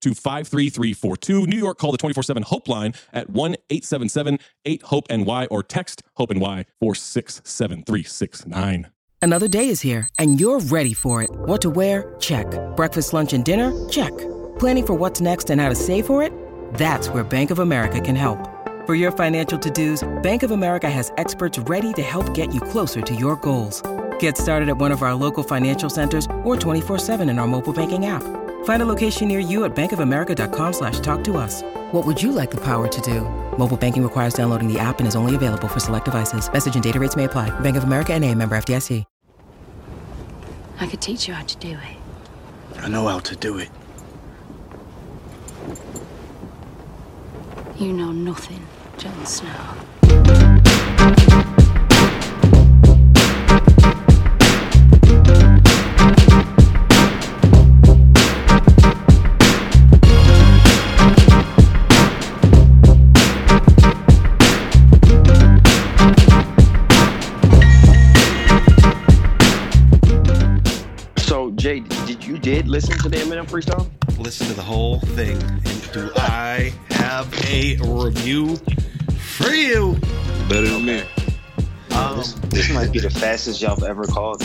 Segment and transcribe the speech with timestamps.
[0.00, 1.46] to 53342.
[1.46, 5.62] New York, call the 24 7 Hope line at 1 877 8 Hope NY or
[5.62, 8.88] text Hope NY 467369.
[9.22, 11.28] Another day is here, and you're ready for it.
[11.30, 12.14] What to wear?
[12.20, 12.46] Check.
[12.74, 13.70] Breakfast, lunch, and dinner?
[13.90, 14.16] Check.
[14.58, 16.32] Planning for what's next and how to save for it?
[16.74, 18.38] That's where Bank of America can help.
[18.86, 22.62] For your financial to dos, Bank of America has experts ready to help get you
[22.62, 23.82] closer to your goals.
[24.18, 28.06] Get started at one of our local financial centers or 24-7 in our mobile banking
[28.06, 28.22] app.
[28.64, 31.62] Find a location near you at bankofamerica.com slash talk to us.
[31.92, 33.20] What would you like the power to do?
[33.58, 36.50] Mobile banking requires downloading the app and is only available for select devices.
[36.50, 37.50] Message and data rates may apply.
[37.60, 39.04] Bank of America and a member FDIC.
[40.80, 42.78] I could teach you how to do it.
[42.78, 43.68] I know how to do it.
[47.76, 49.76] You know nothing, Jon Snow.
[83.46, 84.42] Might be the fastest y'all have ever called.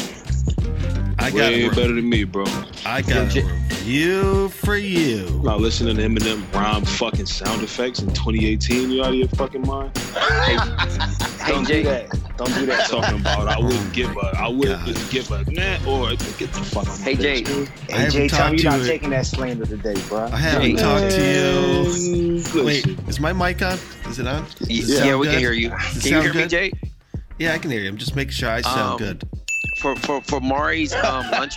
[1.19, 2.45] I got Way a, re- better than me, bro.
[2.85, 5.25] I got a review for you.
[5.43, 8.91] Not listening to Eminem rhyme fucking sound effects in 2018.
[8.91, 9.97] You out of your fucking mind?
[9.97, 10.57] hey,
[11.43, 12.09] hey Don't Jay, do that.
[12.37, 12.87] Don't do that.
[12.89, 15.09] Talking about I wouldn't give a, I wouldn't God.
[15.09, 16.99] give a nah or get the fuck out.
[16.99, 17.43] Hey, Jay.
[17.43, 20.25] I Hey, haven't Jay, tell me you're not you- taking that slander today, bro.
[20.25, 20.75] I haven't Hey.
[20.75, 21.21] talked to
[22.55, 22.63] you.
[22.65, 23.79] Wait, is my mic on?
[24.09, 24.43] Is it on?
[24.43, 25.39] y- Does it yeah, sound we can good?
[25.39, 25.69] hear you.
[25.69, 26.49] Can you sound hear me, good?
[26.49, 26.71] Jay?
[27.37, 27.89] Yeah, I can hear you.
[27.89, 29.23] I'm just making sure I sound Um, good.
[29.79, 31.55] For for for Mari's um lunch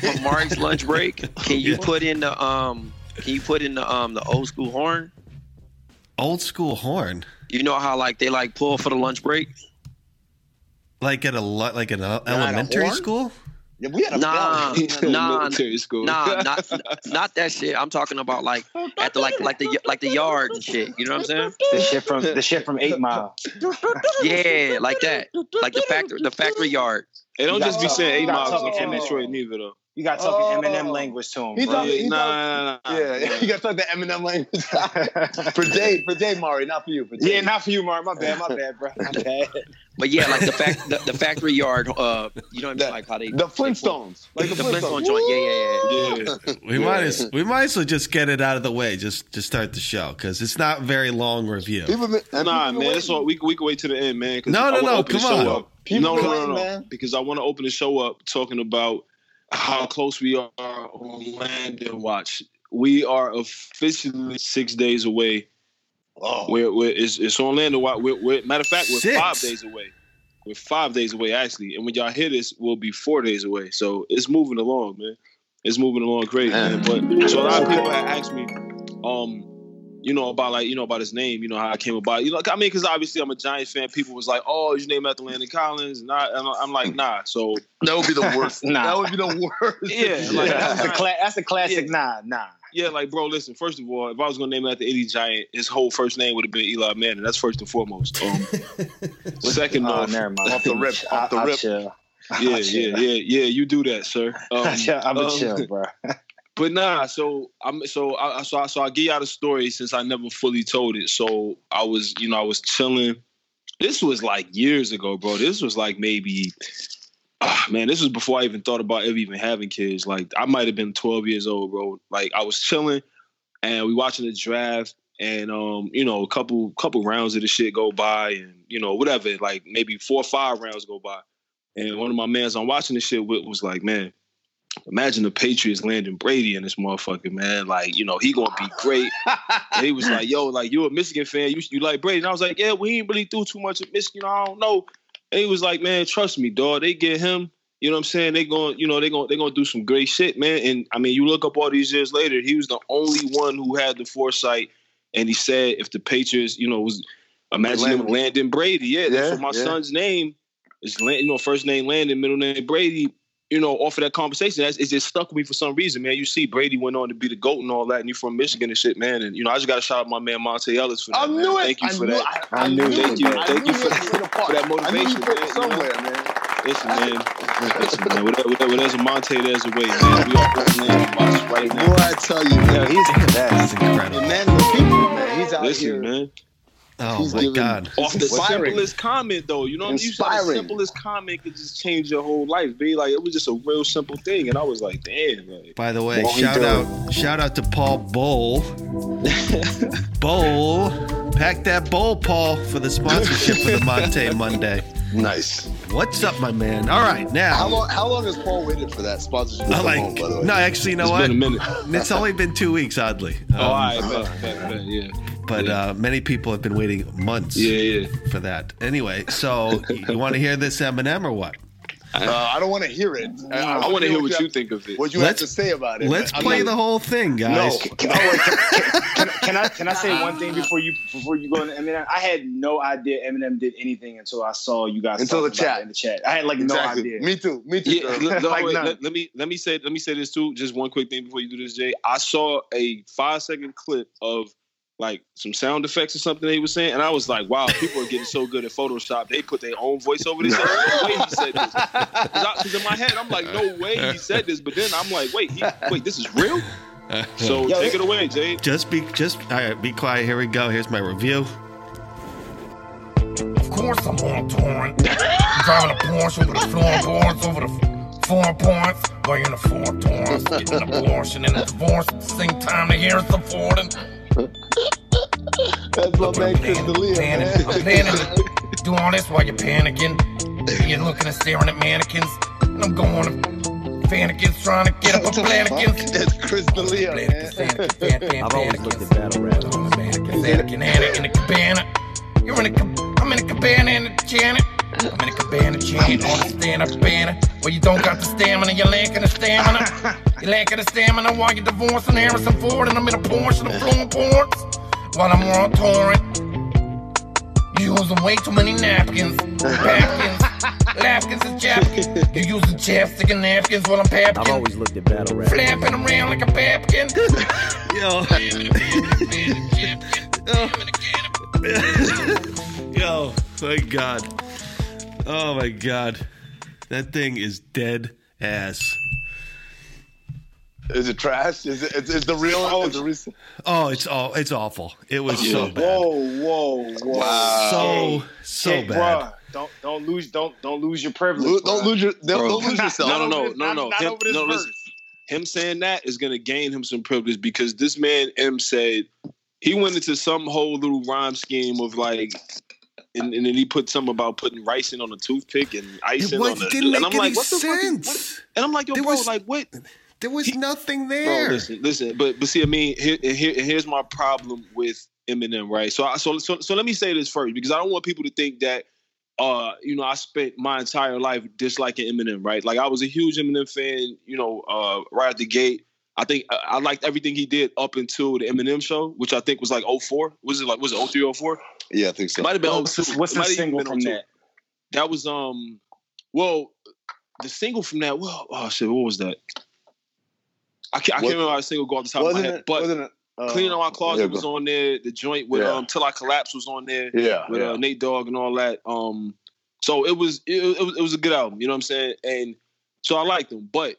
[0.00, 3.90] for Mari's lunch break, can you put in the um can you put in the
[3.90, 5.10] um the old school horn?
[6.18, 7.24] Old school horn.
[7.50, 9.48] You know how like they like pull for the lunch break?
[11.00, 13.32] Like at a like an elementary school?
[13.78, 16.04] Yeah, we had a Nah, nah, military school.
[16.04, 16.70] Nah, not
[17.06, 17.76] not that shit.
[17.76, 20.94] I'm talking about like oh, at the like like the like the yard and shit.
[20.98, 21.52] You know what I'm saying?
[21.72, 23.34] the shit from the shit from Eight Mile.
[24.22, 25.28] Yeah, like that.
[25.60, 27.06] Like the factory the factory yard.
[27.38, 28.52] It don't just be saying eight miles.
[28.52, 29.00] I'm talking from Eminem.
[29.00, 29.72] Detroit, neither though.
[29.96, 30.60] You got talking Oh.
[30.68, 31.74] Eminem language to him, He bro.
[31.74, 32.36] talking- Yeah, he nah, talking-
[32.84, 34.64] nah, nah, Yeah, you got to talk the Eminem language.
[35.54, 37.04] for Jay, for Jay Mari, not for you.
[37.04, 37.34] For Jay.
[37.36, 38.04] yeah, not for you, Mark.
[38.04, 38.90] My bad, my bad, bro.
[38.98, 39.48] My bad.
[39.96, 41.88] But yeah, like the fact the, the factory yard.
[41.88, 42.76] Uh, you know what I mean?
[42.78, 44.80] The- Like how they the Flintstones, like the, the Flintstones.
[44.80, 45.24] Flintstone joint.
[45.28, 46.36] Yeah, yeah, yeah.
[46.48, 46.54] Yeah.
[46.68, 48.96] We might as we might as well just get it out of the way.
[48.96, 51.84] Just to start the show because it's not very long review.
[51.84, 53.14] People been, and Nah, people been man, that's waiting.
[53.14, 53.24] all.
[53.24, 54.42] We we can wait to the end, man.
[54.42, 55.46] 'cause No, no, no, come on.
[55.46, 55.70] Up.
[55.84, 56.84] People no, no, no, no, man.
[56.88, 59.04] because I want to open the show up talking about
[59.52, 62.42] how close we are on Landon Watch.
[62.70, 65.48] We are officially six days away.
[66.20, 68.00] Oh, We're, we're it's, it's on Landon Watch.
[68.00, 69.18] We're, we're, matter of fact, we're Six.
[69.18, 69.86] five days away.
[70.46, 73.70] We're five days away actually, and when y'all hear this, we'll be four days away.
[73.70, 75.16] So it's moving along, man.
[75.64, 76.82] It's moving along great, man.
[76.82, 78.44] But so a lot of people have asked me,
[79.02, 79.42] um,
[80.04, 82.24] you know, about like, you know, about his name, you know, how I came about,
[82.24, 83.88] you know, I mean, because obviously I'm a Giants fan.
[83.88, 87.22] People was like, oh, you name after Landon Collins, and, I, and I'm like, nah.
[87.24, 88.64] So That would be the worst.
[88.64, 88.84] Nah.
[88.84, 89.78] That would be the worst.
[89.82, 90.94] Yeah, like, that's, the nah.
[90.94, 91.86] cla- that's the classic.
[91.86, 91.90] Yeah.
[91.90, 92.46] Nah, nah.
[92.74, 93.54] yeah, like, bro, listen.
[93.54, 96.18] First of all, if I was gonna name him after any Giant, his whole first
[96.18, 97.22] name would have been Eli Manning.
[97.22, 98.22] That's first and foremost.
[98.22, 98.42] Um,
[99.40, 100.50] second Oh, off, never mind.
[100.52, 101.62] Off the rip, off the I, I'll rip.
[101.62, 101.88] yeah,
[102.30, 103.44] I'll yeah, yeah, yeah.
[103.44, 104.34] You do that, sir.
[104.50, 105.84] Um, I'm a um, chill, bro.
[106.56, 109.92] But nah, so I'm so I so I so I give y'all the story since
[109.92, 111.08] I never fully told it.
[111.08, 113.16] So I was, you know, I was chilling.
[113.80, 115.36] This was like years ago, bro.
[115.36, 116.52] This was like maybe
[117.40, 120.06] ah, man, this was before I even thought about ever even having kids.
[120.06, 121.98] Like I might have been 12 years old, bro.
[122.10, 123.02] Like I was chilling
[123.62, 127.48] and we watching the draft and um, you know, a couple couple rounds of the
[127.48, 131.20] shit go by and you know, whatever, like maybe four or five rounds go by.
[131.76, 134.12] And one of my mans I'm watching this shit with was like, man,
[134.86, 137.66] imagine the Patriots landing Brady in this motherfucker, man.
[137.66, 139.10] Like, you know, he gonna be great.
[139.80, 142.18] He was like, yo, like you a Michigan fan, you you like Brady.
[142.18, 144.24] And I was like, yeah, we ain't really do too much of Michigan.
[144.24, 144.86] I don't know.
[145.32, 146.82] And he was like, man, trust me, dog.
[146.82, 147.50] They get him.
[147.80, 148.34] You know what I'm saying?
[148.34, 150.60] They going, you know, they going they gonna do some great shit, man.
[150.60, 153.56] And I mean, you look up all these years later, he was the only one
[153.56, 154.70] who had the foresight.
[155.12, 157.04] And he said, if the Patriots, you know, was
[157.52, 158.12] imagine him Landon.
[158.12, 159.08] Landon Brady, yeah.
[159.10, 159.64] Yeah, so my yeah.
[159.64, 160.34] son's name
[160.82, 163.12] is, you know, first name Landon, middle name Brady
[163.50, 166.02] you know, off of that conversation, that's, it just stuck with me for some reason,
[166.02, 166.12] man.
[166.16, 168.36] You see, Brady went on to be the GOAT and all that, and you from
[168.36, 169.22] Michigan and shit, man.
[169.22, 171.18] And, you know, I just got to shout out my man Monte Ellis for that.
[171.20, 171.44] I man.
[171.44, 171.62] it.
[171.62, 172.20] Thank you I for knew that.
[172.42, 172.48] it.
[172.52, 173.20] I, I knew knew it.
[173.20, 173.28] You.
[173.38, 175.36] I Thank knew you for- it was in for that I knew motivation, you fit
[175.40, 175.48] man.
[175.52, 176.24] somewhere, man.
[176.64, 177.24] Listen, man.
[177.78, 178.24] Listen, man.
[178.24, 180.28] Whatever, whatever, where there's a Monte, there's a way, man.
[180.28, 181.86] We all playing watch right now.
[181.86, 182.90] Boy, I tell you, Yo, man.
[182.90, 184.20] he's That's incredible.
[184.20, 185.38] The man the people, man.
[185.38, 186.00] He's out Listen, here.
[186.02, 186.30] man.
[187.00, 187.90] Oh He's my giving- god.
[187.98, 188.64] Off the Inspiring.
[188.70, 189.66] simplest comment, though.
[189.66, 190.04] You know what I mean?
[190.06, 193.32] You said the simplest comment could just change your whole life, be like, it was
[193.32, 194.48] just a real simple thing.
[194.48, 197.62] And I was like, damn, like, By the way, shout do out shout out to
[197.62, 198.60] Paul Bowl.
[200.20, 200.90] Bowl.
[201.32, 204.82] Pack that bowl, Paul, for the sponsorship for the Monte Monday.
[205.14, 205.68] Nice.
[205.94, 206.88] What's up, my man?
[206.88, 207.54] All right, now.
[207.54, 207.88] How long?
[207.88, 209.66] How long has Paul waited for that sponsorship?
[209.66, 210.44] I to come like, home, by the way?
[210.44, 211.20] no, actually, you know it's what?
[211.28, 211.62] been a minute.
[212.00, 213.36] It's only been two weeks, oddly.
[213.52, 215.08] Oh, Um, all right, bet, bet, bet, yeah.
[215.46, 215.90] But Yeah.
[215.90, 218.06] uh, many people have been waiting months Yeah, yeah.
[218.32, 218.72] for that.
[218.80, 221.56] Anyway, so you want to hear this Eminem or what?
[222.14, 223.30] Uh, I don't want to hear it.
[223.50, 224.98] I, I want to hear what you have, think of it.
[224.98, 226.08] What you Let's- have to say about it.
[226.08, 227.56] Let's I'm play not- the whole thing, guys.
[227.56, 227.78] No.
[227.96, 231.62] Can, can, can, can I can I say one thing before you before you go
[231.62, 232.04] into Eminem?
[232.12, 235.82] I had no idea Eminem did anything until I saw you guys Until the chat.
[235.82, 236.20] in the chat.
[236.26, 237.02] I had like Exactly.
[237.02, 237.20] no idea.
[237.20, 237.62] Me too.
[237.64, 237.92] Me too.
[237.92, 238.40] Yeah, girl.
[238.42, 240.54] no, Like wait, let, let me let me say let me say this too.
[240.54, 241.92] Just one quick thing before you do this, Jay.
[242.04, 244.48] I saw a five second clip of
[244.98, 248.02] like some sound effects or something they were saying, and I was like, "Wow, people
[248.02, 249.28] are getting so good at Photoshop.
[249.28, 250.56] They put their own voice over this.
[250.56, 254.46] No way he said this." Because in my head, I'm like, "No way he said
[254.46, 256.60] this," but then I'm like, "Wait, he, wait, this is real."
[257.36, 258.56] So Yo, take it away, Jay.
[258.56, 259.80] Just be, just all right.
[259.80, 260.24] Be quiet.
[260.24, 260.70] Here we go.
[260.70, 261.44] Here's my review.
[263.56, 264.98] Of course I'm on torrent.
[264.98, 267.68] Driving a Porsche over the floorboards over the
[268.26, 269.10] four points.
[269.26, 272.94] Wearing the four doors, getting an abortion and a divorce at the same time to
[272.94, 273.90] hear us affording.
[275.92, 277.42] That's my man, Chris D'Elia, man.
[277.42, 278.84] I'm panicking.
[278.84, 280.18] Do all this while you're panicking.
[280.88, 282.30] You're looking and staring at mannequins.
[282.62, 283.48] And I'm going to
[284.08, 286.12] Fannikins trying to get up a What the.
[286.12, 288.44] That's Chris D'Elia, man.
[288.44, 289.54] I've always looked at battle rap.
[289.62, 291.92] Anakin, Anakin, in a cabana.
[292.44, 294.62] You're in a cab- I'm in a cabana in a Janet.
[295.00, 297.38] I'm in a cabana chain on a stand-up banner.
[297.62, 300.18] Where you don't got the stamina, you're lacking the stamina.
[300.42, 302.88] You're lacking the stamina while you're divorcing Harrison Ford.
[302.88, 304.78] And I'm in a Porsche, the flowing ports.
[305.16, 306.38] While I'm on torrent.
[307.78, 309.36] You're using way too many napkins.
[309.62, 310.42] Napkins.
[311.02, 312.06] Napkins and chapkins.
[312.34, 314.38] You're using chapstick and napkins while I'm papkin.
[314.38, 315.50] I've always looked at battle rap.
[315.50, 317.10] Flapping around like a papkin.
[317.94, 318.24] Yo.
[322.92, 324.42] Yo, my God.
[325.26, 326.26] Oh my God.
[326.88, 328.96] That thing is dead ass.
[330.90, 331.64] Is it trash?
[331.66, 331.94] Is it?
[331.94, 332.58] Is, is the real?
[332.58, 333.34] Oh, is the recent?
[333.64, 334.92] Oh, it's all it's awful.
[335.08, 335.82] It was so bad.
[335.82, 337.18] Whoa, whoa, whoa!
[337.18, 337.68] Wow.
[337.70, 338.96] So so Hey, bad.
[339.22, 341.48] bruh, don't don't lose don't don't lose your privilege.
[341.48, 342.12] Lo- don't lose your.
[342.26, 342.48] Don't, Bro.
[342.48, 343.08] don't lose yourself.
[343.08, 343.88] No, no, no, no, not- no.
[343.88, 344.72] not Him- no, listen.
[345.28, 349.04] Him saying that is gonna gain him some privilege because this man M said
[349.62, 352.32] he went into some whole little rhyme scheme of like,
[353.14, 356.38] and, and then he put something about putting ricing on a toothpick and It icing
[356.40, 356.68] was, on the.
[356.68, 357.82] didn't and make I'm any like, what the fuck?
[357.82, 358.40] is- what- sense.
[358.54, 359.66] and I'm like, yo, There bro, was- like what?
[360.20, 361.50] There was He- nothing Bro, there.
[361.50, 365.92] listen, listen, but but see, I mean, here, here here's my problem with Eminem, right?
[365.92, 368.24] So, I, so so so let me say this first because I don't want people
[368.24, 368.84] to think that,
[369.38, 372.64] uh, you know, I spent my entire life disliking Eminem, right?
[372.64, 375.84] Like I was a huge Eminem fan, you know, uh, right at the gate.
[376.16, 379.40] I think I, I liked everything he did up until the Eminem show, which I
[379.40, 380.32] think was like 04.
[380.42, 381.58] Was it like was it 03 04?
[381.90, 382.42] Yeah, I think so.
[382.42, 383.18] Might have been What's 02.
[383.18, 384.08] what's the might have even single been from 02.
[384.10, 384.24] that?
[384.92, 385.80] That was um
[386.32, 386.70] well
[387.42, 389.36] the single from that, well, oh shit, what was that?
[390.94, 392.54] I can't, I can't remember how the single go off the top of my head,
[392.56, 392.66] it?
[392.66, 393.10] but it?
[393.36, 394.98] Uh, Cleaning Out My Closet yeah, was on there.
[395.02, 395.72] The joint with Yeah.
[395.72, 397.72] um Till I Collapse was on there Yeah, with yeah.
[397.72, 398.80] uh, Nate Dogg and all that.
[398.86, 399.34] Um,
[399.82, 401.60] so it was it, it was it was a good album.
[401.60, 402.14] You know what I'm saying?
[402.22, 402.54] And
[403.02, 403.96] so I liked him, but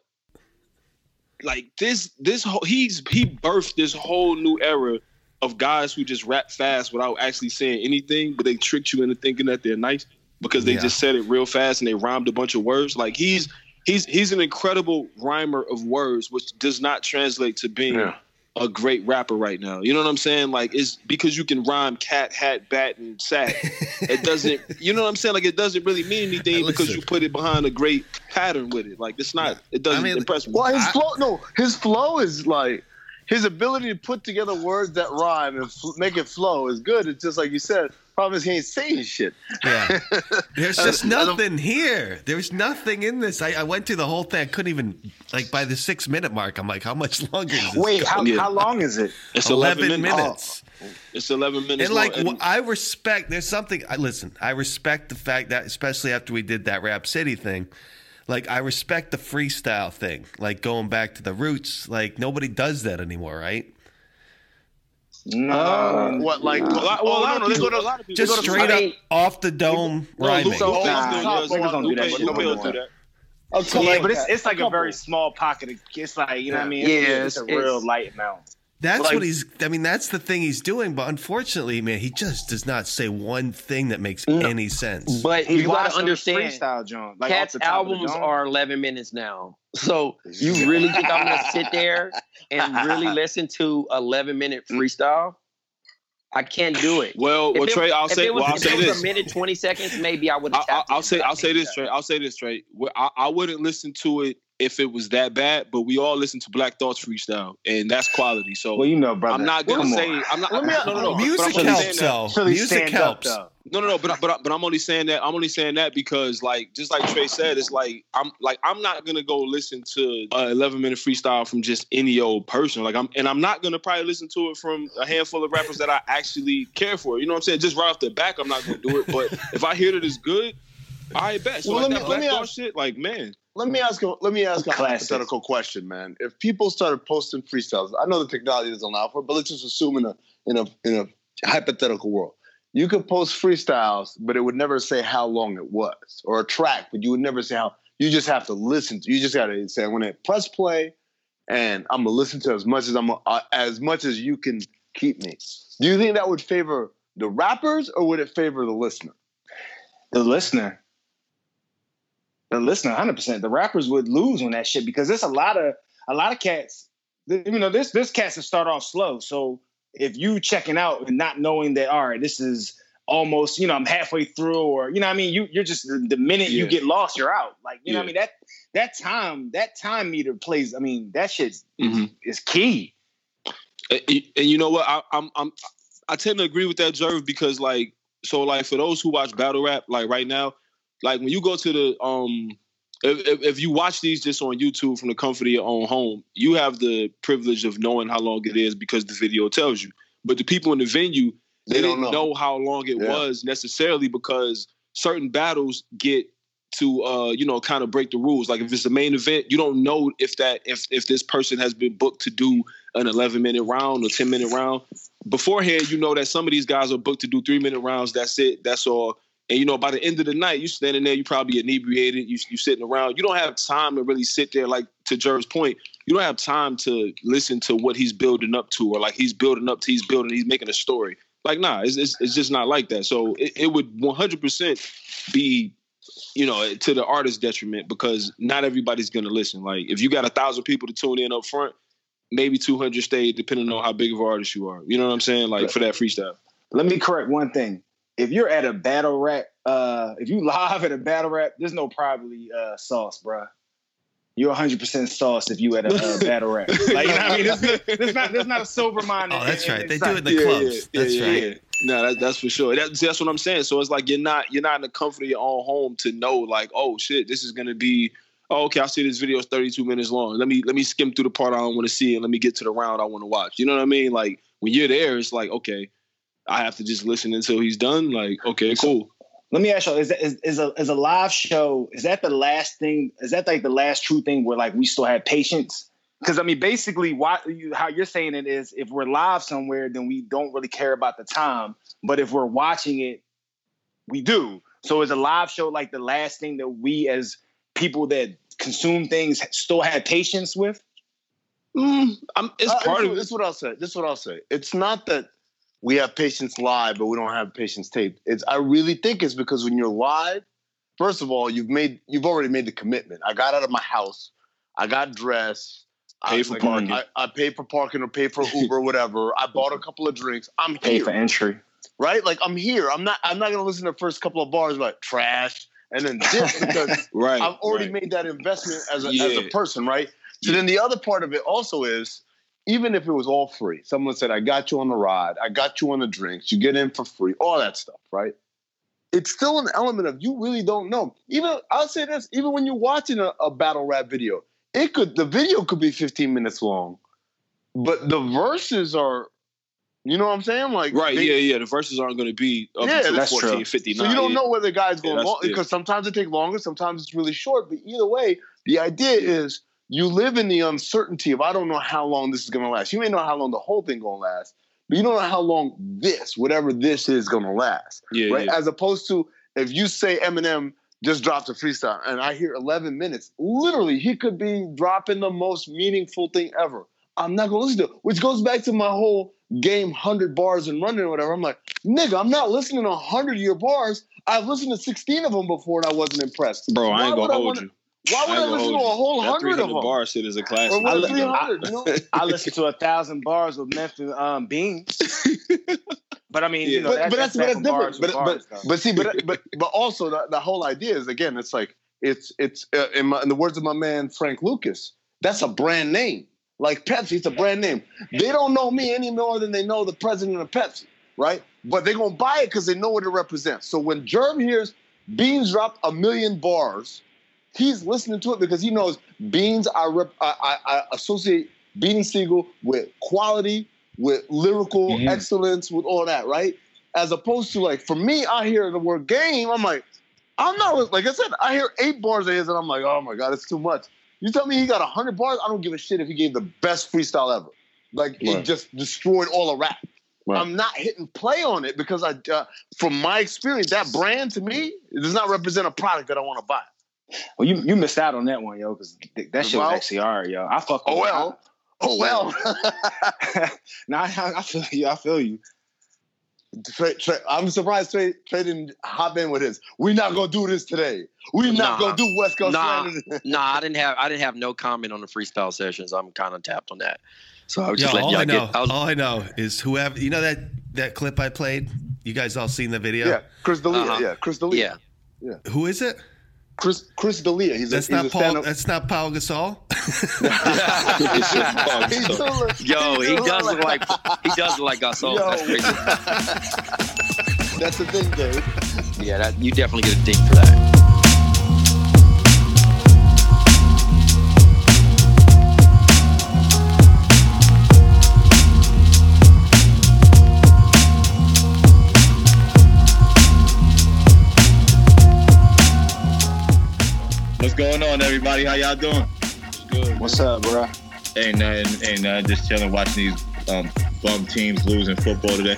[1.43, 4.99] like this this whole he's he birthed this whole new era
[5.41, 9.15] of guys who just rap fast without actually saying anything, but they tricked you into
[9.15, 10.05] thinking that they're nice
[10.41, 10.79] because they Yeah.
[10.79, 12.95] just said it real fast and they rhymed a bunch of words.
[12.95, 13.49] Like he's
[13.85, 18.15] he's he's an incredible rhymer of words, which does not translate to being Yeah.
[18.57, 19.81] a great rapper right now.
[19.81, 20.51] You know what I'm saying?
[20.51, 23.55] Like it's because you can rhyme cat, hat, bat, and sack.
[24.01, 24.61] it doesn't.
[24.79, 25.33] You know what I'm saying?
[25.35, 28.85] Like it doesn't really mean anything because you put it behind a great pattern with
[28.87, 28.99] it.
[28.99, 29.57] Like it's not.
[29.71, 30.53] It doesn't I mean, impress me.
[30.55, 32.83] Well, his I- flow, no, his flow is like
[33.27, 37.07] his ability to put together words that rhyme and fl- make it flow is good.
[37.07, 37.91] It's just like you said.
[38.15, 39.33] Problem is he ain't saying shit.
[39.65, 39.99] Yeah.
[40.55, 42.21] There's just nothing here.
[42.25, 43.41] There's nothing in this.
[43.41, 44.39] I, I went through the whole thing.
[44.39, 46.57] I couldn't even like by the six minute mark.
[46.57, 47.75] I'm like, how much longer is this?
[47.75, 49.11] Wait, how, how long is it?
[49.33, 50.63] It's Eleven 11 minutes.
[50.81, 51.89] Oh, it's 11 minutes.
[51.89, 52.37] And like, long.
[52.39, 53.29] I respect.
[53.29, 53.83] There's something.
[53.89, 54.31] I listen.
[54.39, 57.67] I respect the fact that, especially after we did that Rap City thing,
[58.29, 60.25] like I respect the freestyle thing.
[60.39, 61.89] Like going back to the roots.
[61.89, 63.74] Like nobody does that anymore, right?
[65.27, 65.53] No.
[65.53, 66.61] Uh, what like?
[66.63, 68.25] Well, a lot- well, a lot of they people- go a to lot of people
[68.25, 70.51] Just go to- straight I up mean- off the dome No, rhyming.
[70.51, 72.25] Lupe, Lupe Nah, does niggas don't do that Lupe- shit.
[72.27, 72.87] Lupe will do that.
[73.53, 74.69] I'll Yeah, but it's it's like a couple.
[74.71, 75.69] very small pocket.
[75.95, 76.87] It's like you know what I mean.
[76.89, 78.41] Yeah, it's, it's a real it's- light amount.
[78.81, 79.45] That's Like- what he's.
[79.61, 80.93] I mean, that's the thing he's doing.
[80.93, 85.21] But unfortunately, man, he just does not say one thing that makes any sense.
[85.23, 87.15] But He you watched gotta understand, freestyle John.
[87.17, 89.57] Like Cat's the top of the albums are 11 minutes now.
[89.75, 92.11] So you really think I'm gonna sit there
[92.51, 95.35] and really listen to 11 minute freestyle?
[96.33, 97.15] I can't do it.
[97.17, 98.85] Well, If well, it- Trey, I'll say, it was, well, I'll if say it was
[98.87, 98.99] this.
[98.99, 100.65] a minute 20 seconds, maybe I would I, have.
[100.69, 101.87] I, I'll say, I'll say this, Trey.
[101.87, 102.63] I'll say this, Trey.
[102.95, 106.39] I, I wouldn't listen to it if it was that bad, but we all listen
[106.39, 108.55] to Black Thought's freestyle, and that's quality.
[108.55, 109.35] So Well, you know, brother.
[109.41, 110.23] I'm not gonna Come say on.
[110.31, 110.53] I'm not.
[110.53, 111.15] Let me- no, no, no.
[111.17, 112.45] Music But I'm only helps, though.
[112.45, 113.27] Music stand up, helps.
[113.27, 113.47] though.
[113.71, 113.97] No, no, no.
[113.97, 115.25] But but but I'm only saying that.
[115.25, 118.81] I'm only saying that because like just like Trey said, it's like I'm like I'm
[118.81, 122.83] not gonna go listen to a 11 minute freestyle from just any old person.
[122.83, 125.79] Like I'm and I'm not gonna probably listen to it from a handful of rappers
[125.79, 127.19] that I actually care for.
[127.19, 127.59] You know what I'm saying?
[127.59, 129.07] Just right off the back, I'm not gonna do it.
[129.07, 130.53] But if I hear that it's good,
[131.15, 131.63] I bet.
[131.63, 133.33] So Well, like let that me- let me Thought ask- shit, like man.
[133.55, 134.03] Let me ask.
[134.03, 135.09] A, let me ask a Classic.
[135.09, 136.17] hypothetical question, man.
[136.19, 139.49] If people started posting freestyles, I know the technology doesn't allow for it, but let's
[139.49, 142.33] just assume in a in a in a hypothetical world,
[142.73, 146.43] you could post freestyles, but it would never say how long it was, or a
[146.43, 147.73] track, but you would never say how.
[147.97, 148.99] You just have to listen.
[148.99, 150.93] to You just got to say, I'm gonna press play,
[151.49, 154.59] and I'm gonna listen to as much as I'm uh, as much as you can
[154.95, 155.37] keep me.
[155.79, 159.13] Do you think that would favor the rappers, or would it favor the listener?
[160.11, 160.81] the listener.
[162.55, 163.41] The listener, hundred percent.
[163.41, 165.73] The rappers would lose on that shit because there's a lot of
[166.07, 166.89] a lot of cats.
[167.27, 169.19] You know, this this cats that start off slow.
[169.19, 169.59] So
[169.93, 173.73] if you checking out and not knowing that, all right, this is almost, you know,
[173.73, 176.67] I'm halfway through, or you know, what I mean, you you're just the, minute you
[176.67, 177.57] get lost, you're out.
[177.63, 178.31] Like you know, what I mean that
[178.73, 180.73] that time that time meter plays.
[180.73, 182.11] I mean, that shit Mhm.
[182.23, 182.93] is key.
[183.91, 184.87] And, and you know what?
[184.87, 185.51] I, I'm I'm
[186.07, 187.93] I tend to agree with that, Jerv, because like
[188.23, 190.53] so like for those who watch battle rap, like right now,
[191.03, 192.49] like when you go to the um
[193.03, 196.23] if, if, you watch these just on YouTube from the comfort of your own home,
[196.33, 199.91] you have the privilege of knowing how long it is because the video tells you.
[200.23, 201.31] But the people in the venue,
[201.67, 202.29] they, They don't didn't know.
[202.29, 202.33] know.
[202.33, 203.09] how long it Yeah.
[203.09, 206.27] was necessarily because certain battles get
[206.77, 209.45] to uh you know kind of break the rules like if it's the main event
[209.49, 212.63] you don't know if that if if this person has been booked to do
[212.95, 214.81] an 11 minute round or 10 minute round
[215.29, 218.11] beforehand you know that some of these guys are booked to do three minute rounds
[218.11, 219.17] that's it that's all
[219.49, 222.27] and you know by the end of the night you standing there you probably inebriated
[222.27, 225.45] you you sitting around you don't have time to really sit there like to Jerv's
[225.45, 229.13] point you don't have time to listen to what he's building up to or like
[229.13, 232.35] he's building up to he's building he's making a story like nah it's it's, it's
[232.35, 235.73] just not like that so it, it would 100% be
[236.35, 239.63] you know, to the artist's detriment because not everybody's gonna listen.
[239.63, 241.73] Like if you got a thousand people to tune in up front,
[242.31, 244.83] maybe two hundred stay, depending on how big of an artist you are.
[244.85, 245.49] You know what I'm saying?
[245.49, 246.35] Like for that freestyle.
[246.71, 247.81] Let me correct one thing.
[248.17, 251.73] If you're at a battle rap, uh, if you live at a battle rap, there's
[251.73, 253.47] no probably uh, sauce, bruh.
[254.37, 256.67] You're 100 percent sauce if you at a uh, battle rap.
[256.67, 257.45] Like you know what I mean?
[257.45, 259.31] There's, there's not there's not a sober mind.
[259.31, 259.87] Oh, that's in- in- right.
[259.87, 260.89] They do it in the clubs.
[260.93, 261.61] That's right.
[261.83, 262.75] No, that, that's for sure.
[262.75, 263.63] That, that's what I'm saying.
[263.63, 266.11] So it's like you're not you're not in the comfort of your own home to
[266.11, 268.11] know like, oh shit, this is gonna be
[268.49, 270.37] oh, okay, I see this video is 32 minutes long.
[270.37, 272.29] Let me let me skim through the part I don't want to see and let
[272.29, 273.57] me get to the round I want to watch.
[273.57, 274.11] You know what I mean?
[274.11, 275.89] Like when you're there, it's like, okay,
[276.47, 278.11] I have to just listen until he's done.
[278.11, 279.09] Like, okay, cool.
[279.51, 281.89] Let me ask you: Is that is, is a is a live show?
[281.91, 283.11] Is that the last thing?
[283.19, 285.89] Is that like the last true thing where like we still have patience?
[286.19, 289.89] Because I mean, basically, why you, how you're saying it is, if we're live somewhere,
[289.89, 291.75] then we don't really care about the time.
[292.03, 293.21] But if we're watching it,
[294.07, 294.61] we do.
[294.83, 297.37] So is a live show like the last thing that we as
[297.75, 300.81] people that consume things still have patience with?
[301.75, 303.15] Mm, I'm, it's Uh, part of it.
[303.15, 303.75] this is what I'll say.
[303.75, 304.39] This is what I'll say.
[304.49, 305.29] It's not that
[305.81, 308.19] we have patients live, but we don't have patients taped.
[308.25, 310.43] It's I really think it's because when you're live,
[310.97, 313.21] first of all, you've made you've already made the commitment.
[313.25, 314.31] I got out of my house,
[314.77, 315.85] I got dressed,
[316.21, 316.91] I, Paid for parking.
[316.91, 319.31] I, I paid for parking or paid for Uber, or whatever.
[319.37, 320.49] I bought a couple of drinks.
[320.57, 321.57] I'm Pay here, for entry.
[321.99, 322.23] right?
[322.25, 322.89] Like I'm here.
[322.89, 323.19] I'm not.
[323.23, 326.59] I'm not gonna listen to the first couple of bars like trash and then this
[326.65, 327.41] because Right.
[327.41, 328.01] I've already right.
[328.01, 330.09] made that investment as a, as a person, right?
[330.41, 332.21] So then the other part of it also is,
[332.67, 335.49] even if it was all free, someone said, I got you on the ride, I
[335.49, 338.33] got you on the drinks, you get in for free, all that stuff, right?
[339.11, 341.15] It's still an element of you really don't know.
[341.29, 344.43] Even I'll say this, even when you're watching a, a battle rap video,
[344.73, 346.97] it could the video could be 15 minutes long,
[347.75, 349.27] but the verses are,
[350.03, 350.71] you know what I'm saying?
[350.73, 351.57] Like Right, they- yeah, yeah.
[351.59, 353.65] The verses aren't going to be up Yeah, until that's 14, true.
[353.65, 353.95] 59.
[354.05, 354.35] so you don't yeah.
[354.35, 355.49] know whether the guy's going that's- long yeah.
[355.49, 357.69] because sometimes it takes longer, sometimes it's really short.
[357.69, 361.79] But either way, the idea is you live in the uncertainty of I don't know
[361.79, 362.93] how long this is going to last.
[362.93, 364.55] You may know how long the whole thing going to last,
[364.89, 368.03] but you don't know how long this, whatever this is, going to last.
[368.11, 368.45] Yeah, right?
[368.45, 368.55] yeah.
[368.57, 370.73] As opposed to if you say Eminem
[371.03, 375.29] just dropped a freestyle and I hear 11 minutes, literally he could be dropping the
[375.29, 376.85] most meaningful thing ever.
[377.17, 380.35] I'm not going to listen to it, which goes back to my whole game 100
[380.35, 381.31] bars and running or whatever.
[381.31, 384.03] I'm like, nigga, I'm not listening to 100 of your bars.
[384.27, 386.73] I've listened to 16 of them before and I wasn't impressed.
[386.73, 387.71] Bro, I ain't going to hold wanna- you.
[388.09, 389.81] Why would I, ain't gonna listen to a whole That 100 of 300 them?
[389.81, 390.83] bar shit is a Or classic.
[390.83, 391.85] what, I li- 300, you know?
[392.13, 395.01] I listened to a thousand bars of Memphis um, Beans.
[396.35, 398.01] But I mean, you know, but, that, but that's, but that's different.
[398.01, 401.37] But, were but, but see, but but but also the, the whole idea is again,
[401.37, 404.91] it's like it's it's uh, in, my, in the words of my man Frank Lucas,
[405.21, 406.27] that's a brand name.
[406.59, 407.83] Like Pepsi, it's a brand name.
[408.11, 411.41] They don't know me any more than they know the president of Pepsi, right?
[411.63, 413.67] But they're gonna buy it because they know what it represents.
[413.67, 414.73] So when Germ hears
[415.15, 417.01] Beans drop a million bars,
[417.55, 418.97] he's listening to it because he knows
[419.29, 419.67] Beans.
[419.75, 425.09] I rep, I, I, I associate Beanie Sigel with quality, with lyrical Mhm.
[425.09, 426.57] excellence, with all that, right?
[426.95, 429.83] As opposed to like for me, I hear the word game, I'm like,
[430.37, 433.01] I'm not like I said, I hear eight bars of his, and I'm like, oh
[433.01, 433.85] my god, it's too much.
[434.21, 436.33] You tell me he got hundred bars, I don't give a shit if he gave
[436.33, 437.47] the best freestyle ever.
[437.93, 438.45] Like it Right.
[438.45, 439.77] just destroyed all the rap.
[440.27, 440.39] Right.
[440.41, 442.45] I'm not hitting play on it because I, uh,
[442.77, 446.39] from my experience, that brand to me does not represent a product that I want
[446.39, 446.61] to buy.
[447.37, 448.97] Well, you you missed out on that one, yo, because
[449.31, 450.47] that shit was actually hard, yo.
[450.49, 450.83] I fuck.
[450.85, 451.39] Oh well,
[451.81, 452.33] oh well.
[453.87, 454.87] nah, I, I feel you.
[454.87, 455.39] I feel you.
[456.73, 459.59] Trey, Trey, I'm surprised Trey, Trey didn't hop in with his.
[459.77, 461.03] We're not gonna do this today.
[461.33, 461.79] We're not Nah.
[461.79, 462.83] gonna do West Coast Nah.
[462.83, 465.91] Slander nah, I didn't have I didn't have no comment on the freestyle sessions.
[465.91, 467.01] I'm kind of tapped on that.
[467.47, 468.55] So I was Yo, just letting all y'all I know, get.
[468.55, 470.39] I was, all I know is whoever you know that
[470.75, 471.69] that clip I played.
[472.03, 473.07] You guys all seen the video?
[473.07, 473.81] Yeah, Chris D'Elia.
[473.81, 473.99] Uh-huh.
[474.01, 474.79] Yeah, Chris D'Elia.
[475.21, 475.97] yeah, Who is it?
[476.57, 477.55] Chris Chris D'Elia.
[477.57, 478.21] He's That's a, he's not a Paul.
[478.21, 479.57] stand-up- That's not Paul Gasol.
[481.89, 483.83] He do look- yo, he do does look like
[484.23, 485.17] he does look like Gasol.
[485.17, 485.61] That's crazy.
[487.59, 489.05] That's the thing, Dave.
[489.05, 490.84] Yeah, that you definitely get a ding for that.
[507.45, 508.43] What's going on, everybody?
[508.43, 509.05] How y'all doing?
[509.69, 509.99] Good.
[509.99, 510.65] What's up, bro?
[511.15, 512.25] Ain't nothing, ain't nothing.
[512.25, 513.69] Just chilling, watching these um,
[514.01, 515.55] bum teams losing football today.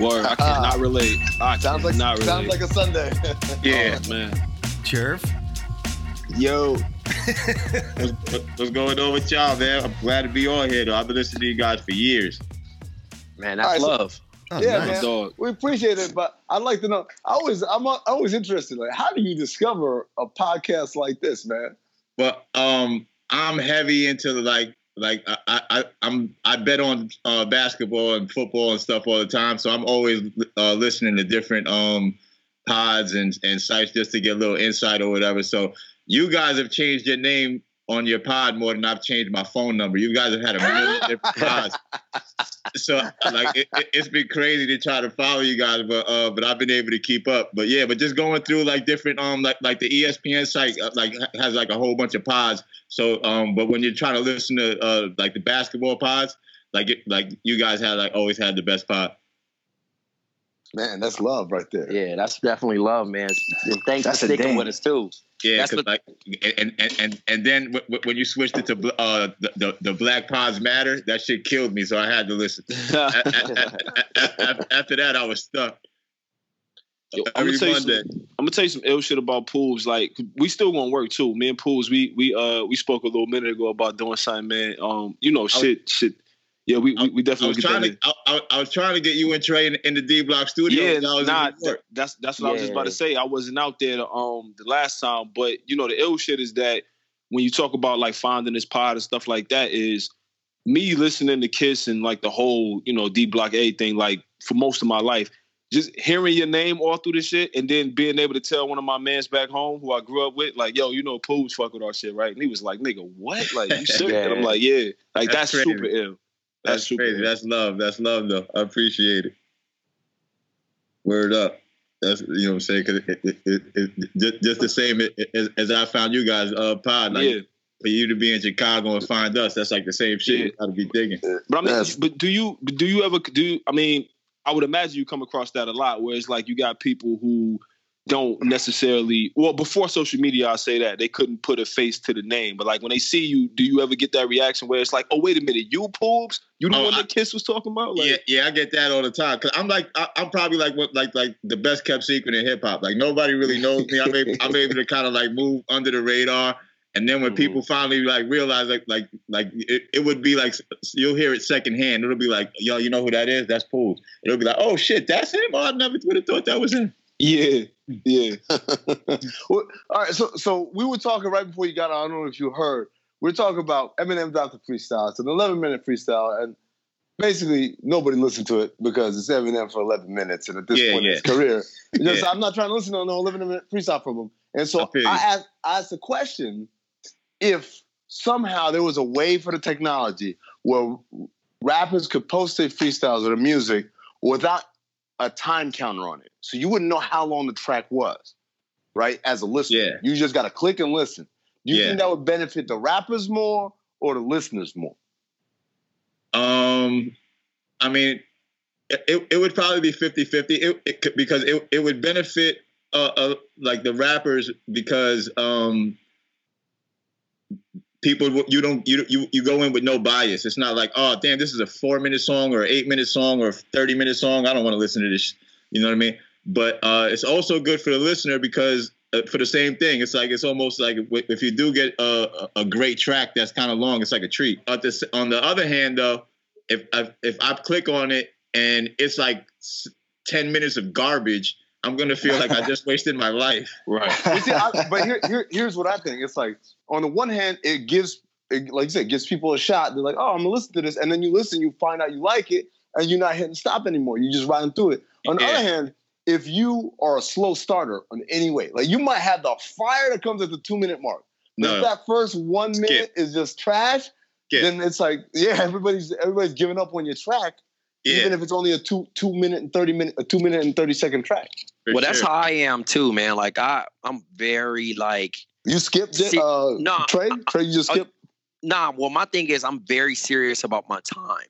[0.00, 0.26] Word.
[0.26, 1.20] I cannot relate.
[1.40, 3.12] I Sounds like cannot sounds like a Sunday.
[3.62, 4.00] Yeah.
[4.04, 4.30] Oh, man.
[4.82, 5.24] Chirv.
[6.36, 6.74] Yo.
[7.96, 9.84] What's, what's going on with y'all, man?
[9.84, 10.96] I'm glad to be on here, though.
[10.96, 12.40] I've been listening to you guys for years.
[13.38, 14.20] Man, All that's right, so- love.
[14.54, 14.88] Oh, yeah, nice.
[14.88, 15.02] man.
[15.02, 15.34] Dog.
[15.38, 17.06] We appreciate it, but I'd like to know.
[17.24, 18.78] I always, I'm always interested.
[18.78, 21.76] Like, how do you discover a podcast like this, man?
[22.16, 27.08] But um, I'm heavy into the, like like I, I I- I'm I bet on
[27.24, 30.22] uh, basketball and football and stuff all the time, so I'm always
[30.56, 32.16] uh, listening to different um
[32.68, 35.42] pods and and sites just to get a little insight or whatever.
[35.42, 35.72] So
[36.06, 39.76] you guys have changed your name on your pod more than I've changed my phone
[39.76, 39.98] number.
[39.98, 41.78] You guys have had a million different pods.
[42.76, 42.96] So
[43.30, 46.44] like it, it, has been crazy to try to follow you guys, but uh, but
[46.44, 47.50] I've been able to keep up.
[47.54, 50.90] But yeah, but just going through like different um like like the ESPN site uh,
[50.94, 52.62] like has like a whole bunch of pods.
[52.88, 56.36] So um, but when you're trying to listen to uh like the basketball pods,
[56.72, 59.14] like it, like you guys had like always had the best pod.
[60.74, 61.90] Man, that's love right there.
[61.90, 63.30] Yeah, that's definitely love, man.
[63.64, 64.56] And thanks That's for sticking ding.
[64.56, 65.10] with us too.
[65.42, 66.02] Yeah, That's 'cause, what- like,
[66.58, 69.76] and and and and then w- w- when you switched it to uh the, the
[69.82, 72.64] the Black Pods Matter, that shit killed me, so I had to listen.
[72.94, 75.78] After that, I was stuck.
[77.14, 78.10] Yo, I'm Every gonna tell you some, Monday.
[78.38, 79.86] I'm gonna tell you some ill shit about pools.
[79.86, 81.34] Like we still gonna work too.
[81.36, 84.48] Me and pools, we we uh we spoke a little minute ago about doing something,
[84.48, 84.76] man.
[84.80, 86.14] Um, you know, shit, shit.
[86.66, 88.14] Yeah, we we, we I definitely was get trying that to.
[88.26, 90.48] I, I, I was trying to get you and Trey in, in the D Block
[90.48, 90.82] studio.
[90.82, 91.78] Yeah, Y'all was in nah, New York.
[91.78, 93.16] that- that's that's what I was just about to say.
[93.16, 96.40] I wasn't out there the, um the last time, but you know the ill shit
[96.40, 96.84] is that
[97.28, 100.08] when you talk about like finding this pod and stuff like that is
[100.64, 104.22] me listening to Kiss and like the whole you know D Block A thing like
[104.42, 105.30] for most of my life.
[105.72, 108.78] Just hearing your name all through the shit and then being able to tell one
[108.78, 111.54] of my mans back home who I grew up with, like, yo, you know, Pooh's
[111.54, 112.32] fuck with our shit, right?
[112.32, 113.52] And he was like, nigga, what?
[113.54, 114.24] Like, you serious?
[114.24, 114.90] And I'm like, yeah.
[115.16, 116.16] Like, That's that's, super ill.
[116.64, 117.22] That's, That's crazy.
[117.22, 117.78] That's love.
[117.78, 118.46] That's love, though.
[118.54, 119.34] I appreciate it.
[121.04, 121.60] Word up.
[122.00, 122.84] That's you know what I'm saying.
[122.84, 125.00] Cause it, it, it, it, just, just the same
[125.34, 127.12] as, as I found you guys uh pod.
[127.12, 127.40] Like yeah.
[127.80, 130.38] for you to be in Chicago and find us, that's like the same shit.
[130.38, 130.44] Yeah.
[130.44, 131.18] You gotta be digging.
[131.48, 133.60] But I mean, That's- but do you do you ever do?
[133.66, 134.06] I mean,
[134.44, 137.18] I would imagine you come across that a lot, where it's like you got people
[137.20, 137.58] who
[138.06, 139.32] don't necessarily.
[139.34, 142.56] Well, before social media, I say that they couldn't put a face to the name,
[142.56, 145.06] but like when they see you, do you ever get that reaction where it's like,
[145.10, 147.72] oh wait a minute, you Poobs, you the Oh, one I- that Kiss was talking
[147.72, 147.96] about?
[147.96, 149.38] Like, yeah, yeah, I get that all the time.
[149.38, 152.44] Cause I'm like, I, I'm probably like what, like, like the best kept secret in
[152.44, 152.82] hip hop.
[152.82, 154.00] Like nobody really knows me.
[154.00, 156.56] I'm able, I'm able to kind of like move under the radar.
[156.96, 157.36] And then when Mhm.
[157.36, 160.54] people finally like realize, like, like, like it, it would be like
[160.92, 162.04] you'll hear it secondhand.
[162.04, 163.46] It'll be like, yo, you know who that is?
[163.48, 163.98] That's Pool.
[164.24, 165.40] It'll be like, oh shit, that's him.
[165.54, 166.94] Oh, I never would have thought that was him.
[167.18, 168.36] yeah, yeah.
[169.48, 172.06] Well, all right, so so we were talking right before you got on.
[172.06, 172.88] I don't know if you heard.
[173.20, 174.58] We are talking about Eminem Dr.
[174.68, 175.10] Freestyle.
[175.10, 176.56] It's an 11 minute freestyle, and
[177.18, 180.92] basically nobody listened to it because it's Eminem for 11 minutes, and at this Yeah,
[180.92, 182.30] point in his career, just, Yeah.
[182.30, 184.30] I'm not trying to listen to no 11 minute freestyle from him.
[184.54, 185.02] And so you.
[185.06, 186.68] I asked, I asked the question:
[187.40, 190.96] if somehow there was a way for the technology where
[191.62, 193.86] rappers could post their freestyles or the music
[194.22, 194.64] without
[195.18, 196.30] a time counter on it.
[196.40, 198.34] So you wouldn't know how long the track was,
[198.94, 199.20] right?
[199.24, 199.78] As a listener.
[199.78, 199.90] Yeah.
[200.02, 201.26] You just got to click and listen.
[201.66, 201.88] Do you Yeah.
[201.88, 204.96] think that would benefit the rappers more or the listeners more?
[206.32, 207.16] Um,
[207.80, 208.20] I mean,
[208.90, 212.58] it, it would probably be 50 50 it, it, could- because it, it would benefit
[212.92, 215.96] uh, uh, like the rappers because um,
[218.04, 220.44] people you don't you, you you go in with no bias.
[220.44, 223.42] It's not like oh damn this is a four minute song or eight minute song
[223.42, 224.46] or a thirty minute song.
[224.46, 225.34] I don't want to listen to this.
[225.70, 226.18] You know what I mean?
[226.46, 230.14] But uh, it's also good for the listener because uh, for the same thing, it's
[230.14, 233.78] like it's almost like if you do get a, a great track that's kind of
[233.78, 234.60] long, it's like a treat.
[234.68, 236.26] At this, on the other hand, though,
[236.68, 239.46] if I, if I click on it and it's like
[240.26, 243.70] ten minutes of garbage, I'm gonna feel like I just wasted my life.
[243.86, 244.12] Right.
[244.24, 246.20] But, see, I, but here, here, here's what I think.
[246.22, 248.20] It's like on the one hand, it gives,
[248.50, 249.94] it, like you said, gives people a shot.
[249.94, 252.12] They're like, oh, I'm gonna listen to this, and then you listen, you find out
[252.12, 252.66] you like it,
[252.96, 254.18] and you're not hitting stop anymore.
[254.18, 255.04] You're just riding through it.
[255.28, 255.48] On the Yeah.
[255.50, 255.94] other hand,
[256.26, 260.10] if you are a slow starter in any way, like you might have the fire
[260.10, 261.22] that comes at the two minute mark.
[261.56, 261.76] No.
[261.76, 264.08] if that first one minute is just trash,
[264.48, 264.62] Skip.
[264.62, 267.54] then it's like, yeah, everybody's everybody's giving up on your track,
[268.04, 270.62] Yeah, even if it's only a two two minute and thirty minute, a two minute
[270.62, 271.48] and thirty second track.
[271.84, 273.36] for well, that's how I am too, man.
[273.36, 277.30] Like I, I'm very like You skipped it, See, uh, no, Trey.
[277.48, 278.12] Trey, you just uh, skipped.
[278.62, 281.46] Nah, well, my thing is I'm very serious about my time.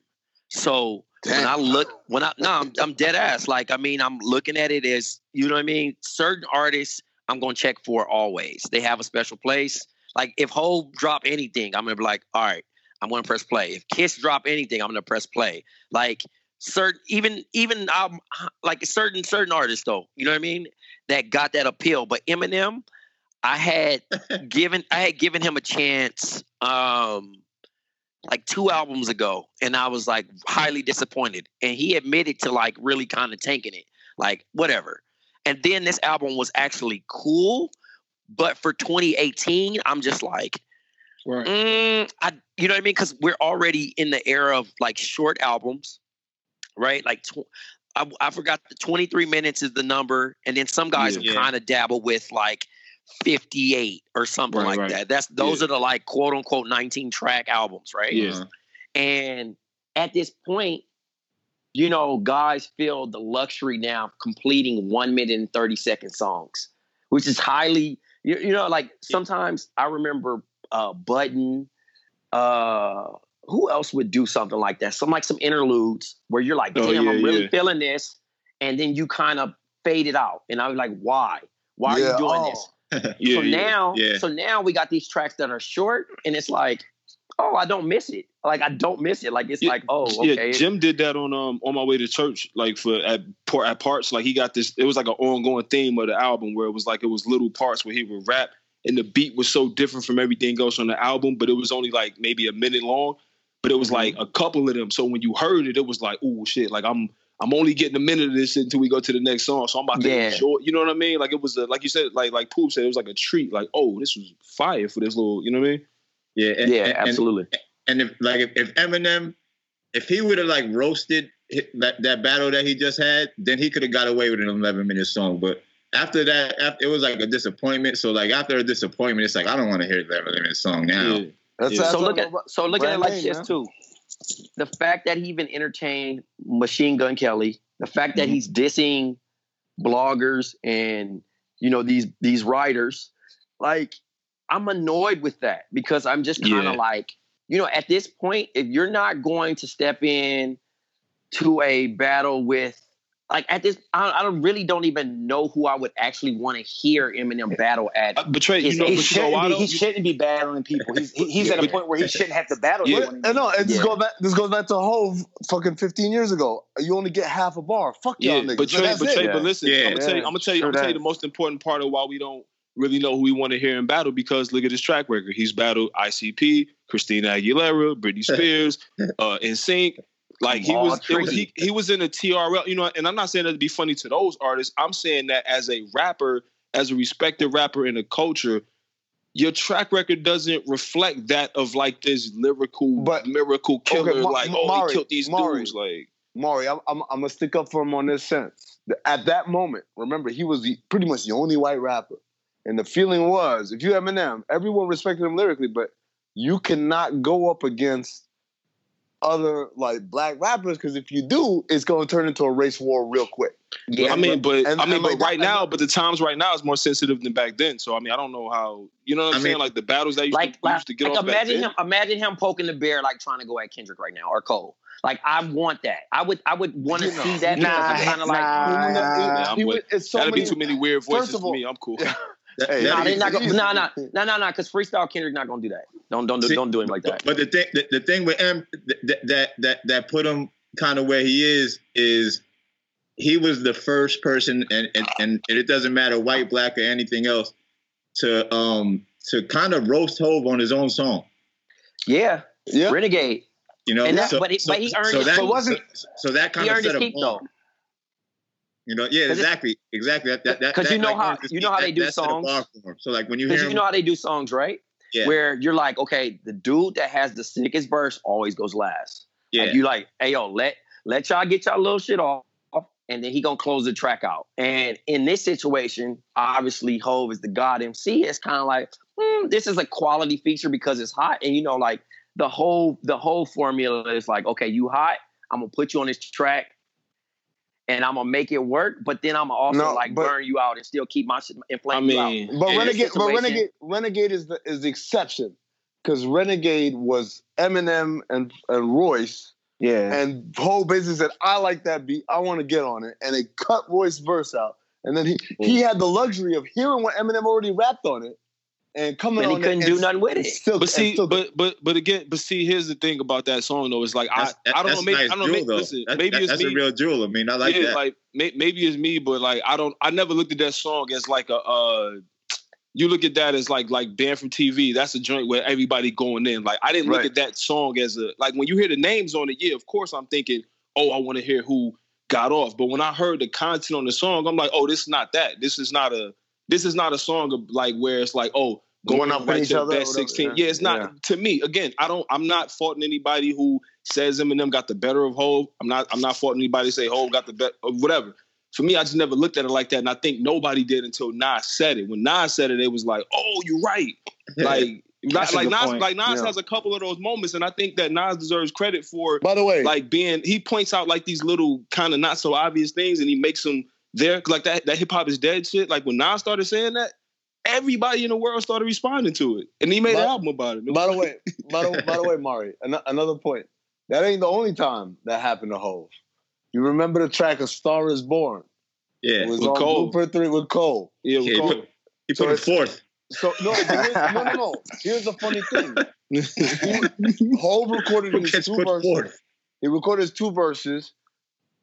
[0.49, 3.47] So when I look, when I no, I'm, I'm dead ass.
[3.47, 5.95] Like I mean, I'm looking at it as you know what I mean.
[6.01, 8.63] Certain artists, I'm gonna check for always.
[8.71, 9.85] They have a special place.
[10.15, 12.63] Like if Hove drop anything, I'm gonna be like, all right,
[13.01, 13.71] I'm gonna press play.
[13.71, 15.63] If Kiss drop anything, I'm gonna press play.
[15.91, 16.23] Like
[16.59, 18.19] certain, even even um,
[18.63, 20.67] like certain certain artists though, you know what I mean,
[21.07, 22.05] that got that appeal.
[22.05, 22.83] But Eminem,
[23.43, 24.01] I had
[24.49, 27.35] given I had given him a chance um
[28.29, 32.75] like two albums ago and I was like highly disappointed and he admitted to like
[32.79, 33.85] really kind of tanking it
[34.17, 35.03] like whatever
[35.45, 37.69] and then this album was actually cool
[38.27, 40.59] but for 2018 I'm just like
[41.27, 41.45] Right.
[41.45, 44.97] mm, I you know what I mean cuz we're already in the era of like
[44.97, 45.99] short albums
[46.77, 47.47] right like tw-
[47.95, 51.31] I, I forgot the 23 minutes is the number and then some guys Yeah.
[51.33, 52.67] have kind of dabbled with like
[53.23, 54.89] 58 or something Right, like right.
[54.91, 55.07] that.
[55.09, 55.65] That's those Yeah.
[55.65, 58.11] are the like quote unquote 19 track albums, right?
[58.11, 58.43] Yeah.
[58.95, 59.55] And
[59.95, 60.83] at this point,
[61.73, 66.69] you know, guys feel the luxury now of completing one minute and 30 second songs,
[67.09, 71.69] which is highly, you, you know, like sometimes I remember uh Button,
[72.33, 73.07] uh,
[73.47, 74.93] who else would do something like that?
[74.93, 77.49] Some like some interludes where you're like, Oh, damn, yeah, I'm really yeah.
[77.49, 78.15] feeling this.
[78.61, 79.53] And then you kind of
[79.83, 80.43] fade it out.
[80.49, 81.39] And I was like, why?
[81.75, 82.49] Why are you doing oh.
[82.49, 82.69] this?
[83.19, 83.57] Yeah, so yeah.
[83.57, 84.17] now, yeah.
[84.19, 86.85] so now we got these tracks that are short, and it's like,
[87.39, 88.25] oh, I don't miss it.
[88.43, 89.33] Like I don't miss it.
[89.33, 90.51] Like it's Yeah, like, oh, Yeah.
[90.51, 93.79] Jim did that on um on my way to church, like for at par- at
[93.79, 94.11] parts.
[94.11, 94.73] Like he got this.
[94.77, 97.25] It was like an ongoing theme of the album where it was like it was
[97.25, 98.49] little parts where he would rap,
[98.85, 101.71] and the beat was so different from everything else on the album, but it was
[101.71, 103.15] only like maybe a minute long.
[103.65, 104.91] But it was like a couple of them.
[104.91, 106.69] So when you heard it, it was like, oh shit!
[106.69, 107.09] Like I'm
[107.41, 109.67] I'm only getting a minute of this until we go to the next song.
[109.67, 110.29] So I'm about to Yeah.
[110.29, 110.57] enjoy.
[110.61, 111.17] You know what I mean?
[111.19, 113.13] Like it was a, like you said, like like Poop said, it was like a
[113.15, 113.51] treat.
[113.51, 115.43] Like oh, this was fire for this little.
[115.43, 115.85] You know what I mean?
[116.35, 117.47] Yeah, and, yeah, and- and- absolutely.
[117.87, 119.33] And if like if, if Eminem,
[119.93, 121.29] if he would have like roasted
[121.75, 124.49] that that battle that he just had, then he could have got away with an
[124.49, 125.39] 11 minute song.
[125.39, 127.97] But after that, after, it was like a disappointment.
[127.97, 130.57] So like after a disappointment, it's like I don't want to hear that 11 minute
[130.57, 131.15] song now.
[131.17, 131.25] Yeah.
[131.59, 131.91] That's, Yeah.
[131.91, 133.45] so look at so look at it like name, this man.
[133.45, 133.67] too.
[134.57, 138.19] The fact that he even entertained Machine Gun Kelly, the fact Mm-hmm.
[138.19, 139.17] that he's dissing
[139.79, 141.21] bloggers and
[141.59, 143.11] you know these these writers,
[143.59, 143.95] like
[144.49, 146.71] I'm annoyed with that because I'm just kind Yeah.
[146.71, 147.11] of like,
[147.47, 150.57] you know, at this point, if you're not going to step in
[151.31, 152.79] to a battle with
[153.29, 156.57] like at this, I, I don't really don't even know who I would actually want
[156.57, 158.17] to hear Eminem battle at.
[158.19, 160.63] Uh, but you know, age He but you know shouldn't, be, he shouldn't be battling
[160.63, 160.93] people.
[160.95, 162.97] He's he- he's at a point where he shouldn't have to battle Yeah.
[162.97, 163.83] anyone And no, it just Yeah.
[163.83, 164.11] goes back.
[164.19, 166.65] This goes back to Hove fucking 15 years ago.
[166.77, 167.95] You only get half a bar.
[168.03, 168.57] Fuck y'all Yeah, niggas.
[168.57, 169.25] but So Trey, that's but it.
[169.25, 169.33] Yeah.
[169.33, 169.77] but listen, Yeah.
[169.77, 171.23] I'm gonna tell you, I'm gonna tell you, Sure I'm gonna tell you the most
[171.23, 174.11] important part of why we don't really know who we want to hear in battle
[174.11, 175.33] because look at his track record.
[175.35, 178.77] He's battled ICP, Christina Aguilera, Britney Spears,
[179.17, 179.95] uh, NSYNC.
[180.41, 182.91] Like he was, was he, he was in a TRL, you know.
[182.95, 184.73] And I'm not saying that to be funny to those artists.
[184.77, 186.43] I'm saying that as a rapper,
[186.73, 188.61] as a respected rapper in the culture,
[189.33, 194.21] your track record doesn't reflect that of like this lyrical But- miracle killer.
[194.21, 195.59] Ma- like oh, Mari, he killed these Mari.
[195.59, 195.73] dudes.
[195.73, 198.77] Like Maury, I'm, I'm, I'm gonna stick up for him on this sense.
[199.05, 202.15] At that moment, remember, he was the, pretty much the only white rapper,
[202.65, 205.91] and the feeling was, if you Eminem, everyone respected him lyrically, but
[206.35, 208.24] you cannot go up against
[209.21, 212.79] other like black rappers because if you do, it's going to turn into a race
[212.79, 213.53] war real quick.
[213.87, 216.21] Yeah, I mean, but and- I mean, and but like right now, but the times
[216.21, 217.79] right now is more sensitive than back then.
[217.79, 219.53] So I mean, I don't know how you know what I'm I saying.
[219.53, 221.35] mean- like the battles that used, like, to, like, used to get like off back
[221.35, 221.69] imagine then.
[221.71, 224.41] him imagine him poking the bear like trying to go at Kendrick right now or
[224.41, 224.75] Cole.
[225.03, 225.99] Like I want that.
[226.11, 228.27] I would I would want to You know, see that because I'm nah, kind of
[228.27, 228.65] like nah.
[228.65, 230.55] He wouldn't have- Nah, it- I'm he with- would- it's so That'd many, be too
[230.55, 231.63] many weird voices First of for me.
[231.65, 231.97] I'm cool.
[232.57, 233.55] That- Hey, that'd nah, be- they not gonna, easy.
[233.57, 235.85] nah, nah, nah, nah, nah, because freestyle Kendrick not gonna do that.
[236.09, 237.23] Don't don't do, See, don't do him like that.
[237.25, 238.65] But the thing, the, the thing with M
[239.03, 242.41] that that that that put him kind of where he is is
[243.17, 247.25] he was the first person, and and and it doesn't matter white, black, or anything
[247.25, 247.53] else,
[248.17, 251.25] to um to kind of roast Hove on his own song.
[252.07, 252.91] Yeah, Yeah.
[252.91, 253.43] Renegade.
[253.87, 255.81] You know, And that- but he- but he earned his that, keep.
[255.93, 257.39] so, so that kind of earned set his a keep bar.
[257.41, 257.47] though.
[258.85, 260.31] You know, yeah, 'Cause it- exactly, exactly.
[260.31, 262.25] That, that, that, 'cause you know like, how- you know how they do that set
[262.25, 262.67] a songs?
[262.99, 264.79] So like when you Because hear you know how they do songs, right?
[265.13, 269.27] yeah, Where you're like, okay, the dude that has the sickest verse always goes last.
[269.51, 272.43] yeah, Like you like, hey yo, let let y'all get y'all little shit off,
[273.09, 274.47] and then he gonna close the track out.
[274.57, 278.23] And in this situation, obviously Hove is the god MC.
[278.23, 281.61] It's kind of like, hmm, this is a quality feature because it's hot, and you
[281.63, 282.01] know, like
[282.35, 285.17] the whole the whole formula is like, okay, you hot,
[285.51, 286.67] I'm gonna put you on this track.
[287.87, 290.43] And I'm gonna make it work, but then I'm gonna also No, like but- burn
[290.43, 292.29] you out and still keep my shit and flame I you out.
[292.31, 293.27] mean, But Renegade, but.
[293.27, 295.55] Renegade, Renegade is the is the exception
[296.03, 300.13] because Renegade was Eminem and and Royce, Yeah.
[300.15, 303.35] and whole business said, "I like that beat, I want to get on it," and
[303.35, 307.13] they cut Royce verse out, and then he he had the luxury of hearing what
[307.15, 308.39] Eminem already rapped on it,
[308.95, 310.45] and coming And he couldn't it do nothing with it.
[310.45, 313.63] Still, But see, still- but but but again, but see, here's the thing about that
[313.63, 314.03] song though.
[314.03, 315.01] It's like I I don't that's know.
[315.01, 315.53] Maybe nice I don't know.
[315.53, 316.71] Maybe, listen, That- maybe that- it's that's me.
[316.71, 317.23] a real jewel.
[317.23, 317.95] I mean, I like yeah, that.
[317.95, 319.95] like may, maybe it's me, but like I don't.
[320.01, 321.57] I never looked at that song as like a.
[321.59, 322.11] uh
[322.97, 324.93] You look at that as like like banned from TV.
[324.93, 326.63] That's a joint where everybody going in.
[326.63, 327.25] Like I didn't look Right.
[327.25, 329.57] at that song as a like when you hear the names on it.
[329.59, 330.61] Yeah, of course I'm thinking,
[330.95, 331.93] oh, I want to hear who
[332.29, 332.77] got off.
[332.77, 335.33] But when I heard the content on the song, I'm like, oh, this is not
[335.33, 335.59] that.
[335.59, 336.33] This is not a.
[336.69, 339.61] This is not a song of like where it's like, oh, Going up right on
[339.63, 340.53] each the other best 16.
[340.55, 340.65] yeah.
[340.67, 341.07] It's not Yeah.
[341.23, 341.61] to me.
[341.61, 342.25] Again, I don't.
[342.29, 345.67] I'm not faulting anybody who says Eminem got the better of Hove.
[345.81, 346.07] I'm not.
[346.11, 347.73] I'm not faulting anybody say Hove got the better.
[347.83, 348.35] Of whatever.
[348.73, 351.03] for me, I just never looked at it like that, and I think nobody did
[351.05, 352.09] until Nas said it.
[352.09, 354.13] When Nas said it, it was like, "Oh, you're right."
[354.57, 356.01] Like, That's like Nas, point.
[356.01, 356.45] like Nas Yeah.
[356.45, 359.39] has a couple of those moments, and I think that Nas deserves credit for.
[359.39, 362.53] By the way, like being, he points out like these little kind of not so
[362.53, 364.41] obvious things, and he makes them there.
[364.47, 365.89] Like that, that hip hop is dead shit.
[365.89, 367.13] Like when Nas started saying that,
[367.65, 370.77] everybody in the world started responding to it, and he made By- an album about
[370.77, 370.93] it.
[370.93, 371.35] By the way,
[371.71, 373.65] by the, by the way, Mari, an- another point.
[374.09, 376.09] That ain't the only time that happened to Hove.
[376.73, 378.63] You remember the track "A Star Is Born"?
[379.23, 380.03] Yeah, it was with on Cole.
[380.03, 381.11] Blueprint Three with Cole.
[381.23, 381.89] yeah, Yeah, he put,
[382.27, 383.01] he put him it's- fourth.
[383.31, 384.75] So no, here's, no, no, no.
[385.01, 385.95] Here's the funny thing.
[387.59, 389.01] Hove recorded Who his two verses.
[389.03, 389.39] fourth?
[389.81, 391.11] He recorded his two verses.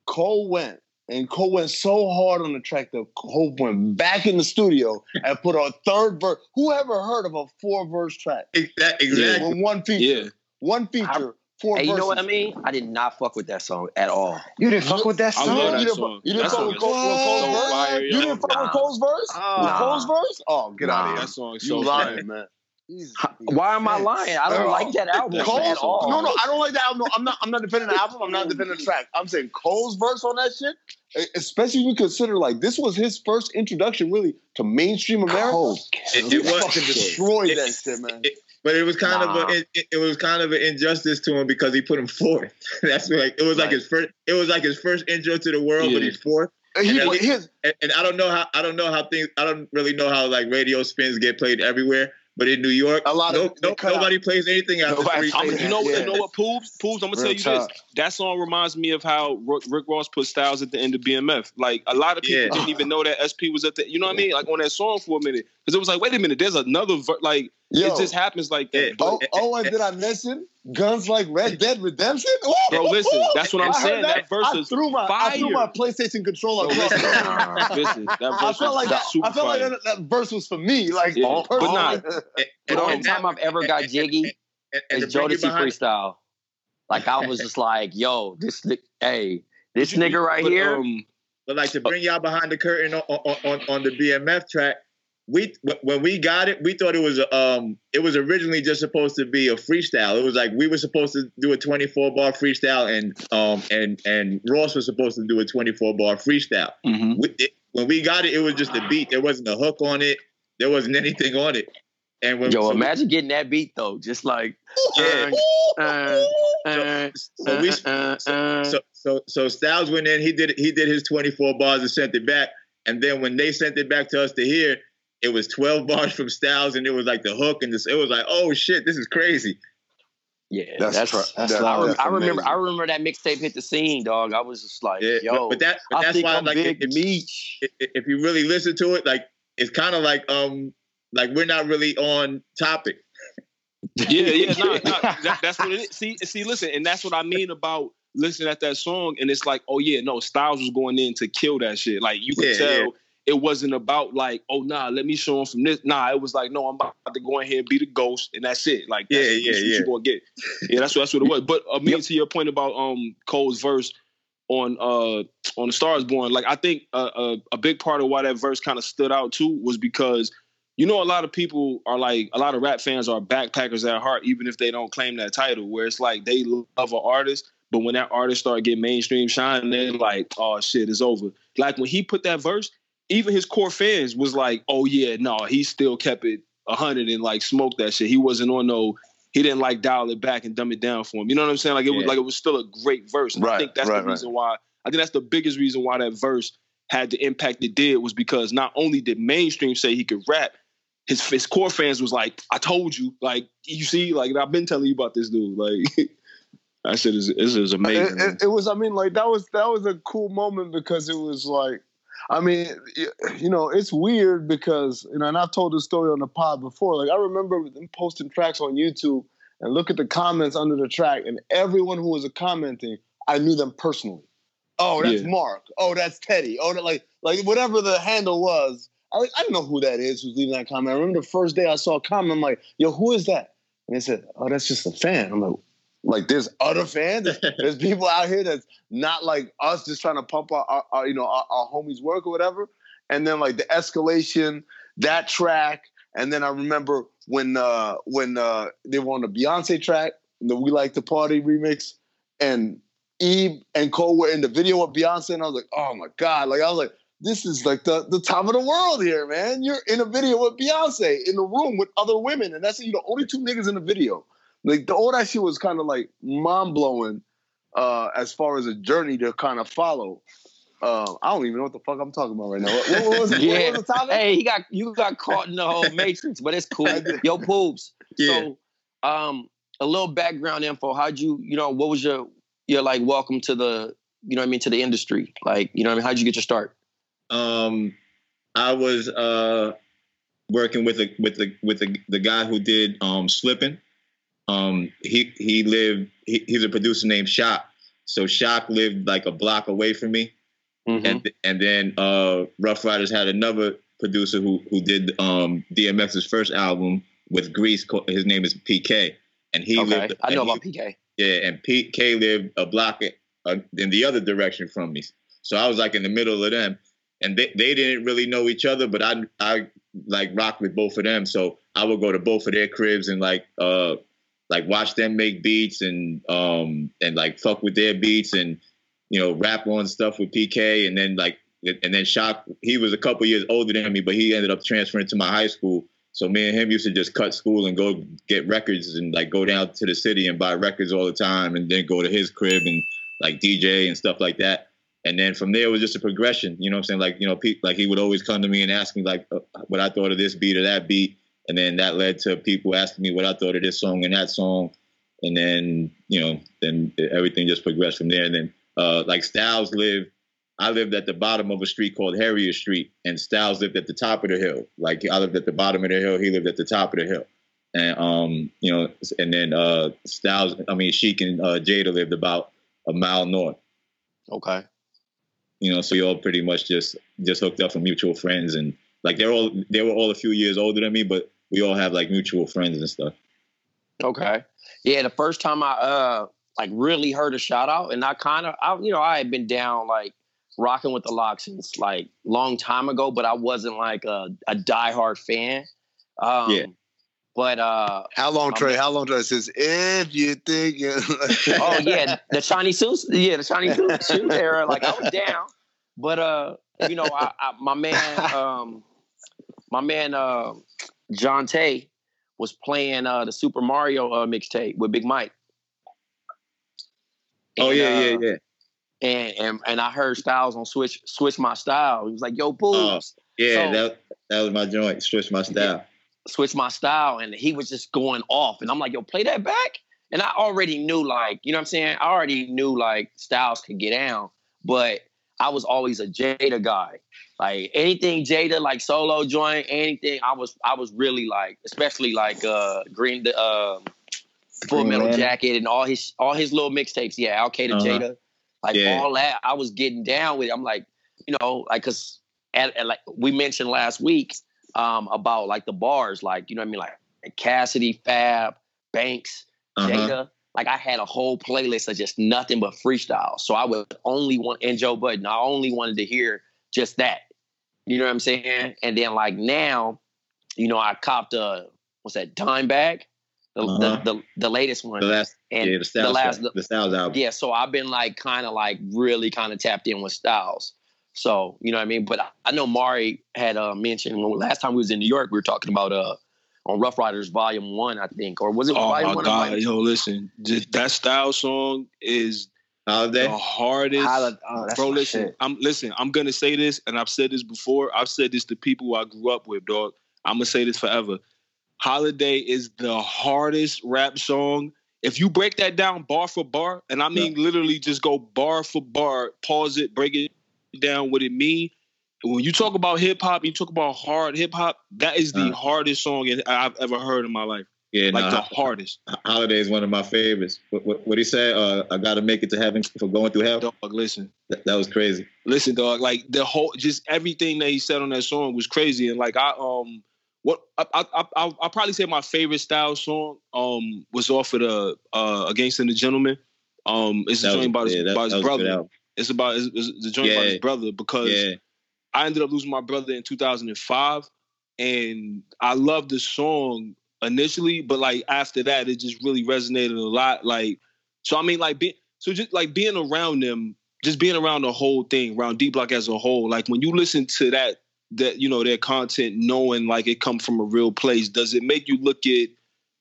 [0.06, 0.78] Cole went,
[1.12, 5.02] and Cole went so hard on the track that Cole went back in the studio
[5.24, 6.38] and put a third verse.
[6.54, 9.48] Who ever heard of a four verse track Ex- that- Exactly.
[9.48, 10.22] with one feature?
[10.24, 10.28] Yeah.
[10.60, 11.88] One feature, four Hey, verses.
[11.88, 12.54] you know what I mean?
[12.64, 14.40] I did not fuck with that song at all.
[14.58, 15.56] You didn't fuck with that I song.
[15.58, 16.20] love You didn't, song.
[16.24, 17.70] you didn't That fuck song with is Cole, so with Cole's verse?
[17.72, 18.62] fire, You didn't fuck Nah.
[18.62, 19.28] with Cole's verse?
[19.60, 20.42] With Cole's verse?
[20.48, 21.16] Oh, get out of here.
[21.20, 22.46] That song is You so lying, man.
[22.88, 23.14] Jesus.
[23.40, 24.36] Why am I lying?
[24.36, 26.10] I don't like that album Cole's, at all.
[26.10, 26.98] No, no, I don't like that album.
[26.98, 27.38] No, I'm not.
[27.40, 28.18] I'm not defending the album.
[28.22, 29.06] I'm not defending the track.
[29.14, 33.18] I'm saying Cole's verse on that shit, especially if you consider like this was his
[33.24, 35.50] first introduction really to mainstream America.
[35.50, 35.78] Cole.
[36.14, 38.20] It, he it was, fucking destroyed it- that shit, man.
[38.24, 39.42] it- but it was kind Nah.
[39.42, 42.06] of a, it, it was kind of an injustice to him because he put him
[42.06, 42.52] fourth.
[42.82, 43.72] That's like it was like Right.
[43.74, 44.08] his first.
[44.28, 46.50] It was like his first intro to the world, but he's fourth.
[46.76, 49.04] And he, and then- his, And, and I don't know how I don't know how
[49.08, 52.12] things I don't really know how like radio spins get played everywhere.
[52.36, 55.02] But in New York, A lot of- they no, cut out- nobody plays anything after
[55.02, 55.48] Nobody three.
[55.48, 55.98] plays you know, Yeah.
[55.98, 56.78] you know what, Poobs?
[56.78, 57.68] Poobs, I'm gonna Real tell you talk.
[57.68, 57.82] this.
[57.96, 61.02] That song reminds me of how Rick, Rick Ross put Styles at the end of
[61.02, 61.52] BMF.
[61.58, 62.48] Like a lot of people Yeah.
[62.48, 63.86] didn't even know that SP was at the.
[63.90, 64.30] You know what I mean?
[64.30, 66.54] Like on that song for a minute, because it was like, wait a minute, there's
[66.54, 66.96] another.
[66.96, 67.18] Ver-.
[67.20, 67.86] Like Yo.
[67.88, 68.88] it just happens like that.
[68.88, 68.92] Yeah.
[68.98, 72.30] But oh, oh, and did I mention guns like Red Dead Redemption?
[72.70, 74.02] Bro, listen, that's what I'm saying.
[74.02, 77.00] That verse I threw my, I threw my PlayStation controller Bro, listen,
[77.76, 80.32] listen, that verse I felt like is that, super I felt like that, that verse
[80.32, 80.90] was for me.
[80.92, 81.74] Like, Yeah, but personally.
[81.74, 82.02] nah, And,
[82.68, 84.34] The only time that- I've ever got jiggy
[84.72, 86.14] and- and is to bring Jodeci behind- freestyle.
[86.90, 89.44] Like I was just like, yo, this ni- hey,
[89.74, 90.74] this nigga right but, here.
[90.76, 91.06] um,
[91.46, 94.76] But like to bring y'all behind the curtain on on, on, on the BMF track,
[95.28, 99.16] we when we got it, we thought it was um it was originally just supposed
[99.16, 100.18] to be a freestyle.
[100.18, 104.00] It was like we were supposed to do a 24 bar freestyle, and um and
[104.04, 106.72] and Ross was supposed to do a 24 bar freestyle.
[106.86, 107.16] mhm.
[107.18, 109.10] We, it, when we got it, it was just a beat.
[109.10, 110.18] There wasn't a hook on it.
[110.58, 111.66] There wasn't anything on it.
[112.20, 114.56] And when Yo, so- imagine getting that beat though, just like
[114.98, 115.30] Yeah.
[115.78, 116.24] uh,
[116.66, 120.20] uh, so we uh, uh, so so so Styles went in.
[120.20, 122.50] He did he did his 24 bars and sent it back.
[122.86, 124.76] And then when they sent it back to us to hear,
[125.22, 127.94] it was 12 bars from Styles, and it was like the hook, and this, it
[127.94, 129.58] was like, oh shit, this is crazy.
[130.50, 132.32] yeah, That's that's, tr- that's that- I, that's I remember.
[132.42, 132.46] amazing.
[132.48, 134.32] I remember that mixtape hit the scene, dog.
[134.34, 136.44] I was just like, Yeah, yo, but, but that but I that's think why I'm
[136.44, 137.58] like big if, Meech.
[137.62, 139.24] if, if you really listen to it, like
[139.56, 140.72] it's kind of like um
[141.12, 142.96] like we're not really on topic.
[143.96, 145.88] Yeah, yeah, no, no, that, that's what it is.
[145.90, 149.44] See, see, listen, and that's what I mean about listening at that song, and it's
[149.44, 152.00] like, oh yeah, no, Styles was going in to kill that shit.
[152.00, 152.86] Like you could Yeah, tell yeah.
[153.26, 155.80] It wasn't about like, oh nah, let me show him from this.
[155.84, 158.30] Nah, it was like, no, I'm about to go in here and be the ghost,
[158.34, 158.88] and that's it.
[158.88, 159.78] Like, that's, Yeah, yeah, that's what yeah.
[159.78, 160.22] you gonna get.
[160.70, 161.40] Yeah, that's what that's what it was.
[161.42, 163.92] But uh, me to your point about um Cole's verse
[164.48, 165.22] on uh
[165.60, 168.38] on the Stars Born, like I think uh, uh, a big part of why that
[168.38, 170.32] verse kind of stood out too was because
[170.78, 173.88] you know, a lot of people are like, a lot of rap fans are backpackers
[173.88, 175.68] at heart, even if they don't claim that title.
[175.68, 179.70] Where it's like they love an artist, but when that artist start getting mainstream shine,
[179.70, 181.28] they're like, oh shit, it's over.
[181.58, 182.70] Like when he put that verse,
[183.08, 187.22] even his core fans was like, oh yeah, no, he still kept it hundred and
[187.22, 188.08] like smoked that shit.
[188.08, 188.96] He wasn't on no.
[189.32, 191.28] He didn't like dial it back and dumb it down for him.
[191.28, 191.74] You know what I'm saying?
[191.74, 193.34] Like it was like it was still a great verse.
[193.34, 194.10] And I think that's right, the right.
[194.12, 194.56] reason why.
[194.84, 196.56] I think that's the biggest reason why that verse
[196.90, 200.52] had the impact it did was because not only did mainstream say he could rap,
[201.06, 204.66] his his core fans was like, "I told you, like you see, like I've been
[204.66, 205.86] telling you about this dude." Like
[206.84, 208.20] I said, is this is amazing.
[208.20, 208.68] It, it, it was.
[208.68, 211.82] I mean, like that was that was a cool moment because it was like,
[212.30, 212.68] I mean,
[213.38, 216.60] you know, it's weird because you know, and I've told this story on the pod
[216.60, 216.96] before.
[216.96, 219.24] Like I remember them posting tracks on YouTube
[219.60, 222.96] and look at the comments under the track, and everyone who was commenting,
[223.28, 224.22] I knew them personally.
[224.78, 225.28] Oh, that's Yeah.
[225.28, 225.64] Mark.
[225.78, 226.58] Oh, that's Teddy.
[226.60, 228.88] Oh, that, like like whatever the handle was.
[229.12, 230.88] I, like, I didn't know who that is who's leaving that comment.
[230.88, 233.54] I remember the first day I saw a comment, I'm like, yo, who is that?
[233.86, 235.30] And they said, oh, that's just a fan.
[235.30, 235.54] I'm like,
[236.04, 237.28] like there's other fans.
[237.58, 241.06] There's, people out here that's not like us, just trying to pump our, our, our,
[241.06, 242.68] you know our, our homies' work or whatever.
[243.08, 244.64] And then like the escalation,
[244.98, 245.84] that track,
[246.16, 250.56] and then I remember when uh when uh they were on the Beyonce track, the
[250.56, 251.92] We Like to Party remix,
[252.40, 252.80] and
[253.20, 256.08] Eve and Cole were in the video with Beyonce, and I was like, oh my
[256.16, 256.48] god!
[256.48, 259.62] Like I was like, this is like the the top of the world here, man.
[259.62, 262.92] You're in a video with Beyonce in the room with other women, and that's you
[262.92, 264.24] know only two niggas in the video.
[264.64, 267.22] Like the all that shit was kind of like mind blowing,
[267.76, 270.22] uh, as far as a journey to kind of follow.
[270.80, 272.74] Uh, I don't even know what the fuck I'm talking about right now.
[272.74, 273.40] What, what was, it?
[273.40, 273.70] yeah.
[273.70, 274.14] what was the topic?
[274.14, 276.88] Hey, he got you got caught in the whole matrix, but it's cool.
[277.24, 277.92] Yo, poops.
[278.18, 278.40] Yeah.
[279.02, 279.48] So, um,
[279.80, 280.92] a little background info.
[280.92, 282.28] How'd you, you know, what was your
[282.66, 283.94] your like welcome to the,
[284.26, 285.34] you know, what I mean, to the industry?
[285.44, 286.76] Like, you know, what I mean, how'd you get your start?
[287.30, 287.94] Um,
[288.54, 289.72] I was uh
[290.48, 293.78] working with a with the with the the guy who did um slipping.
[294.48, 296.10] Um, he he lived.
[296.26, 297.64] He, he's a producer named Shock.
[298.04, 300.32] So Shock lived like a block away from me,
[300.88, 301.06] Mm-hmm.
[301.06, 306.52] and and then uh Ruff Ryders had another producer who who did um DMX's first
[306.52, 307.86] album with Grease.
[308.08, 309.14] His name is PK,
[309.54, 310.14] and he okay, lived.
[310.22, 310.96] I know about he- PK.
[311.18, 313.00] yeah, and PK lived a block
[313.46, 315.02] uh, in the other direction from me.
[315.42, 316.76] So I was like in the middle of them,
[317.20, 319.68] and they, they didn't really know each other, but I I
[320.08, 321.26] like rocked with both of them.
[321.26, 323.96] So I would go to both of their cribs and like uh
[324.50, 328.58] like watch them make beats and um and like fuck with their beats and
[329.10, 332.92] you know rap on stuff with PK and then like and then Shock he was
[332.92, 335.84] a couple years older than me, but he ended up transferring to my high school.
[336.12, 339.30] So me and him used to just cut school and go get records and like
[339.30, 342.08] go down to the city and buy records all the time and then go to
[342.08, 342.82] his crib and
[343.20, 344.68] like DJ and stuff like that.
[345.04, 346.56] And then from there it was just a progression.
[346.58, 347.00] You know what I'm saying?
[347.00, 349.38] Like, you know, like he would always come to me and ask me like uh,
[349.68, 351.16] what I thought of this beat or that beat.
[351.48, 354.14] And then that led to people asking me what I thought of this song and
[354.14, 354.70] that song.
[355.22, 358.24] And then, you know, then everything just progressed from there.
[358.24, 360.10] And then uh like Styles lived
[360.58, 363.86] I lived at the bottom of a street called Harrier Street, and Styles lived at
[363.86, 364.64] the top of the hill.
[364.78, 367.00] Like I lived at the bottom of the hill, he lived at the top of
[367.00, 367.24] the hill.
[367.74, 368.88] And um, you know,
[369.18, 372.52] and then uh Styles, I mean Sheek and uh, Jada lived about
[372.88, 373.56] a mile north.
[374.30, 374.64] Okay.
[375.60, 378.76] You know, so we all pretty much just just hooked up from mutual friends, and
[379.04, 381.74] like they're all they were all a few years older than me, but we all
[381.74, 383.14] have like mutual friends and stuff.
[384.02, 384.42] Okay.
[384.84, 386.26] Yeah, the first time I uh
[386.58, 389.30] like really heard a shout out, and I kind of I you know I had
[389.30, 390.14] been down like
[390.58, 394.56] rocking with the lock since like long time ago, but I wasn't like a, a
[394.56, 395.64] diehard fan.
[396.20, 396.66] Um, Yeah.
[397.34, 398.70] But uh, How long, my Trey?
[398.72, 399.16] man- How long, Trey?
[399.16, 400.78] It says if you think.
[400.78, 400.92] You...
[401.58, 404.66] oh yeah, the Shiny suits, yeah, the Shiny Suits shoot era.
[404.66, 405.46] Like I was down,
[405.96, 406.56] but uh,
[406.90, 408.82] you know, I, I, my man, um,
[409.70, 410.52] my man, uh,
[411.12, 411.88] John Tay
[412.38, 415.32] was playing uh the Super Mario uh, mixtape with Big Mike.
[417.60, 418.36] Oh yeah, uh, yeah, yeah.
[419.02, 422.06] And, and and I heard Styles on Switch Switch My Style.
[422.06, 424.00] He was like, "Yo, boobs, Yeah, So- that
[424.30, 425.02] that was my joint.
[425.02, 425.84] Switch my style.
[426.28, 428.62] switch my style," and he was just going off.
[428.62, 429.78] And I'm like, "Yo, play that back."
[430.12, 431.96] And I already knew, like, you know what I'm saying?
[431.98, 434.28] I already knew like Styles could get down,
[434.64, 435.00] but
[435.42, 437.00] I was always a Jada guy.
[437.40, 440.20] Like anything Jada, like solo joint, anything.
[440.22, 443.80] I was I was really like, especially like uh Green the uh,
[444.68, 445.10] Full Metal.
[445.12, 447.14] Jacket and all his all his little mixtapes.
[447.18, 447.84] Yeah, Al Qaeda Uh-huh.
[447.86, 448.16] Jada,
[448.62, 449.00] like Yeah.
[449.00, 449.40] all that.
[449.42, 450.48] I was getting down with.
[450.48, 450.52] It.
[450.52, 450.86] I'm like,
[451.26, 452.20] you know, like because
[452.54, 454.36] at, at, like we mentioned last week
[454.76, 458.54] um about like the bars, like you know what I mean, like, like Cassidy, Fab,
[458.92, 459.88] Banks, Uh-huh.
[459.88, 460.30] Jada.
[460.54, 463.40] Like I had a whole playlist of just nothing but freestyle.
[463.40, 465.24] So I would only want and Joe Budden.
[465.26, 466.42] I only wanted to hear
[466.72, 467.20] just that.
[467.86, 468.74] You know what I'm saying?
[468.82, 470.00] And then like now,
[470.56, 471.66] you know, I copped a
[472.02, 473.06] what's that dime bag,
[473.56, 474.00] the Uh-huh.
[474.04, 475.00] the, the the latest one.
[475.00, 477.18] The last, and yeah, the Styles, the last the, Styles album.
[477.18, 480.74] yeah, so I've been like kind of like really kind of tapped in with Styles.
[481.14, 482.04] So you know what I mean.
[482.04, 485.08] But I, I know Mari had uh, mentioned when last time we was in New
[485.08, 486.16] York, we were talking about uh
[486.66, 489.24] on Ruff Ryders Volume One, I think, or was it Oh Volume my One?
[489.24, 490.30] or god, Volume- yo, listen,
[490.72, 492.48] that style song is
[492.86, 493.26] Holiday.
[493.26, 494.06] the hardest.
[494.06, 495.36] Holla- oh, Bro, listen, shit.
[495.40, 495.92] I'm listen.
[495.96, 497.94] I'm gonna say this, and I've said this before.
[497.96, 499.92] I've said this to people I grew up with, dog.
[500.24, 501.18] I'm gonna say this forever.
[501.80, 504.72] Holiday is the hardest rap song.
[505.02, 508.62] If you break that down bar for bar, and I mean literally just go bar
[508.62, 510.30] for bar, pause it, break it
[510.78, 511.70] down what it mean.
[512.24, 514.78] When you talk about hip hop, you talk about hard hip hop.
[514.98, 515.52] That is the Uh.
[515.52, 517.66] hardest song I've ever heard in my life.
[517.92, 519.00] Yeah, Like no, the hardest.
[519.26, 520.58] Holiday is one of my favorites.
[520.70, 521.52] What what what he say?
[521.52, 523.60] Uh, I got to make it to heaven for going through hell.
[523.60, 524.32] Dog, listen.
[524.48, 525.26] That, that was crazy.
[525.44, 529.08] Listen, dog, like the whole, just everything that he said on that song was crazy.
[529.08, 530.02] And like I, um,
[530.42, 534.54] what I, I, I I'll, I'll probably say my favorite style song, um, was off
[534.54, 536.38] of the uh, Against the Gentleman.
[536.86, 538.56] Um, it's a That was- joint about his, yeah, that- about his that was a
[538.56, 538.88] good brother.
[539.18, 541.54] It's about it's, it's the joint about his brother because Yeah,
[542.14, 544.28] I ended up losing my brother in 2005,
[544.78, 550.00] and I loved the song initially, but like after that, it just really resonated a
[550.00, 550.44] lot.
[550.44, 550.78] Like,
[551.22, 551.82] so I mean, like,
[552.18, 555.92] so just like being around them, just being around the whole thing, around D Block
[555.92, 557.78] as a whole, like when you listen to that
[558.12, 561.62] that you know their content, knowing like it come from a real place, does it
[561.62, 562.48] make you look at,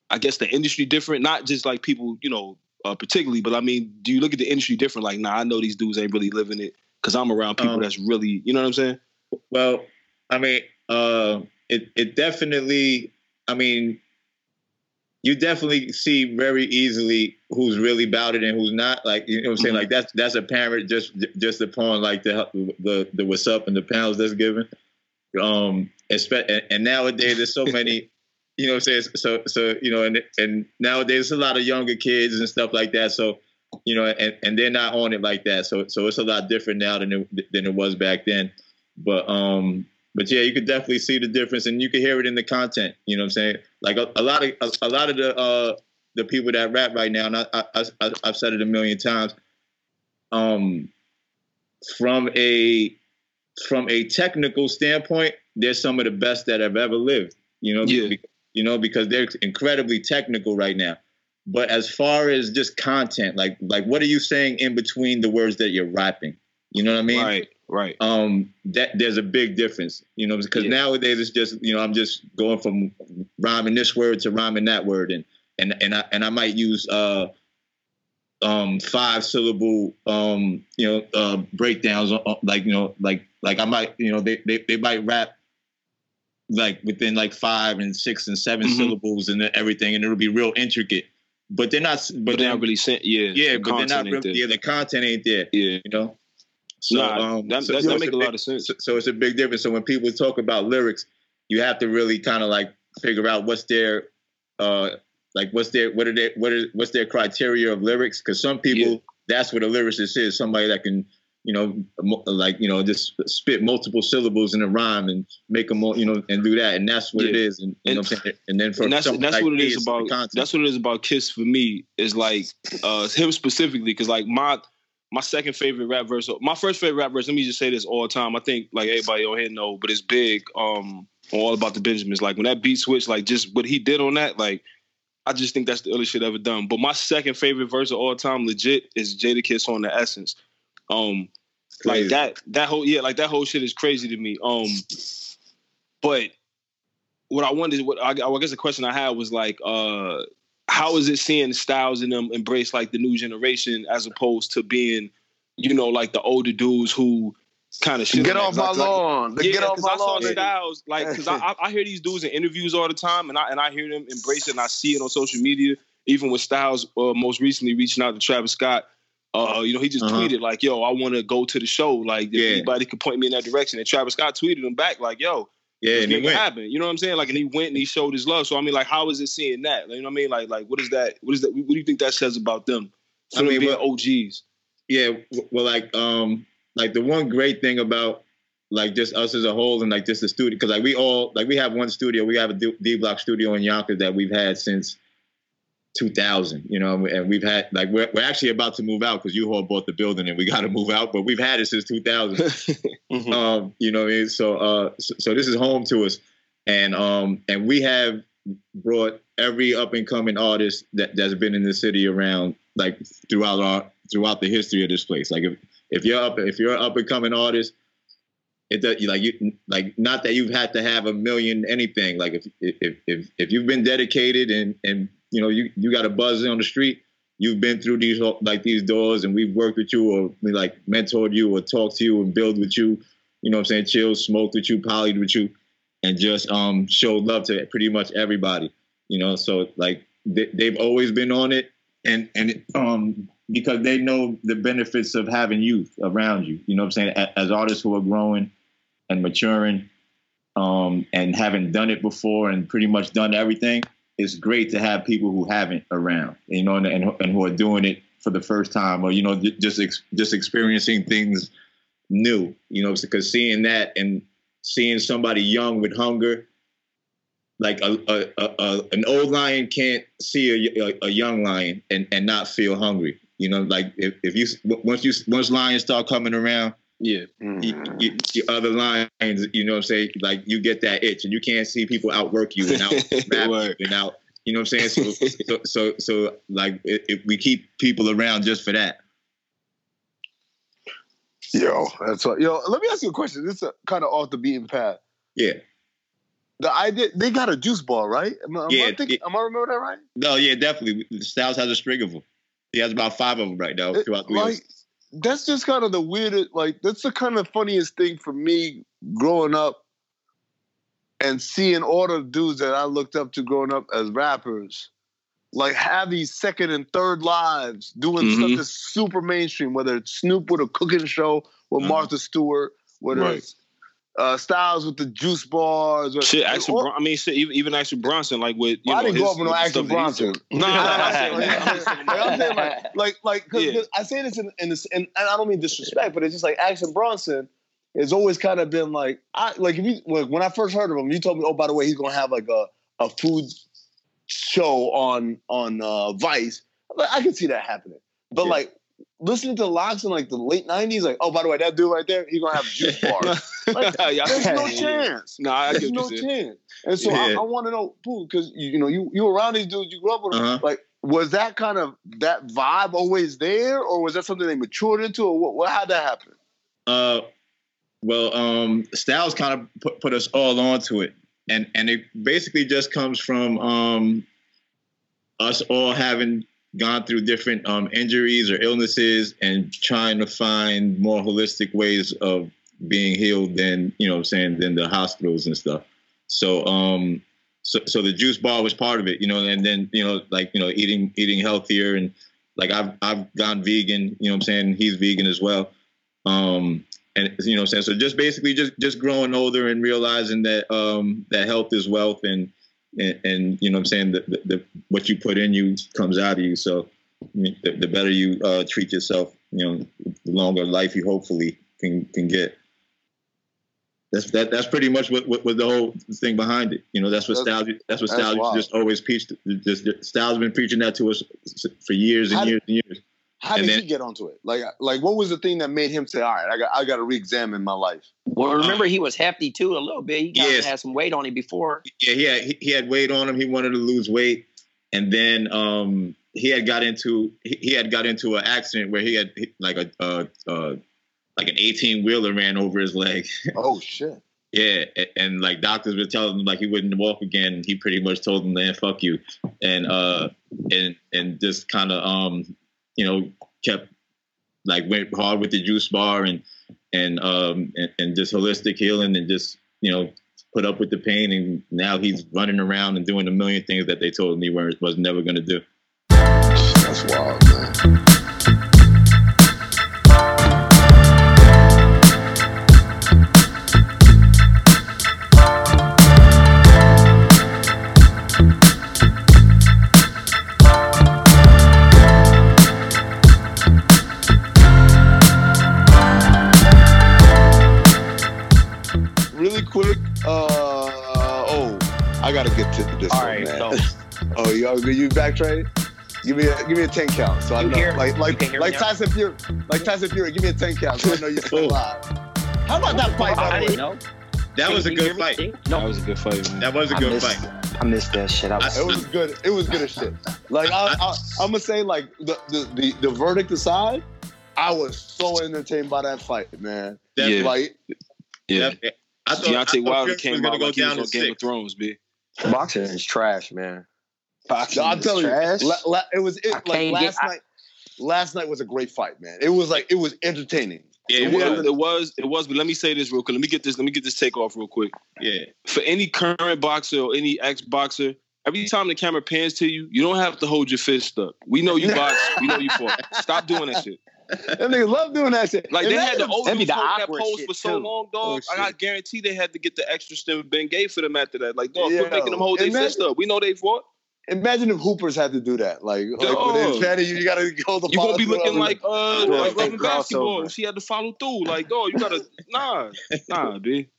[0.10, 1.24] I guess, the industry different?
[1.24, 4.40] Not just like people, you know, uh, particularly, but I mean, do you look at
[4.40, 5.04] the industry different?
[5.04, 7.82] Like, nah, I know these dudes ain't really living it because I'm around people Um,
[7.82, 9.00] that's really, you know what I'm saying?
[9.50, 9.86] Well,
[10.30, 13.12] I mean, uh, it it definitely.
[13.48, 14.00] I mean,
[15.24, 19.06] you definitely see very easily who's really about it and who's not.
[19.06, 19.76] Like you know what I'm saying.
[19.76, 19.80] Mhm.
[19.80, 22.50] Like that's that's apparent just just upon like the
[22.80, 24.68] the the what's up and the panels that's given.
[25.42, 28.10] Um, and, and nowadays there's so many.
[28.58, 29.16] You know what I'm saying?
[29.16, 32.74] So so you know, and and nowadays there's a lot of younger kids and stuff
[32.74, 33.12] like that.
[33.14, 33.40] So
[33.86, 35.66] you know, and, and they're not on it like that.
[35.66, 38.52] So so it's a lot different now than it, than it was back then.
[38.98, 42.26] But um, but yeah, you could definitely see the difference, and you can hear it
[42.26, 42.96] in the content.
[43.06, 43.56] You know what I'm saying?
[43.82, 45.76] Like a, a lot of a, a lot of the uh
[46.16, 48.98] the people that rap right now, and I, I, I I've said it a million
[48.98, 49.34] times.
[50.32, 50.90] Um,
[51.98, 52.96] from a
[53.68, 57.36] from a technical standpoint, they're some of the best that have ever lived.
[57.62, 58.16] You know, Yeah.
[58.54, 60.98] you know, because they're incredibly technical right now.
[61.48, 65.30] But as far as just content, like like what are you saying in between the
[65.30, 66.38] words that you're rapping?
[66.72, 67.26] You know what I mean?
[67.26, 67.96] Right, right.
[68.00, 70.70] um that there's a big difference you know because Yeah.
[70.70, 72.92] nowadays it's just you know i'm just going from
[73.40, 75.26] rhyming this word to rhyming that word and
[75.60, 77.28] and and i and i might use uh
[78.42, 83.66] um five syllable um you know uh breakdowns on- like you know like like i
[83.66, 85.30] might you know they they, they might rap
[86.50, 88.78] like within like five and six and 7 Mhm.
[88.78, 91.06] syllables and everything and it'll be real intricate
[91.54, 93.04] but they're not but, But they're not really sent.
[93.06, 95.80] Yeah, yeah the but they're not really, yeah the content ain't there Yeah.
[95.84, 96.18] you know
[96.80, 98.66] so Nah, um that, so- that, so that it's make a big- lot of sense.
[98.68, 99.62] so, so it's a big difference.
[99.64, 101.06] So when people talk about lyrics,
[101.50, 104.06] you have to really kind of like figure out what's their
[104.60, 104.90] uh
[105.36, 108.20] like what's their what are their what is what's their criteria of lyrics?
[108.22, 108.98] Because some people Yeah.
[109.28, 110.36] that's what a lyricist is.
[110.38, 111.06] Somebody that can
[111.44, 111.84] you know
[112.26, 116.06] like you know just spit multiple syllables in a rhyme and make them all you
[116.06, 117.48] know and do that, and that's what it Yeah.
[117.48, 117.60] is.
[117.60, 118.34] And you know I'm.
[118.48, 120.08] And then for and that's that's like what it is about.
[120.34, 121.86] That's what it is about Kiss for me.
[121.98, 122.46] Is like
[122.84, 124.60] uh him specifically because like my
[125.12, 126.30] my second favorite rap verse.
[126.42, 127.28] My first favorite rap verse.
[127.28, 128.36] Let me just say this all the time.
[128.36, 130.44] I think like everybody on here know, but it's big.
[130.56, 132.22] Um, all about the Benjamins.
[132.22, 134.64] Like when that beat switch, like just what he did on that, like.
[135.28, 136.68] I just think that's the illest shit ever done.
[136.68, 140.36] But my second favorite verse of all time, legit, is Jadakiss on the Essence.
[140.92, 141.30] Um,
[141.86, 144.38] like that, that whole yeah, like that whole shit is crazy to me.
[144.44, 144.68] Um,
[146.02, 146.32] but
[147.30, 150.24] what I wanted, what I, I guess the question I had was like, uh,
[150.68, 154.64] how is it seeing Styles and them embrace like the new generation as opposed to
[154.64, 155.10] being,
[155.58, 157.36] you know, like the older dudes who
[157.82, 158.26] kind of shit.
[158.26, 159.38] Get off my like- lawn.
[159.42, 160.24] yeah, Get off my I saw lawn.
[160.24, 163.38] Styles like because I, I I hear these dudes in interviews all the time, and
[163.38, 165.76] I and I hear them embrace it, and I see it on social media.
[166.08, 168.86] Even with Styles, uh, most recently reaching out to Travis Scott,
[169.34, 170.16] uh, you know, he just Uh-huh.
[170.22, 171.96] tweeted like, "Yo, I want to go to the show.
[171.96, 172.50] Like, if Yeah.
[172.58, 175.48] anybody could point me in that direction." And Travis Scott tweeted him back like, "Yo,
[175.82, 176.36] yeah, and he went.
[176.36, 177.16] happen." You know what I'm saying?
[177.18, 178.46] Like, and he went and he showed his love.
[178.48, 179.88] So I mean, like, how is it seeing that?
[179.88, 180.30] Like, you know what I mean?
[180.30, 181.18] Like, like what is that?
[181.22, 181.54] What is that?
[181.56, 182.92] What do you think that says about them?
[183.34, 184.44] For I mean, being what- OGs.
[184.90, 185.12] Yeah,
[185.52, 188.24] well, like, um, like the one great thing about
[188.72, 191.32] like just us as a whole and like just the studio, because like we all
[191.36, 194.14] like we have one studio, we have a D, D Block studio in Yonkers that
[194.16, 194.98] we've had since
[195.98, 199.36] 2000, you know, and we've had like we're, we're actually about to move out because
[199.36, 201.84] U-Haul bought the building and we got to move out, but we've had it since
[201.86, 202.38] 2000.
[203.12, 203.34] Mhm.
[203.34, 204.30] um, you know I mean?
[204.30, 206.18] So, uh, so, so this is home to us,
[206.66, 208.22] and um, and we have
[208.74, 212.98] brought every up and coming artist that that's been in the city around like
[213.30, 215.30] throughout our throughout the history of this place.
[215.30, 217.74] Like if if you're up if you're an up and coming artist,
[218.70, 222.18] it does like you like not that you've had to have a million anything.
[222.18, 226.06] Like if if if if you've been dedicated and and you know you you got
[226.06, 227.02] a buzz on the street.
[227.40, 230.76] You've been through these like these doors, and we've worked with you, or we like
[230.88, 233.02] mentored you, or talked to you, and build with you.
[233.42, 233.86] You know what I'm saying?
[233.86, 235.50] Chill, smoked with you, polyed with you,
[236.04, 238.72] and just um showed love to pretty much everybody.
[239.08, 241.72] You know, so like they, they've always been on it,
[242.06, 246.60] and and um because they know the benefits of having youth around you.
[246.68, 247.30] You know what I'm saying?
[247.36, 248.52] As artists who are growing
[249.10, 249.90] and maturing,
[250.56, 253.84] um, and having done it before and pretty much done everything,
[254.22, 256.36] it's great to have people who haven't around.
[256.48, 259.24] You know, and and, and who are doing it for the first time, or you
[259.24, 261.50] know, just ex- just experiencing things
[262.10, 262.56] new.
[262.70, 264.22] You know, because seeing that and
[264.62, 266.48] seeing somebody young with hunger
[267.62, 272.48] like a, a, a, an old lion can't see a young lion and, and not
[272.48, 273.20] feel hungry.
[273.38, 274.48] You know, like if, if you
[274.84, 277.22] once you once lions start coming around, Yeah.
[277.42, 277.64] Mm.
[277.64, 280.10] you, you, you other lines, you know what I'm saying?
[280.22, 283.76] Like you get that itch and you can't see people outwork you and out you
[283.80, 284.16] and out.
[284.46, 284.90] You know what I'm saying?
[284.90, 285.12] So
[285.48, 288.98] so so, so like it, it, we keep people around just for that.
[291.54, 292.40] Yo, that's what.
[292.40, 293.46] Yo, let me ask you a question.
[293.46, 294.98] This is kind of off the beaten path.
[295.36, 295.54] Yeah.
[296.60, 298.34] The idea they got a juice ball, right?
[298.48, 299.98] Am, I- am Yeah, I thinking, am I remember that right?
[300.16, 301.08] No, yeah, definitely.
[301.22, 302.22] Styles has a string of them.
[302.72, 304.81] He has about five of them right now throughout the like wheels.
[305.14, 308.84] That's just kind of the weirdest like that's the kind of funniest thing for me
[309.14, 309.84] growing up
[311.20, 314.90] and seeing all the dudes that I looked up to growing up as rappers
[315.54, 318.38] like have these second and third lives doing Mhm.
[318.38, 321.88] stuff that's super mainstream whether it's Snoop with a cooking show with Mhm.
[321.90, 323.38] Martha Stewart whether Right.
[323.38, 323.56] it's
[324.18, 326.76] uh, Styles with the juice bars or, Shit, Action.
[326.76, 329.22] all- Bron- I mean, shit, even, even Action Bronson, like with you I know, didn't
[329.22, 330.34] his- up with no Action stuff that he's Bronson.
[330.52, 331.62] No, no, no, I'm saying that.
[331.68, 335.08] I'm just saying Like, like, like, like, cause, I say this in, in this, and,
[335.16, 337.48] and I don't mean disrespect, but it's just like Action Bronson
[337.98, 340.92] has always kind of been like, I like if you like, when I first heard
[340.92, 342.66] of him, you told me, oh, by the way, he's gonna have like a
[343.00, 343.46] a food
[344.28, 346.62] show on on uh, Vice.
[346.96, 348.00] Like, I can see that happening,
[348.32, 348.52] but Yeah.
[348.52, 348.74] like
[349.20, 351.92] listening to LOX in like the late '90s, like, oh, by the way, that dude
[351.92, 353.48] right there, he's gonna have juice bars.
[353.68, 355.38] Like, there's no chance.
[355.40, 356.58] No, I There's no chance.
[356.84, 357.38] And so I, Yeah.
[357.38, 360.02] I want to know, Pooh, because you, you know you you around these dudes, you
[360.02, 360.44] grew up with them.
[360.44, 360.60] Uh-huh.
[360.64, 365.04] Like, was that kind of that vibe always there, or was that something they matured
[365.04, 365.54] into, or what?
[365.54, 366.34] what how'd that happen?
[366.88, 367.22] Uh,
[368.04, 371.14] well, um, Styles kind of put, put us all onto it,
[371.48, 374.28] and and it basically just comes from um,
[375.40, 376.46] us all having
[376.78, 382.50] gone through different um, injuries or illnesses and trying to find more holistic ways of
[382.88, 385.84] being healed than you know I'm saying than the hospitals and stuff.
[386.28, 387.22] So um,
[387.64, 390.22] so so the juice bar was part of it, you know, and then you know
[390.30, 392.14] like you know eating eating healthier and
[392.58, 394.76] like I've I've gone vegan, you know what I'm saying?
[394.76, 395.72] He's vegan as well.
[396.26, 397.84] Um and you know I'm saying?
[397.84, 402.22] So just basically just just growing older and realizing that um that health is wealth
[402.24, 402.52] and
[402.98, 405.76] and, and you know what I'm saying the, the, the what you put in you
[405.96, 406.56] comes out of you.
[406.56, 406.88] So
[407.36, 409.86] the, the better you uh, treat yourself, you know,
[410.26, 412.58] the longer life you hopefully can can get.
[414.12, 414.52] That's that.
[414.52, 416.84] That's pretty much what, what, what the whole thing behind it.
[416.92, 417.80] You know, that's what That's- Styles.
[417.88, 418.56] That's what that's Styles wild.
[418.56, 419.32] just always preached.
[419.64, 421.24] Just, Styles been preaching that to us
[421.86, 423.02] for years and How years and years.
[423.42, 424.40] How did then- he get onto it?
[424.44, 426.86] Like, like what was the thing that made him say, "All right, I got I
[426.86, 428.04] got to re-examine my life"?
[428.26, 430.22] Well, remember he was hefty too a little bit.
[430.22, 430.66] He got Yes.
[430.66, 431.82] had some weight on him before.
[432.02, 433.36] yeah, he had he, he had weight on him.
[433.40, 434.46] He wanted to lose weight,
[434.94, 439.02] and then um, he had got into he, he had got into an accident where
[439.02, 440.76] he had like a uh, uh,
[441.38, 443.26] like an eighteen wheeler ran over his leg.
[443.56, 444.22] Oh shit!
[444.52, 447.64] yeah, a- and like doctors were telling him like he wouldn't walk again.
[447.66, 449.18] He pretty much told them, "Man, fuck you,"
[449.64, 450.30] and uh,
[450.70, 452.56] and and just kind of um,
[452.96, 453.32] you know,
[453.64, 453.88] kept
[454.66, 456.44] like went hard with the juice bar and
[456.94, 460.12] and um and, and just holistic healing and just you know
[460.54, 463.86] put up with the pain and now he's running around and doing a million things
[463.88, 465.62] that they told he was never going to do.
[466.10, 468.01] That's wild, man.
[489.62, 489.98] Really quick.
[490.26, 490.48] Uh
[491.48, 491.78] oh,
[492.24, 493.78] I gotta get to this All one, right, man.
[493.78, 493.98] so
[494.38, 495.68] Oh, you you back trade?
[496.24, 497.76] Give me a give me a ten count, so I know.
[497.76, 498.80] hear- like like like now?
[498.80, 499.34] Tyson Fury,
[499.72, 500.32] like Tyson Fury.
[500.32, 501.02] Give me a ten count.
[501.02, 502.04] So I know you're still alive.
[502.68, 503.38] How about that fight?
[503.38, 503.76] I By the didn't way?
[503.96, 503.98] know.
[504.58, 505.40] That Can was a good fight.
[505.70, 505.80] No.
[505.80, 506.60] That was a good fight, man.
[506.60, 507.76] That was a I good missed, fight.
[507.82, 508.52] I missed that shit.
[508.52, 509.38] I was It was good.
[509.46, 510.14] It was good as shit.
[510.50, 514.04] Like I, I, I'm gonna say, like the, the the the verdict aside,
[514.58, 517.00] I was so entertained by that fight, man.
[517.16, 517.44] Yeah.
[517.44, 517.76] Like
[518.48, 518.72] Yeah.
[518.82, 518.98] That-
[519.28, 521.32] I thought, Deontay thought Wilder came gonna out go like he was on to Game
[521.32, 521.40] of.
[521.40, 521.96] Thrones, b.
[522.52, 523.86] boxing is trash, man.
[524.48, 525.62] Boxing No, I'm is telling trash.
[525.62, 527.42] you, la, la, it was it, I like last get- I- night.
[528.00, 529.38] Last night was a great fight, man.
[529.42, 530.82] It was like it was entertaining.
[531.10, 531.66] Yeah, It it was, was.
[531.66, 532.48] it was, it was.
[532.48, 533.34] But let me say this real quick.
[533.34, 533.78] Let me get this.
[533.78, 534.92] Let me get this take off real quick.
[535.20, 535.42] Yeah.
[535.68, 538.16] For any current boxer or any ex boxer,
[538.48, 541.36] every time the camera pans to you, you don't have to hold your fist up.
[541.46, 542.16] We know you box.
[542.40, 543.00] we know you fought.
[543.14, 544.00] Stop doing that shit.
[544.58, 545.72] Them niggas love doing that shit.
[545.72, 547.84] Like they had the Imagine- old that'd the holding that awkward pose for so too.
[547.84, 548.44] long, Oh, dog.
[548.50, 548.60] shit.
[548.60, 551.56] I guarantee they had to get the extra stem of Bengay for them after that.
[551.58, 553.18] Like, dog, Yo, quit making them hold their imagine- fist up.
[553.18, 553.84] We know they fought.
[554.28, 555.84] Imagine if Hoopers had to do that.
[555.84, 557.90] Like, like when they're panning you, you gotta hold the.
[557.92, 558.60] You gonna be looking through.
[558.60, 560.48] like uh Do a like big Robin basketball.
[560.48, 561.46] She had to follow through.
[561.46, 562.92] Like, dog, you gotta nah,
[563.30, 563.90] nah, b.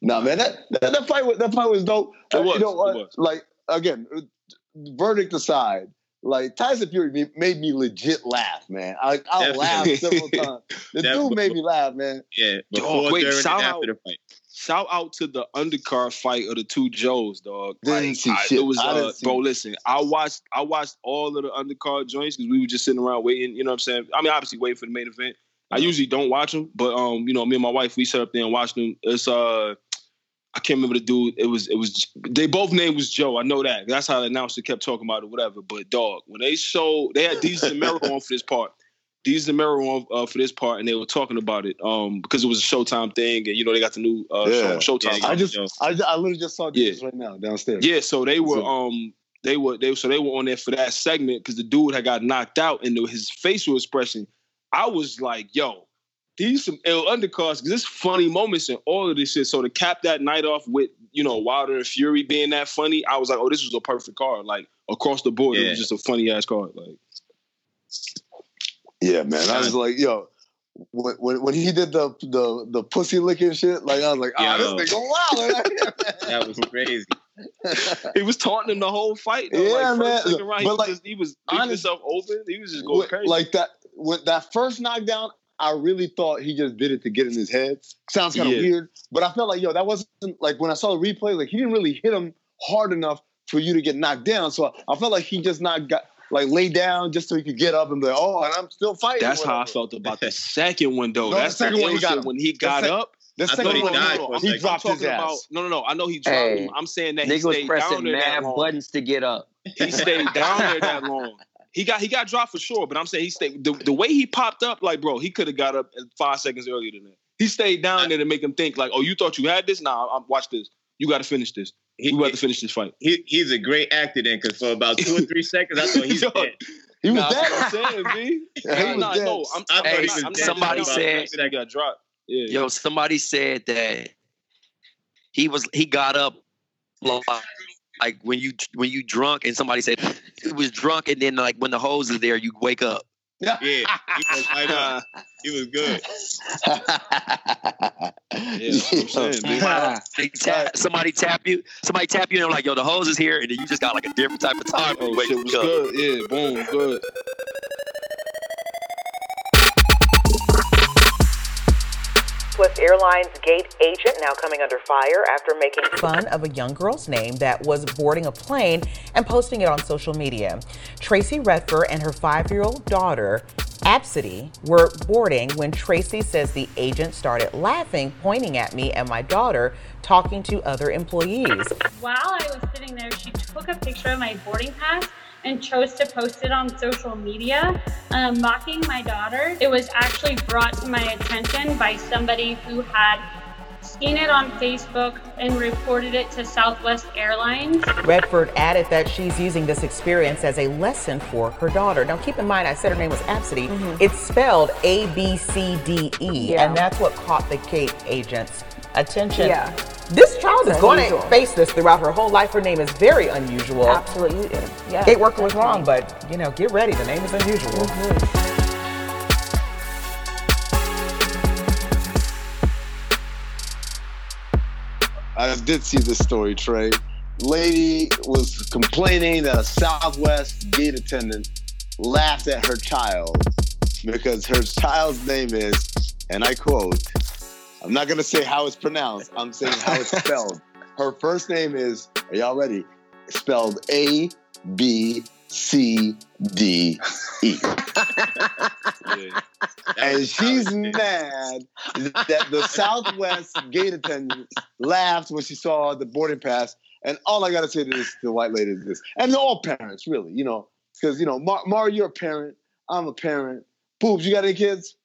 [0.00, 2.12] Nah, man, that, that that fight was that fight was dope.
[2.32, 2.94] It Uh, was, You know it what?
[2.94, 3.08] was.
[3.18, 4.20] Like again, uh,
[4.76, 5.88] verdict aside,
[6.22, 8.96] like Tyson Fury made me legit laugh, man.
[9.02, 10.62] I I laughed several times.
[10.94, 12.22] The That- dude made me laugh, man.
[12.36, 12.58] Yeah.
[12.70, 14.18] Before, Dog, wait, during, and shout after out- the fight.
[14.54, 17.76] Shout out to the undercard fight of the two Joes, dog.
[17.82, 18.58] Didn't see I- shit.
[18.58, 19.38] It was I didn't uh, see bro.
[19.38, 19.42] it.
[19.42, 23.00] Listen, I watched I watched all of the undercard joints because we were just sitting
[23.00, 23.56] around waiting.
[23.56, 24.06] You know what I'm saying?
[24.14, 25.36] I mean, obviously waiting for the main event.
[25.70, 28.20] I usually don't watch them, but um, you know, me and my wife we sat
[28.20, 28.94] up there and watched them.
[29.02, 29.74] It's uh,
[30.54, 31.34] I can't remember the dude.
[31.38, 33.38] It was it was they both name was Joe.
[33.38, 33.88] I know that.
[33.88, 35.62] That's how the announcer kept talking about it, whatever.
[35.62, 38.72] But dog, when they showed they had Desus and Mero on for this part.
[39.26, 42.20] Desus and Mero on uh, for this part, and they were talking about it um
[42.20, 44.78] because it was a Showtime thing, and you know they got the new uh, Yeah.
[44.80, 45.24] show on Showtime.
[45.24, 47.86] I just, I, I literally just saw this right now downstairs.
[47.86, 50.72] Yeah, so they were So- um they were they so they were on there for
[50.72, 54.26] that segment because the dude had got knocked out and his facial expression.
[54.72, 55.86] I was like, yo,
[56.38, 59.46] these some ill undercards because there's funny moments in all of this shit.
[59.46, 63.04] So to cap that night off with you know Wilder and Fury being that funny,
[63.06, 64.46] I was like, oh, this was a perfect card.
[64.46, 66.70] Like across the board, it was just a funny ass card.
[66.74, 66.96] Like
[69.00, 69.48] Yeah, man.
[69.50, 70.28] I was like, yo,
[70.92, 74.32] when, when, when he did the the the pussy licking shit, like I was like,
[74.38, 74.76] ah, Yo.
[74.76, 75.66] this nigga wild.
[76.28, 77.04] That was crazy.
[78.14, 79.50] he was taunting him the whole fight.
[79.52, 79.60] Though.
[79.60, 80.22] Yeah, like, man.
[80.22, 82.44] first, second round, he But, was like, just, he was leaving honest- himself open.
[82.46, 83.28] He was just going crazy.
[83.28, 87.26] like that with that first knockdown, I really thought he just did it to get
[87.26, 87.78] in his head.
[88.10, 88.60] Sounds kind of Yeah.
[88.60, 90.08] weird, but I felt like yo, that wasn't
[90.40, 93.58] like when I saw the replay, like he didn't really hit him hard enough for
[93.58, 94.50] you to get knocked down.
[94.50, 97.42] So I, I felt like he just not got like lay down just so he
[97.42, 99.20] could get up and be like, oh, and I'm still fighting.
[99.28, 101.30] That's how I felt about the second one, though.
[101.30, 103.12] No, the That's second the one he got when he The got sec- up.
[103.36, 104.60] the I second thought he one, died no, he second.
[104.60, 105.18] dropped his ass.
[105.20, 105.84] about no, no, no.
[105.84, 106.70] I know he dropped Hey, him.
[106.74, 109.22] I'm saying that he Nigga was stayed down pressing there that mad buttons to get
[109.22, 109.50] up.
[109.64, 111.36] He stayed down there that long.
[111.72, 114.08] He got he got dropped for sure, but I'm saying he stayed the, the way
[114.08, 117.16] he popped up, like bro, he could have got up five seconds earlier than that.
[117.38, 119.80] He stayed down there to make him think like, oh, you thought you had this?
[119.80, 120.68] Nah, I'm, watch this.
[120.98, 121.72] You got to finish this.
[121.96, 122.94] He, We got to finish this fight.
[123.00, 126.04] he, he's a great actor then, because for about two or three seconds, I thought
[126.04, 126.52] he's Yo, dead.
[127.02, 127.44] He was Nah, dead.
[127.50, 128.44] that's what I'm saying, B.
[128.64, 129.24] Yeah, he Nah, was nah, dead.
[129.24, 132.00] no, I'm, I thought I'm he not- I'm Somebody said- that got dropped.
[132.28, 132.46] Yeah.
[132.60, 134.10] Yo, somebody said that
[135.32, 136.34] he was he got up
[137.00, 137.22] like,
[138.02, 139.98] like when you when you drunk and somebody said
[140.42, 143.06] it was drunk and then like when the hose is there you wake up.
[143.40, 143.84] Yeah, he
[144.30, 145.04] was right up.
[145.14, 146.00] Uh, he was good.
[148.58, 149.42] Yeah, that's what I'm saying,
[150.16, 150.28] B.
[150.30, 153.40] Tap, somebody tap you, somebody tap you and they're like, yo, the hose is here,
[153.40, 154.96] and then you just got like a different type of time.
[155.00, 155.62] Oh, wake shit was up.
[155.62, 155.94] good.
[155.94, 157.02] Yeah, boom, good.
[162.52, 167.08] Southwest Airlines gate agent now coming under fire after making fun of a young girl's
[167.08, 168.82] name that was boarding a plane
[169.14, 170.60] and posting it on social media.
[171.00, 173.42] Tracy Redford and her five year old daughter,
[173.86, 179.22] Absidy, were boarding when Tracy says the agent started laughing, pointing at me and my
[179.22, 181.66] daughter, talking to other employees.
[182.00, 185.08] While I was sitting there, she took a picture of my boarding pass
[185.44, 187.80] and chose to post it on social media,
[188.10, 189.56] um, mocking my daughter.
[189.60, 193.20] It was actually brought to my attention by somebody who had
[193.80, 197.84] seen it on Facebook and reported it to Southwest Airlines.
[198.04, 202.04] Redford added that she's using this experience as a lesson for her daughter.
[202.04, 203.68] Now, keep in mind, I said her name was Absidy.
[204.00, 206.64] It's spelled A B C D E, Yeah.
[206.64, 208.64] and that's what caught the gate agent's
[208.94, 209.48] attention.
[209.48, 209.74] Yeah.
[210.10, 212.52] This child is It's going to face this throughout her whole life.
[212.52, 213.88] Her name is very unusual.
[213.88, 214.60] Absolutely.
[214.90, 215.04] Yeah.
[215.04, 216.92] Gate worker was wrong, but you know, get ready.
[216.92, 217.72] The name is unusual.
[217.72, 218.42] Mm-hmm.
[225.34, 226.90] I did see this story, Trey.
[227.40, 231.48] Lady was complaining that a Southwest gate attendant
[231.98, 233.42] laughed at her child
[234.04, 237.02] because her child's name is, and I quote,
[237.84, 240.60] I'm not going to say how it's pronounced, I'm saying how it's spelled.
[240.96, 242.84] Her first name is, are y'all ready?
[243.28, 244.30] Spelled A
[244.76, 246.14] B C
[246.54, 247.00] D
[247.42, 247.58] E.
[249.98, 251.62] and she's mad
[251.94, 256.76] that the Southwest gate attendant laughed when she saw the boarding pass.
[257.04, 260.06] And all I gotta say to this, the white lady is this, and all parents,
[260.06, 260.68] really, you know,
[261.00, 262.56] because you know, Mar, Mar, you're a parent,
[262.88, 263.64] I'm a parent.
[263.98, 264.96] Boobs, you got any kids?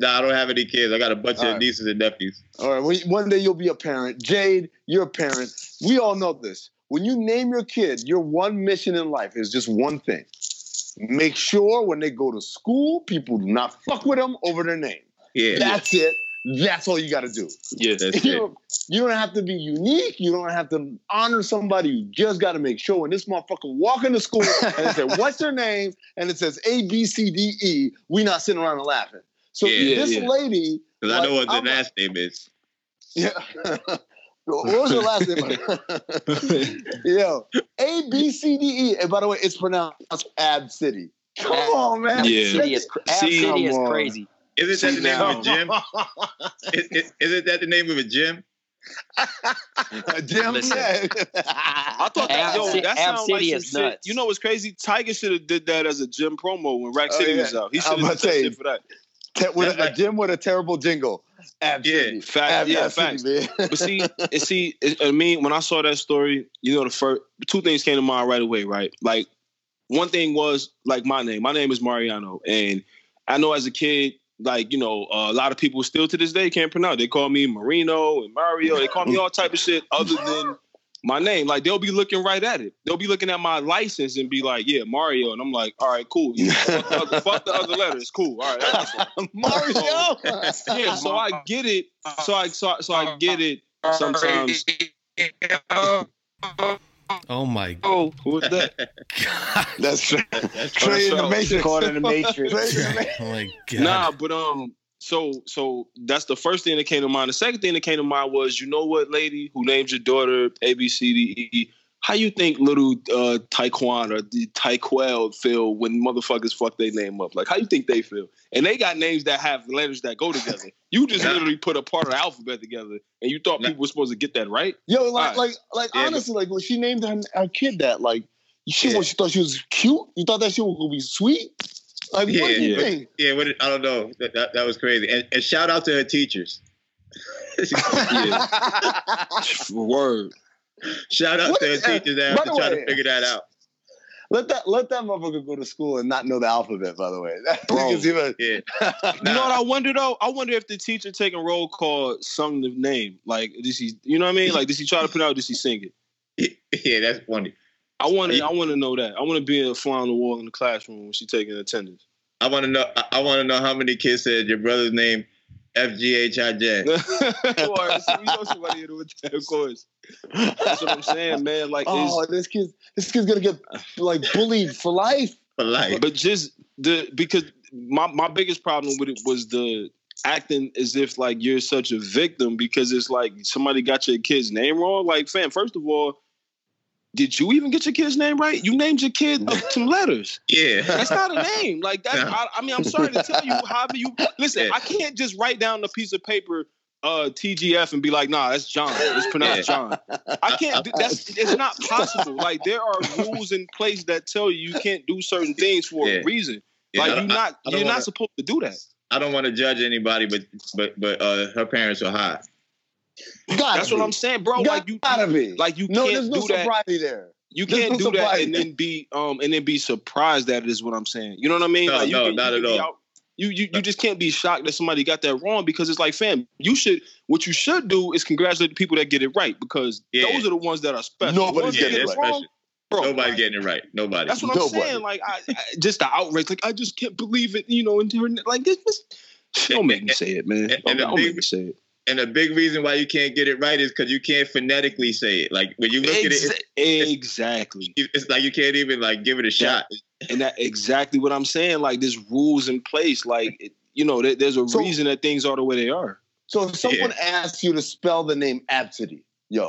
[0.00, 0.92] Nah, I don't have any kids.
[0.92, 1.60] I got a bunch All of right.
[1.60, 2.42] nieces and nephews.
[2.58, 4.20] All right, when- one day you'll be a parent.
[4.22, 5.50] Jade, you're a parent.
[5.86, 6.70] We all know this.
[6.88, 10.24] When you name your kid, your one mission in life is just one thing.
[10.96, 14.76] Make sure when they go to school, people do not fuck with them over their
[14.76, 15.02] name.
[15.34, 15.58] Yeah.
[15.58, 16.14] That's it.
[16.44, 17.48] That's all you got to do.
[17.72, 18.36] Yeah, that's you it.
[18.36, 18.54] Don't,
[18.88, 20.16] you don't have to be unique.
[20.20, 21.88] You don't have to honor somebody.
[21.88, 25.06] You just got to make sure when this motherfucker walk into school and it says,
[25.18, 28.76] "What's your name?" and it says A B C D E, we not sitting around
[28.76, 29.20] and laughing.
[29.54, 30.28] So Yeah, this yeah.
[30.28, 32.50] lady, Because I know what the I'm- last name is.
[33.14, 33.30] yeah.
[34.44, 35.58] what was your last name?
[37.04, 37.46] Yo,
[37.80, 38.96] A B C D E.
[38.98, 41.10] And by the way, it's pronounced Ab City.
[41.38, 42.24] Come on, man.
[42.24, 42.50] Yeah.
[42.52, 44.26] City is, cr- See, City is crazy.
[44.56, 45.70] Isn't that the name of a gym?
[46.72, 48.44] Is, is, isn't that the name of a gym?
[50.26, 50.76] Damn Listen.
[50.76, 51.06] yeah.
[51.34, 53.80] I thought that, Ab yo, that Ab sounds like City some is shit.
[53.82, 54.06] nuts.
[54.06, 54.72] You know what's crazy?
[54.72, 57.42] Tyga should have did that as a gym promo when Rack Oh, City yeah.
[57.42, 57.74] was out.
[57.74, 58.80] He should have done say, shit for that.
[59.34, 61.24] Te- with a, a gym with a terrible jingle.
[61.60, 62.16] Absolutely.
[62.16, 63.24] Yeah, fact, yeah, facts.
[63.24, 63.48] man.
[63.58, 66.90] but see, and see, it- I mean, when I saw that story, you know, the
[66.90, 68.94] first two things came to mind right away, right?
[69.02, 69.26] Like,
[69.88, 71.42] one thing was like my name.
[71.42, 72.82] My name is Mariano, and
[73.28, 76.16] I know as a kid, like you know, uh, a lot of people still to
[76.16, 76.98] this day can't pronounce.
[76.98, 78.78] They call me Marino and Mario.
[78.78, 80.56] They call me all type of shit other than
[81.04, 81.46] my name.
[81.46, 82.72] Like they'll be looking right at it.
[82.84, 85.92] They'll be looking at my license and be like, "Yeah, Mario," and I'm like, "All
[85.92, 86.32] right, cool.
[86.34, 88.40] You know, fuck, the other, fuck the other letters, cool.
[88.40, 90.16] All right, that's fine." Mario.
[90.24, 91.86] yeah, so I get it.
[92.22, 93.60] So I so I, so I get it.
[93.92, 94.64] Sometimes.
[97.28, 97.74] Oh my.
[97.74, 97.90] God.
[97.90, 98.90] Oh, who was that?
[99.78, 101.30] That's Trey, That's Trey in the Marcel.
[101.30, 101.62] Matrix.
[101.62, 102.52] Caught in the Matrix.
[102.52, 103.10] Trey in the Matrix.
[103.20, 103.80] Oh my god.
[103.80, 104.74] Nah, but um,
[105.04, 107.28] so so that's the first thing that came to mind.
[107.28, 110.00] The second thing that came to mind was, you know what, lady who named your
[110.00, 111.70] daughter A B C D E.
[112.00, 117.20] How you think little uh Taekwon or the Taekwell feel when motherfuckers fuck their name
[117.20, 117.34] up?
[117.34, 118.26] Like, how you think they feel?
[118.52, 120.70] And they got names that have letters that go together.
[120.90, 123.86] You just literally put a part of the alphabet together, and you thought people were
[123.86, 124.74] supposed to get that right.
[124.86, 125.36] Yo, like, Alright.
[125.36, 128.24] like, like, Yeah, honestly, like when she named her, her kid that, like,
[128.68, 129.02] she, Yeah.
[129.02, 130.00] she thought she was cute.
[130.16, 131.50] You thought that shit was gonna be sweet.
[132.14, 132.78] Like, Yeah, what do you yeah.
[132.80, 133.08] think?
[133.18, 134.10] Yeah, what did- I don't know.
[134.20, 135.08] That, that, that was crazy.
[135.10, 136.60] And, and shout out to her teachers.
[139.70, 140.32] Word.
[141.10, 143.04] shout out What to her teachers that have By to the try way- to figure
[143.04, 143.42] that out.
[144.30, 146.96] Let that let that motherfucker go to school and not know the alphabet.
[146.96, 147.76] By the way, that Bro.
[147.76, 148.60] nigga's even- Yeah.
[148.80, 150.16] You know what I wonder though?
[150.20, 153.18] I wonder if the teacher taking roll call sung the name.
[153.26, 153.92] Like, does he?
[154.02, 154.52] You know what I mean?
[154.52, 155.34] Like, does he try to pronounce?
[155.36, 155.90] Does he sing
[156.38, 156.56] it?
[156.84, 157.54] Yeah, that's funny.
[158.00, 158.40] I want to.
[158.40, 159.14] I want to know that.
[159.16, 161.54] I want to be a fly on the wall in the classroom when she taking
[161.54, 162.06] attendance.
[162.40, 162.84] I want to know.
[162.96, 165.24] I, I want to know how many kids said your brother's name,
[165.76, 166.86] FGHIJ.
[167.68, 169.86] Or, so we know somebody in with that, of course.
[170.32, 171.70] That's what I'm saying, man.
[171.70, 173.60] Like, oh, this kid's this kid's gonna get
[173.96, 175.34] like bullied for life.
[175.56, 176.00] For life.
[176.00, 179.88] but just the because my my biggest problem with it was the
[180.26, 184.50] acting as if like you're such a victim because it's like somebody got your kid's
[184.50, 185.06] name wrong.
[185.06, 186.18] Like, fam, first of all.
[187.14, 188.62] Did you even get your kid's name right?
[188.64, 190.40] You named your kid some letters.
[190.48, 190.82] Yeah.
[190.82, 191.80] That's not a name.
[191.80, 192.16] Like that's.
[192.22, 192.28] No.
[192.28, 193.52] I, I mean, I'm sorry to tell you.
[193.66, 194.70] However you listen, Yeah.
[194.74, 196.66] I can't just write down a piece of paper,
[197.04, 198.90] uh, TGF, and be like, nah, that's John.
[198.96, 199.96] It's pronounced John.
[200.42, 200.84] I can't.
[200.84, 201.30] do- That's.
[201.38, 202.34] It's not possible.
[202.36, 206.08] Like there are rules in place that tell you you can't do certain things for
[206.08, 206.14] Yeah.
[206.20, 206.62] a reason.
[206.92, 207.36] Yeah, like you're not.
[207.66, 208.74] I don't you're wanna- not supposed to do that.
[209.10, 210.40] I don't want to judge anybody, but
[210.74, 212.40] but but uh, her parents are high.
[213.48, 214.02] Gotta That's what be.
[214.02, 214.60] I'm saying, bro.
[214.60, 214.98] Like you.
[214.98, 215.54] gotta be.
[215.54, 216.84] Like you no, can't there's no do that.
[216.86, 217.28] there.
[217.50, 220.64] You There's can't no do that and then be um and then be surprised at
[220.64, 221.36] it is what I'm saying.
[221.38, 221.86] You know what I mean?
[221.86, 222.80] No, Like, you no, can- not you at all.
[222.80, 222.96] out-
[223.36, 226.14] You, you you just can't be shocked that somebody got that wrong because it's like,
[226.14, 229.58] fam, you should what you should do is congratulate the people that get it right
[229.60, 230.32] because Yeah.
[230.32, 231.34] those are the ones that are special.
[231.46, 232.26] Nobody's The ones that getting get it that's right.
[232.34, 232.46] special.
[232.90, 233.00] bro.
[233.02, 233.82] Nobody's like, getting it right.
[233.92, 234.28] Nobody.
[234.28, 234.82] That's what I'm Nobody.
[234.82, 235.02] saying.
[235.02, 236.50] Like, I, I just the outrage.
[236.50, 237.68] Like, I just can't believe it.
[237.68, 238.78] You know, and her- like this.
[238.84, 240.58] this don't make me say it, man.
[240.58, 241.76] And- Don't, and the don't big- make me say it.
[242.06, 245.12] And a big reason why you can't get it right is because you can't phonetically
[245.12, 245.52] say it.
[245.52, 247.92] Like when you look at it, it's, exactly.
[247.96, 249.86] it's like you can't even like give it a shot.
[250.28, 251.80] and that exactly what I'm saying.
[251.80, 253.24] Like there's rules in place.
[253.24, 255.88] Like it- you know, there, there's a So- reason that things are the way they
[255.88, 256.18] are.
[256.46, 259.68] So if someone asks you to spell the name Absidy, yo,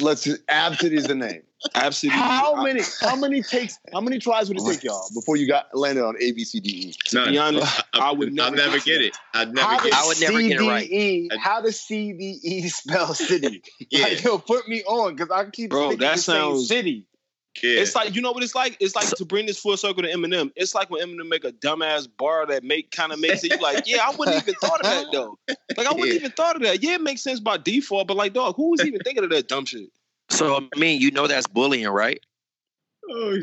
[0.00, 1.42] let's Absidy is the name.
[1.74, 2.20] Absolutely.
[2.20, 2.82] How many?
[3.00, 3.78] How many takes?
[3.92, 6.60] How many tries would it take y'all before you got landed on A B C
[6.60, 6.94] D E?
[7.14, 7.30] None.
[7.30, 9.16] be honest, I would I'll never never get get it.
[9.32, 9.94] I'd never How get does it.
[9.94, 10.90] I would never get it right.
[10.90, 13.62] CDE How does CDE spell city?
[13.90, 14.02] Yeah.
[14.02, 17.06] Like, yo, put me on because I keep Bro, thinking that it's saying sounds- city.
[17.62, 17.80] Yeah.
[17.80, 18.76] It's like you know what it's like.
[18.80, 20.50] It's like to bring this full circle to Eminem.
[20.56, 23.52] It's like when Eminem make a dumbass bar that make kind of makes it.
[23.52, 25.38] You like, yeah, I wouldn't even thought of that though.
[25.76, 26.14] Like I wouldn't Yeah.
[26.14, 26.82] even thought of that.
[26.82, 29.48] Yeah, it makes sense by default, but like, dog, who was even thinking of that
[29.48, 29.88] dumb shit?
[30.30, 32.20] So I mean, you know that's bullying, right?
[33.10, 33.38] Oh,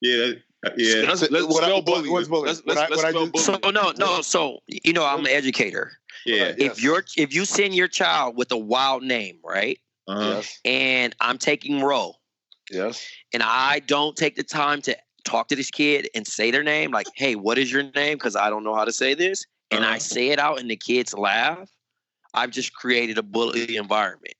[0.00, 1.02] yeah, that- yeah.
[1.08, 2.12] Let's, let's What I- spell what- bullying.
[2.12, 2.46] what's bullying?
[2.48, 3.60] Let's, let's, I- let's spell bullying.
[3.62, 4.20] So no, no.
[4.22, 5.92] So you know, I'm an educator.
[6.26, 6.52] yeah.
[6.56, 10.20] If you're if you send your child with a wild name, right, Uh-huh.
[10.36, 10.58] Yes.
[10.64, 12.20] and I'm taking roll,
[12.70, 13.06] Yes.
[13.32, 16.90] and I don't take the time to talk to this kid and say their name,
[16.90, 19.84] like, "Hey, what is your name?" Because I don't know how to say this, and
[19.84, 19.98] I Uh-huh.
[19.98, 21.68] say it out, and the kids laugh.
[22.34, 24.34] I've just created a bully environment.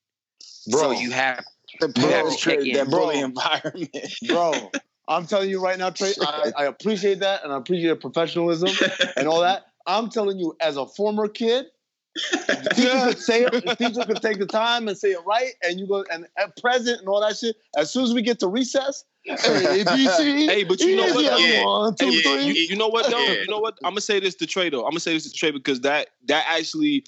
[0.68, 0.80] Bro.
[0.80, 1.44] So you have
[1.80, 2.84] The you have to check created in.
[2.86, 3.24] that bully Bro.
[3.24, 4.14] environment.
[4.28, 4.70] Bro,
[5.08, 8.70] I'm telling you right now, Trey, I, I appreciate that and I appreciate your professionalism
[9.16, 9.66] and all that.
[9.86, 11.66] I'm telling you, as a former kid,
[12.14, 15.52] the teacher could say it, the teacher could take the time and say it right,
[15.62, 17.56] and you go and at present and all that shit.
[17.76, 21.12] As soon as we get to recess, hey, A, B, C, Hey, but you know
[21.12, 21.40] what.
[21.40, 21.64] Yeah.
[21.64, 23.18] One, two, Yeah, you, you know what though?
[23.18, 23.40] Yeah.
[23.40, 23.78] You know what?
[23.84, 24.84] I'm gonna say this to Trey though.
[24.84, 27.04] I'm gonna say this to Trey because that that actually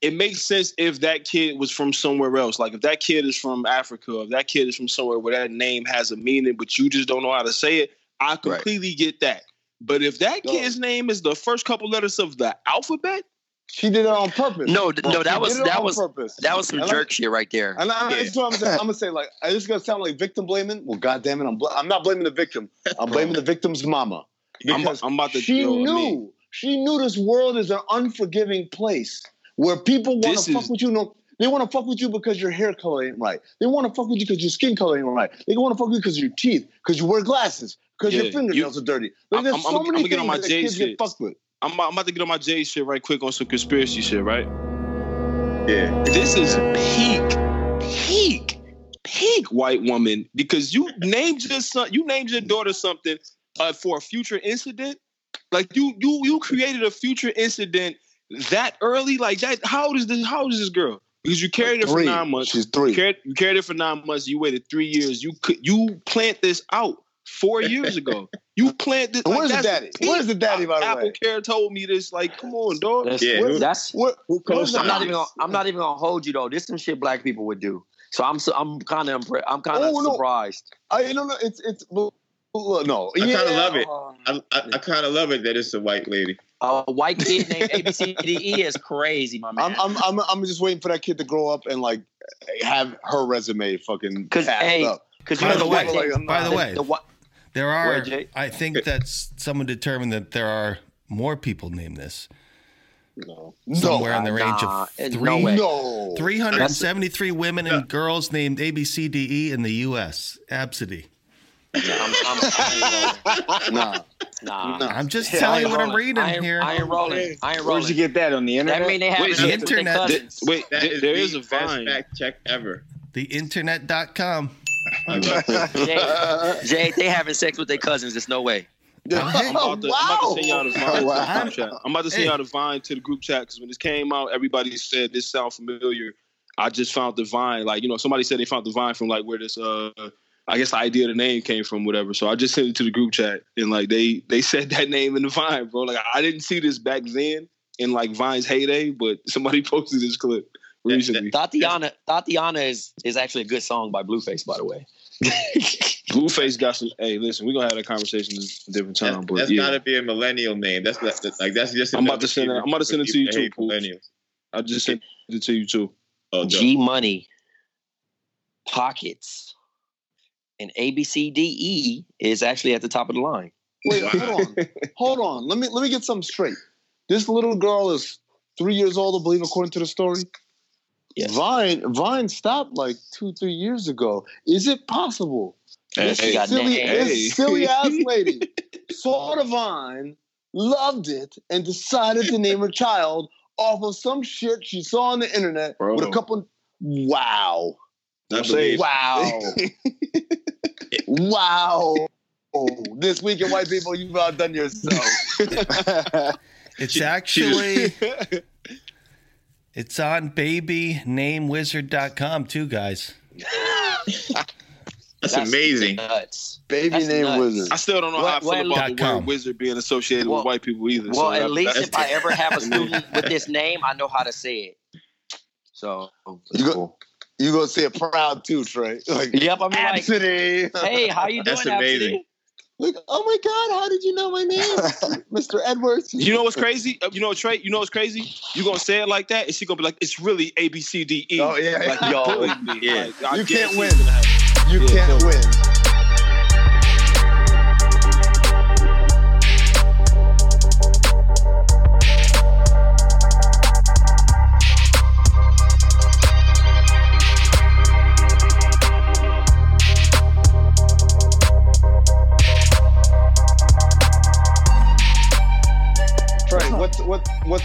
[0.00, 2.58] it makes sense if that kid was from somewhere else.
[2.58, 5.50] Like if that kid is from Africa, if that kid is from somewhere where that
[5.50, 7.90] name has a meaning, but you just don't know how to say it.
[8.20, 9.42] I completely get that.
[9.80, 13.24] But if that kid's name is the first couple letters of the alphabet,
[13.72, 14.70] she did it on purpose.
[14.70, 16.36] No, no, that was that was purpose.
[16.36, 17.76] that was some And jerk shit right there.
[17.78, 18.16] And I, Yeah.
[18.22, 18.72] that's what I'm saying.
[18.72, 20.84] I'm gonna say like this is gonna sound like victim blaming.
[20.84, 22.68] Well, goddamn it, I'm bl- I'm not blaming the victim.
[22.98, 24.24] I'm blaming the victim's mama
[24.68, 25.40] I'm, because I'm about to.
[25.40, 29.22] she knew she knew this world is an unforgiving place
[29.56, 30.90] where people want to fuck is- with you.
[30.90, 33.40] No, they want to fuck with you because your hair color ain't right.
[33.60, 35.30] They want to fuck with you because your skin color ain't right.
[35.46, 38.22] They want to fuck with you because your teeth, because you wear glasses, because Yeah,
[38.24, 39.10] your fingernails are dirty.
[39.30, 40.88] Like, there's I'm- so I'm- many on things that kids shit.
[40.90, 41.34] get fucked with.
[41.62, 44.24] I'm, I'm about to get on my Jay shit right quick on some conspiracy shit,
[44.24, 44.46] right?
[45.68, 46.02] Yeah.
[46.04, 47.22] This is peak,
[47.80, 48.60] peak,
[49.04, 53.18] peak white woman because you named your son, you named your daughter something
[53.58, 54.98] uh, for a future incident.
[55.52, 57.96] Like you, you, you created a future incident
[58.50, 59.18] that early.
[59.18, 59.58] Like that.
[59.64, 60.24] How old is this?
[60.24, 61.02] How old is this girl?
[61.22, 62.52] Because you carried her for nine months.
[62.52, 62.90] She's three.
[62.90, 64.26] You carried, you carried it for nine months.
[64.26, 65.22] You waited three years.
[65.22, 66.96] You could you plant this out
[67.30, 68.28] four years ago.
[68.56, 69.24] You plant this.
[69.24, 69.90] Like, where's the daddy?
[69.98, 70.10] peak.
[70.10, 71.12] Where's the daddy, by the Apple way?
[71.12, 72.12] Care told me this.
[72.12, 73.06] Like, come on, dog.
[73.06, 75.80] That's, Yeah, who- that's What, Who where's the I'm not even gonna, I'm not even
[75.80, 76.50] gonna hold you though.
[76.50, 77.82] This some shit black people would do.
[78.10, 80.12] So I'm so, I'm kind of impre- I'm kind of Oh, no.
[80.12, 80.74] surprised.
[80.90, 81.36] I don't know.
[81.42, 82.12] It's it's look,
[82.52, 83.12] no.
[83.16, 83.86] I kind of love it.
[83.88, 86.36] Oh, I, I, I kind of love it that it's a white lady.
[86.60, 89.74] A white kid named ABCDE is crazy, my man.
[89.78, 92.02] I'm, I'm I'm I'm just waiting for that kid to grow up and like
[92.60, 95.06] have her resume fucking Cause passed hey, up.
[95.24, 96.74] cause you By know the the way- white like, thing- I'm by the the- way,
[96.74, 96.98] the whi-
[97.52, 97.88] There are.
[97.88, 98.28] Where, Jay?
[98.34, 100.78] I think that someone determined that there are
[101.08, 102.28] more people named this.
[103.16, 108.70] No, Somewhere in the range Nah, of three, no 373 women and girls named A,
[108.70, 110.38] B, C, D, E in the U.S.
[110.50, 111.06] Absidy.
[111.74, 112.40] I'm, I'm,
[113.74, 114.02] Nah.
[114.42, 114.86] nah, No.
[114.86, 116.60] I'm just I telling you ain't what I'm reading I ain't, here.
[116.62, 117.36] I ain't rolling.
[117.42, 118.80] I ain't Where'd you get that on the internet?
[118.82, 120.40] That mean they have Wait, sex the internet- cousins.
[120.44, 121.50] Wait, That there- is there the is a best
[121.84, 122.84] fact check ever.
[123.12, 124.16] Theinternet.com.
[124.18, 124.59] I love it.
[125.84, 128.14] Jay, Jay, they having sex with their cousins.
[128.14, 128.66] There's no way.
[129.12, 131.72] I'm about, to, I'm about to send y'all the vine to the group chat.
[131.84, 134.12] I'm about to send y'all the vine to the group chat because when this came
[134.12, 136.12] out, everybody said this sound familiar.
[136.58, 137.64] I just found the vine.
[137.64, 139.90] Like, you know, somebody said they found the vine from like where this uh
[140.48, 142.12] I guess the idea of the name came from, whatever.
[142.12, 144.90] So I just sent it to the group chat and like they they said that
[144.90, 145.82] name in the vine, bro.
[145.82, 150.16] Like I didn't see this back then in like Vine's heyday, but somebody posted this
[150.16, 150.46] clip
[150.84, 151.30] recently.
[151.30, 154.86] Tatiana, Tatiana is is actually a good song by Blueface, by the way.
[156.10, 156.90] Blueface got some.
[156.98, 159.12] Hey, listen, we're gonna have that conversation a different time.
[159.12, 160.82] That, but that's yeah, gotta be a millennial name.
[160.82, 161.94] That's like, that's like that's just.
[161.94, 163.50] I'm about to send it- I'm about to send it to you too.
[163.58, 164.08] Millennials.
[164.52, 165.92] I just sent it to you too.
[166.32, 166.46] Oh.
[166.46, 167.28] G Money,
[168.68, 169.54] Pockets,
[170.58, 173.52] and ABCDE is actually at the top of the line.
[173.84, 174.56] Wait, hold on,
[174.96, 175.46] hold on.
[175.48, 176.54] Let me let me get something straight.
[177.08, 178.18] This little girl is
[178.58, 180.22] three years old, I believe, according to the story.
[181.20, 181.32] Yes.
[181.32, 184.24] Vine Vine stopped like two three years ago.
[184.46, 185.54] Is it possible?
[185.94, 186.80] This Hey, silly.
[186.80, 187.04] Hey.
[187.04, 188.40] this silly ass lady
[188.90, 190.16] saw the Vine,
[190.54, 195.18] loved it, and decided to name her child off of some shit she saw on
[195.18, 195.96] the internet Bro.
[195.96, 196.48] with a couple.
[196.80, 197.76] Wow!
[198.32, 199.40] I'm saying, Wow!
[201.06, 202.08] wow!
[202.54, 205.04] Oh, this week in white people, you've outdone yourself.
[206.80, 207.92] It's actually
[209.74, 213.14] it's on babynamewizard.com too, guys.
[215.22, 215.96] That's, amazing.
[215.96, 216.60] Nuts.
[216.68, 217.38] Baby That's name nuts.
[217.40, 217.68] wizard.
[217.72, 219.76] I still don't know Well- how I feel well, about the dot word wizard being
[219.76, 221.10] associated Well- with white people either.
[221.10, 223.80] Well, so at that- least that's- if I ever have a student with this name,
[223.84, 224.78] I know how to say it.
[225.72, 226.08] So
[226.52, 226.96] You go,
[227.38, 229.00] you gonna say it proud too, Trey?
[229.08, 230.70] Like, Yep, I'm like, Absidy.
[230.86, 232.24] hey, how you doing, That's amazing.
[232.80, 232.94] Absidy?
[232.94, 234.60] Like, oh my God, how did you know my name,
[235.32, 235.60] Mr.
[235.64, 236.12] Edwards?
[236.14, 236.98] You know what's crazy?
[237.02, 237.58] Uh, You know, Trey.
[237.62, 238.24] You know what's crazy?
[238.54, 240.80] You gonna say it like that, and she gonna be like, "It's really A B
[240.80, 241.96] C D E." Oh, yeah.
[242.00, 242.78] like, Yo, bullied me.
[242.82, 243.10] yeah.
[243.20, 243.88] Like, You can't win.
[243.88, 244.72] it's gonna happen.
[244.72, 245.69] You Yeah, can't so- win.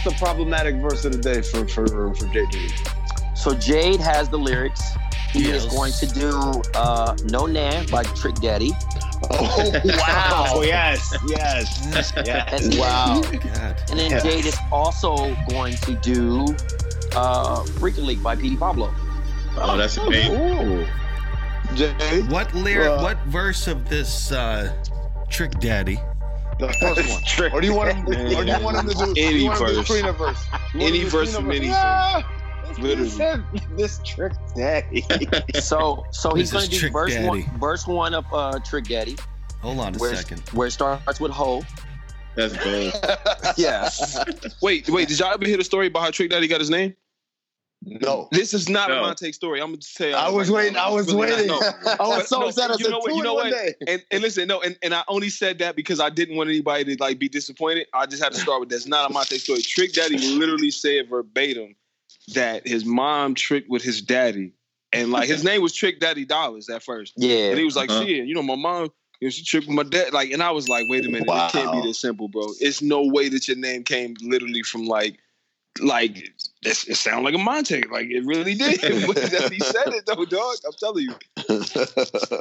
[0.05, 3.35] The problematic verse of the day for for for JD?
[3.35, 4.81] So Jade has the lyrics.
[5.31, 8.71] He is going to do uh, "No Nan" by Trick Daddy.
[9.31, 10.45] Oh wow!
[10.53, 12.51] Oh yes, yes, yes.
[12.67, 13.21] And Wow.
[13.23, 13.81] God.
[13.89, 16.55] And then Jade is also going to do
[17.15, 18.93] uh, "Freek-a-Leek" by Petey Pablo.
[19.57, 20.33] Oh, that's amazing.
[20.39, 20.85] Ooh.
[21.73, 24.71] Jay, What lyric Uh, what verse of this uh
[25.29, 25.99] Trick Daddy?
[26.59, 27.21] The first one.
[27.23, 27.53] Trick.
[27.53, 28.07] Or do you want him?
[28.07, 29.13] Or do you want him to do?
[29.13, 29.87] do Any you want him to do verse.
[29.87, 30.45] Trina verse?
[30.73, 31.63] You Any him to verse Trina from.
[31.63, 32.21] Yeah.
[32.77, 33.09] Literally.
[33.09, 33.43] Said
[33.77, 35.05] this trick daddy.
[35.61, 39.15] So, so he's This gonna do Trick verse one, verse one of uh, Trick Daddy,
[39.61, 40.41] Hold on a where, second.
[40.49, 41.63] where it starts with "Ho,"
[42.35, 42.93] That's gold.
[43.57, 43.89] yeah.
[44.61, 45.07] Wait, wait.
[45.07, 46.93] Did y'all ever hear the story about how Trick Daddy got his name?
[47.85, 48.27] No.
[48.31, 48.97] This is not No.
[48.97, 49.61] a Monte story.
[49.61, 50.15] I'm gonna tell you.
[50.15, 50.75] I was waiting.
[50.75, 51.51] I was waiting.
[51.51, 52.71] I was so upset.
[52.71, 53.13] I you know what?
[53.15, 53.53] You know what?
[53.87, 56.95] And, and listen, no, and, and I only said that because I didn't want anybody
[56.95, 57.87] to like be disappointed.
[57.93, 59.61] I just had to start with that's not a Monte story.
[59.61, 61.75] Trick Daddy literally said verbatim
[62.33, 64.53] that his mom tricked with his daddy,
[64.91, 67.13] and like his name was Trick Daddy Dollars at first.
[67.17, 67.49] Yeah.
[67.49, 68.03] And he was like, Uh-huh.
[68.03, 70.11] shit, you know, my mom, you know, she tricked with my dad.
[70.11, 71.47] Like, and I was like, wait a minute, Wow.
[71.47, 72.47] it can't be this simple, bro.
[72.59, 75.19] It's no way that your name came literally from like,
[75.79, 76.31] like
[76.65, 77.83] this, it sounded like a Monte.
[77.91, 78.81] Like it really did.
[79.15, 80.55] That he said it though, dog.
[80.65, 81.15] I'm telling you.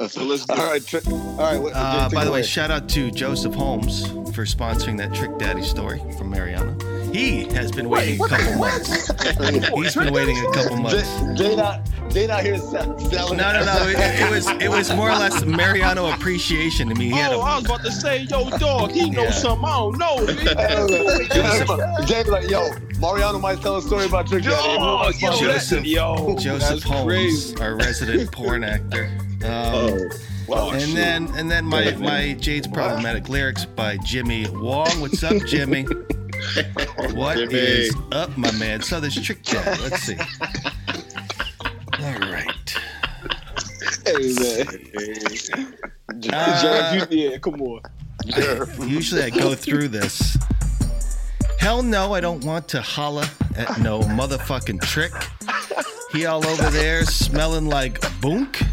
[0.09, 1.57] So let's all right, tri- all right.
[1.61, 5.61] What, Uh, by the way, shout out to Joseph Holmes for sponsoring that Trick Daddy
[5.63, 6.75] story from Mariano.
[7.15, 9.07] He has been waiting a couple months.
[9.73, 11.19] He's been waiting a couple months.
[11.37, 12.97] Jay, Jay not, Jay not here selling.
[13.09, 13.87] No, no, no.
[13.87, 17.05] It, it was it was more or less Mariano appreciation to me.
[17.05, 19.31] He had Oh, I a, was about to say, yo, dog, he knows Yeah.
[19.31, 20.25] something I don't know.
[22.05, 24.73] Jay be like, yo, Mariano might tell a story about Trick Daddy.
[24.73, 27.57] Yo, yo, Joseph, yo, Joseph Holmes, crazy.
[27.61, 29.09] our resident porn actor.
[29.45, 30.09] Um,
[30.47, 30.95] Oh, Oh, and shit.
[30.95, 34.99] then and then my my Jade's problematic lyrics by Jimmy Wong.
[35.01, 35.87] What's up, Jimmy?
[37.13, 38.05] What is Jimmy.
[38.11, 38.81] up, my man?
[38.81, 39.81] So this trick daddy.
[39.81, 40.17] Let's see.
[41.99, 42.77] All right.
[44.05, 44.67] Hey, man.
[46.33, 47.81] Uh, Jeff, you- yeah, come on.
[48.89, 50.37] Usually I go through this.
[51.59, 55.11] Hell no, I don't want to holla at no motherfucking trick.
[56.11, 58.65] He all over there smelling like boonk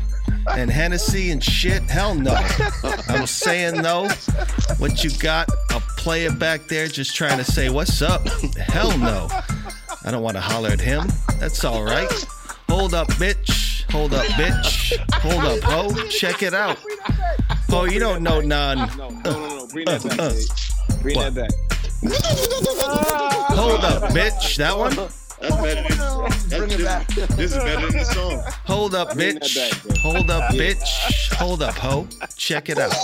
[0.50, 1.82] and Hennessy and shit.
[1.84, 2.34] Hell no.
[3.08, 4.08] I'm saying no.
[4.78, 5.48] What you got?
[5.70, 8.26] A player back there just trying to say what's up.
[8.56, 9.28] Hell no.
[10.04, 11.06] I don't want to holler at him.
[11.38, 12.10] That's all right.
[12.68, 13.88] Hold up, bitch.
[13.92, 14.96] Hold up, bitch.
[15.20, 16.08] Hold up, ho.
[16.08, 16.76] Check it out.
[17.70, 18.78] Ho, you don't know none.
[18.98, 19.66] No, no, no, no.
[19.68, 20.98] Bring that back.
[21.02, 21.52] Bring that back.
[23.56, 24.56] Hold up, bitch.
[24.56, 25.08] That one?
[25.42, 28.42] That's better than that's this, this is better than the song.
[28.64, 29.54] Hold up, bitch.
[29.56, 29.96] back.
[29.98, 31.32] Hold up, bitch.
[31.34, 32.06] Hold up, ho.
[32.36, 32.94] Check it out.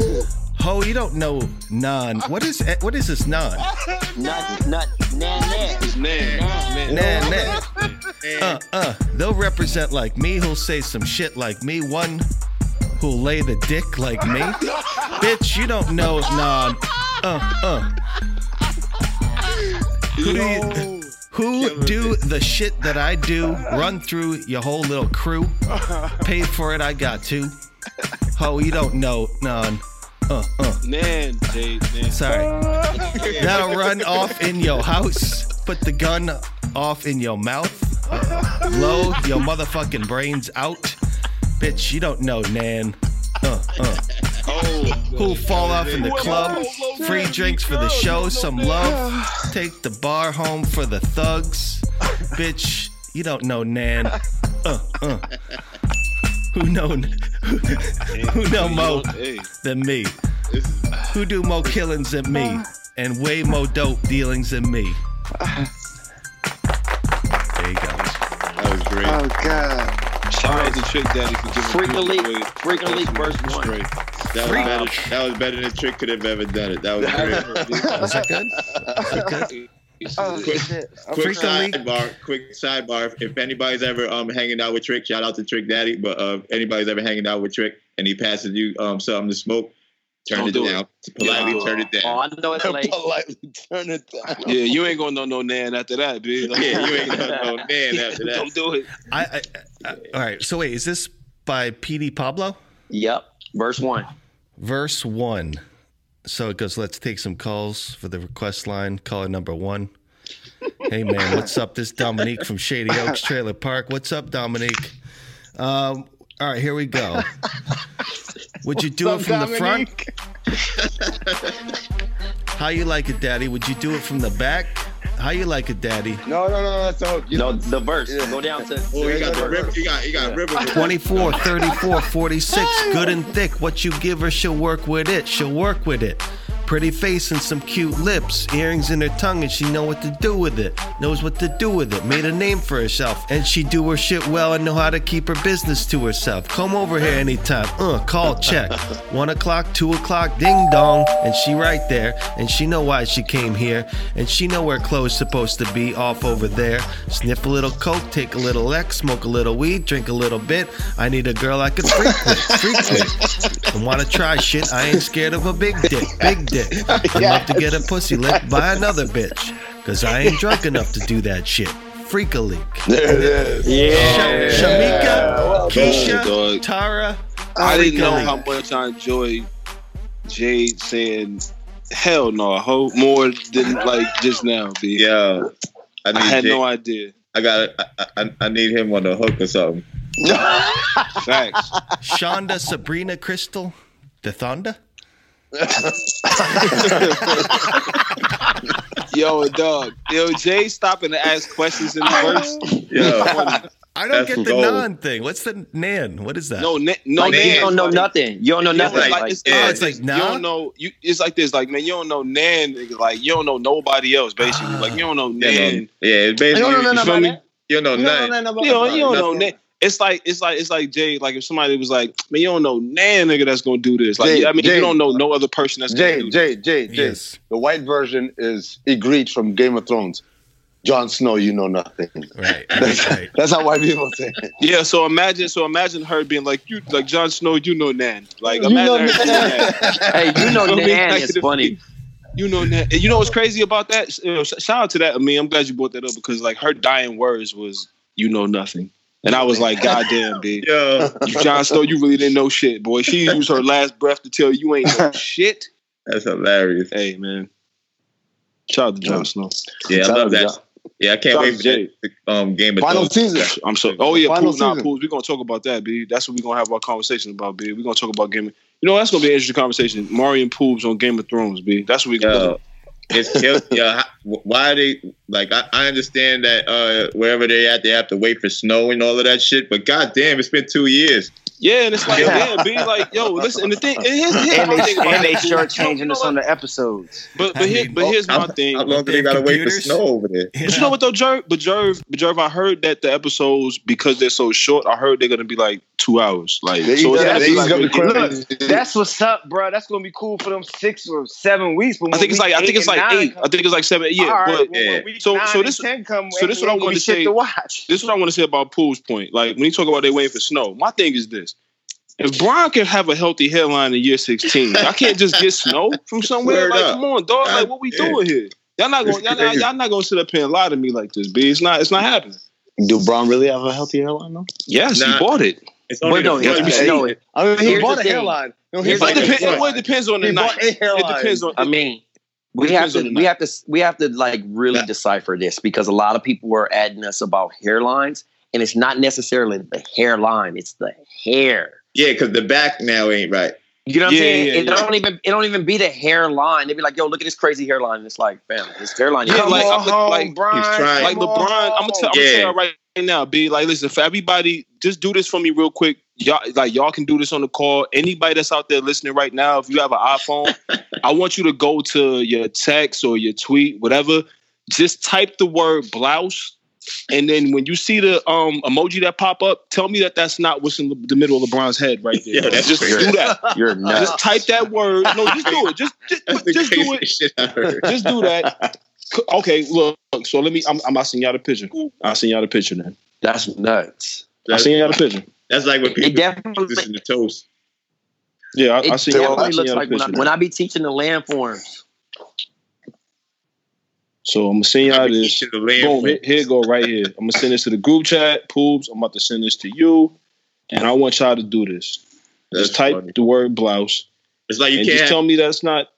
[0.62, 2.20] Ho, you don't know non.
[2.28, 3.58] What is what is this non?
[4.16, 5.76] Not, not, nah, nah.
[5.80, 6.38] It's Nan.
[6.76, 6.94] It's Nan.
[6.94, 8.46] Nah, nah.
[8.46, 8.94] Uh, uh.
[9.14, 11.80] They'll represent like me who'll say some shit like me.
[11.80, 12.20] One
[13.00, 14.38] who'll lay the dick like me.
[15.20, 16.76] Bitch, you don't know non.
[17.24, 17.80] Uh, uh.
[20.14, 20.91] Who do you,
[21.32, 23.52] who do the shit that I do?
[23.52, 25.48] Run through your whole little crew.
[26.24, 27.48] Pay for it, I got to.
[28.38, 29.80] Ho, you don't know none.
[30.30, 30.78] Uh, uh.
[30.86, 31.82] Nan, Jade.
[31.94, 32.10] Nan.
[32.10, 32.44] Sorry.
[33.42, 35.60] That'll run off in your house.
[35.62, 36.30] Put the gun
[36.76, 37.72] off in your mouth.
[38.10, 40.82] Blow your motherfucking brains out.
[41.58, 42.94] Bitch, you don't know, Nan.
[43.42, 43.96] Uh, uh.
[45.16, 46.64] Who'll fall off in the club?
[47.06, 49.26] Free drinks for the show, some love.
[49.52, 51.80] Take the bar home for the thugs.
[52.36, 54.06] Bitch, you don't know, Nan.
[54.06, 55.18] Uh, uh.
[56.54, 56.88] Who know?
[58.32, 59.02] Who know more
[59.64, 60.04] than me?
[61.12, 62.60] Who do more killings than me?
[62.96, 64.92] And way more dope dealings than me.
[65.40, 65.68] There
[67.68, 67.86] you go.
[67.86, 69.06] that was great.
[69.06, 70.01] Oh God.
[70.32, 72.40] Shout out to Trick Daddy for giving Freak people Elite, away.
[72.56, 73.62] Freek-a-Leek verse one.
[73.62, 73.86] Straight.
[74.34, 75.10] That was better.
[75.10, 76.82] That was better than Trick could have ever done it.
[76.82, 77.70] That was great.
[78.00, 78.46] Was that good?
[78.50, 79.68] Was that good?
[80.44, 80.58] quick,
[81.14, 81.74] quick Freek-a-Leek.
[81.74, 82.14] sidebar.
[82.24, 83.14] Quick sidebar.
[83.20, 85.96] If anybody's ever um hanging out with Trick, shout out to Trick Daddy.
[85.96, 89.28] But uh, if anybody's ever hanging out with Trick and he passes you um something
[89.28, 89.72] to smoke,
[90.28, 90.72] turn Don't it do it.
[90.72, 90.86] down.
[91.18, 92.02] Politely turn it down.
[92.04, 92.38] Oh, down.
[92.38, 92.90] I know it's late.
[92.90, 93.36] Politely
[93.72, 94.36] turn it down.
[94.46, 96.50] Yeah, you ain't gonna know no Nan after that, dude.
[96.58, 98.34] Yeah, you ain't gonna know man after that.
[98.36, 98.86] Don't do it.
[99.10, 99.40] I, I,
[99.84, 100.42] I, all right.
[100.42, 101.08] So wait, is this
[101.44, 102.56] by Petey Pablo?
[102.90, 103.24] Yep.
[103.54, 104.06] Verse one.
[104.58, 105.54] Verse one.
[106.24, 106.78] So it goes.
[106.78, 108.98] Let's take some calls for the request line.
[109.00, 109.90] Caller number one.
[110.80, 111.74] Hey man, what's up?
[111.74, 113.86] This is Dominique from Shady Oaks Trailer Park.
[113.90, 114.92] What's up, Dominique?
[115.58, 116.04] Um,
[116.40, 117.20] all right, here we go.
[118.64, 119.88] Would you do it from the front?
[122.46, 123.48] How you like it, Daddy?
[123.48, 124.66] Would you do it from the back?
[125.18, 126.16] How you like it, Daddy?
[126.26, 127.24] No, no, no, that's the hook.
[127.28, 128.12] You No, know, the verse.
[128.26, 128.82] Go down to.
[128.94, 129.70] Oh, you got the river.
[129.70, 130.54] You got you got river.
[130.66, 133.12] 24, 34, 46, good oh.
[133.12, 133.60] and thick.
[133.60, 135.28] What you give her, she'll work with it.
[135.28, 136.20] She'll work with it.
[136.72, 140.16] Pretty face and some cute lips, earrings in her tongue, and she know what to
[140.22, 140.72] do with it.
[141.02, 142.02] Knows what to do with it.
[142.06, 144.98] Made a name for herself, and she do her shit well and know how to
[144.98, 146.48] keep her business to herself.
[146.48, 147.68] Come over here anytime.
[147.78, 148.72] Uh, call, check.
[149.12, 153.22] One o'clock, two o'clock, ding dong, and she right there, and she know why she
[153.22, 153.86] came here,
[154.16, 156.80] and she know where clothes supposed to be off over there.
[157.08, 160.38] Sniff a little coke, take a little X, smoke a little weed, drink a little
[160.38, 160.70] bit.
[160.96, 163.58] I need a girl I could freak with, freak with.
[163.74, 164.70] And wanna try shit?
[164.70, 166.61] I ain't scared of a big dick, big dick.
[166.70, 166.88] Dick.
[167.16, 169.56] I'd love to get a pussy licked by another bitch.
[169.84, 171.68] Cause I ain't drunk enough to do that shit.
[171.68, 172.60] Freak a leak.
[172.86, 173.64] There it is.
[173.64, 176.62] Sh- Shamika, Well Keisha, done, dog.
[176.62, 177.18] Tara.
[177.56, 179.46] I didn't know how much I enjoyed
[180.28, 181.40] Jade saying
[181.90, 184.72] "hell no" ho more than like just now.
[184.80, 184.98] B.
[185.00, 185.42] Yeah,
[186.04, 187.12] I, I need had Jay- no idea.
[187.34, 187.70] I got.
[187.78, 189.82] I, I, I need him on the hook or something.
[191.24, 191.70] Facts.
[192.02, 193.72] Shonda, Sabrina, Crystal,
[194.22, 194.76] Dethonda.
[199.14, 199.92] Yo, dog.
[200.10, 202.58] Yo, Jay stopping to ask questions in the verse.
[202.92, 203.66] Yeah.
[203.94, 204.64] I don't That's get the gold.
[204.64, 205.22] non thing.
[205.22, 206.24] What's the nan?
[206.24, 206.62] What is that?
[206.62, 208.38] No, ne- no, Like, you don't know nothing.
[208.40, 209.00] You don't know nothing.
[209.00, 210.72] like, Like, it's, Oh, uh, it's like, you don't know.
[210.78, 211.52] You it's like this.
[211.52, 212.72] Like man, you don't know Nan.
[212.74, 212.98] nigga.
[212.98, 214.32] Like you don't know nobody else.
[214.32, 215.76] Basically, like you don't know Yeah, Nan.
[215.76, 216.70] no, yeah, it's basically.
[216.70, 217.44] You don't know you, nothing about that?
[217.68, 218.44] You don't know You don't know nothing.
[218.44, 219.58] nothing You don't, you don't know Nothing.
[219.82, 219.86] Nan.
[219.86, 221.18] It's like it's like it's like Jay.
[221.18, 224.18] Like if somebody was like, man, you don't know Nan, nigga, that's gonna do this.
[224.18, 224.76] Like Jay, I mean, Jay.
[224.76, 226.34] you don't know no other person that's gonna Jay, this.
[226.34, 227.08] Jay, Jay, Jay.
[227.08, 227.38] Yes.
[227.50, 230.22] The white version is Ygritte from Game of Thrones.
[230.84, 232.10] Jon Snow, you know nothing.
[232.36, 232.66] Right.
[232.80, 233.30] That's, right.
[233.36, 234.50] that's how white people say it.
[234.60, 238.26] Yeah, so imagine, so imagine her being like, you, like Jon Snow, you know Nan.
[238.40, 239.72] Like You imagine know her doing Nan.
[240.12, 241.78] hey, you know I mean, Nan like, is funny.
[242.34, 242.88] You know Nan.
[242.90, 244.16] You know what's crazy about that?
[244.24, 245.14] You know, shout out to that.
[245.14, 248.30] I mean, I'm glad you brought that up because like her dying words was, "You
[248.30, 248.88] know nothing,"
[249.24, 252.48] and I was like, "God damn, B, Yo, you Jon Snow, you really didn't know
[252.48, 255.66] shit, boy." She used her last breath to tell you, you ain't know shit.
[256.06, 256.90] that's hilarious.
[256.92, 257.48] Hey, man.
[258.70, 259.50] Shout out to Jon Snow.
[259.88, 260.48] Yeah, I love that.
[260.48, 260.56] Jon.
[260.98, 263.34] Yeah, I can't Shout wait for to that um, Game of Final Thrones.
[263.34, 263.62] season.
[263.64, 263.94] I'm so.
[263.98, 264.82] Oh yeah, Final pools, nah, season.
[264.84, 265.00] pools.
[265.02, 266.06] We're gonna talk about that, B.
[266.08, 267.72] That's what we're gonna have our conversation about, B.
[267.72, 268.48] We're gonna talk about Game.
[268.48, 270.08] Of, you know, that's gonna be an interesting conversation.
[270.10, 271.82] Mario and Pools on Game of Thrones, B.
[271.82, 272.56] That's what we gonna.
[273.12, 275.52] Yo, it's kill- yo, how- why they like?
[275.52, 279.02] I, I understand that uh, wherever they at, they have to wait for snow and
[279.02, 279.68] all of that shit.
[279.68, 281.30] But goddamn, it's been two years.
[281.58, 283.62] Yeah, and it's like, yeah, be like, yo, listen.
[283.64, 286.06] And the thing, and here's, here's And my they, thing and they that, short changing
[286.06, 287.28] You us on the episodes.
[287.36, 288.76] But but here, but here's my How, thing.
[288.76, 290.50] how long do They they gotta wait for snow over there?
[290.52, 291.44] But you know what though, Jerv?
[291.48, 295.20] But Jerv, but Jerv, I heard that the episodes because they're so short, I heard
[295.20, 296.58] they're gonna be like two hours.
[296.62, 298.68] Like They so, eat it's that- gonna they be eat like gonna be ridiculous.
[298.68, 299.70] That's what's up, bro.
[299.70, 301.98] That's gonna be cool for them six or seven weeks.
[301.98, 303.34] But I think it's like I think it's like eight.
[303.36, 304.08] I think it's like seven.
[304.10, 305.00] Yeah, All right, but well, yeah.
[305.18, 306.94] So- nine so and this- 10 come, so this is what I ain't gonna wanted
[306.94, 307.24] be to shit say.
[307.24, 307.86] to watch.
[307.88, 309.32] this is what I want to say about Pool's point.
[309.32, 311.54] Like when you talk about they waiting for snow, my thing is this:
[312.18, 315.90] if Brian can have a healthy hairline in year sixteen, I can't just get snow
[316.06, 316.68] from somewhere.
[316.70, 316.94] Like, up.
[316.94, 317.46] come on, dog.
[317.46, 318.06] Like, what we Yeah.
[318.08, 318.48] doing here?
[318.78, 319.24] Y'all not It's going.
[319.24, 319.60] Y'all, not- crazy.
[319.60, 321.50] y'all not going to sit up here and lie to me like this, B.
[321.50, 321.80] It's not.
[321.80, 322.38] It's not happening.
[322.86, 324.46] Do Bron really have a healthy hairline though?
[324.66, 325.12] Yes, Nah.
[325.12, 325.62] he bought it.
[325.92, 326.74] It's But only no, the here's front.
[326.74, 328.52] the- no, I mean, he Here's bought the a hairline.
[328.72, 329.30] No, he Here's bought It the a thing.
[329.30, 329.42] depends.
[329.44, 329.60] hairline.
[329.60, 330.58] Well, it depends on the He night.
[330.62, 331.04] a hairline.
[331.04, 331.52] It depends on.
[331.58, 332.02] I mean,
[332.54, 334.86] we have to we have to we have to like really Yeah.
[334.86, 338.24] decipher this because a lot of people were adding us about hairlines,
[338.54, 340.92] and it's not necessarily the hairline; it's the
[341.24, 341.74] hair.
[341.94, 343.52] Yeah, because the back now ain't right.
[343.84, 344.46] You know what Yeah, I'm saying?
[344.46, 344.74] yeah, it yeah.
[344.76, 346.68] don't even it don't even be the hairline.
[346.68, 349.26] They'd be like, "Yo, look at this crazy hairline." And it's like, fam, his hairline.
[349.26, 351.02] Yeah, like, on I'm- home, like, Brian.
[351.02, 352.24] like LeBron, I'm gonna tell, I'm Yeah.
[352.24, 353.48] gonna tell you right now, B.
[353.48, 355.98] Like, listen, for everybody, just do this for me real quick.
[356.16, 357.86] Y'all, like, y'all can do this on the call.
[357.92, 360.54] Anybody that's out there listening right now, if you have an iPhone,
[361.04, 364.22] I want you to go to your text or your tweet, whatever.
[364.70, 366.56] Just type the word blouse,
[367.10, 370.38] and then when you see the um emoji that pop up, tell me that that's
[370.38, 372.34] not what's in the, the middle of LeBron's head right there.
[372.34, 373.06] Yeah, that's just crazy.
[373.06, 373.56] do that.
[373.56, 374.10] You're nuts.
[374.10, 375.04] Just type that word.
[375.16, 375.76] No, just do it.
[375.76, 376.98] Just just, just do it.
[376.98, 377.80] craziest shit I heard.
[377.84, 378.76] Just do that.
[379.12, 379.98] C- Okay, look.
[380.24, 380.62] So let me.
[380.68, 380.80] I'm.
[380.86, 381.68] I'm not seeing y'all the picture.
[382.02, 382.96] I'll send y'all the picture then.
[383.20, 384.26] That's nuts.
[384.50, 385.24] I'll send y'all the picture.
[385.48, 387.46] That's like when It definitely this in the toast.
[388.54, 389.24] Yeah, I, it I'll send y'all.
[389.24, 390.18] I'll definitely looks y'all the like when I, picture.
[390.18, 390.28] when.
[390.28, 391.82] I be teaching the landforms.
[394.24, 395.38] So I'm gonna send y'all this.
[395.38, 396.06] teaching the land Boom.
[396.06, 397.06] Here, here go right here.
[397.06, 398.48] I'm gonna send this to the group chat.
[398.48, 398.88] poops.
[398.88, 400.16] I'm about to send this to you,
[400.70, 401.98] and I want y'all to do this.
[402.52, 403.12] That's just type funny.
[403.14, 404.06] the word blouse,
[404.48, 405.88] It's like you and can't just tell me that's not.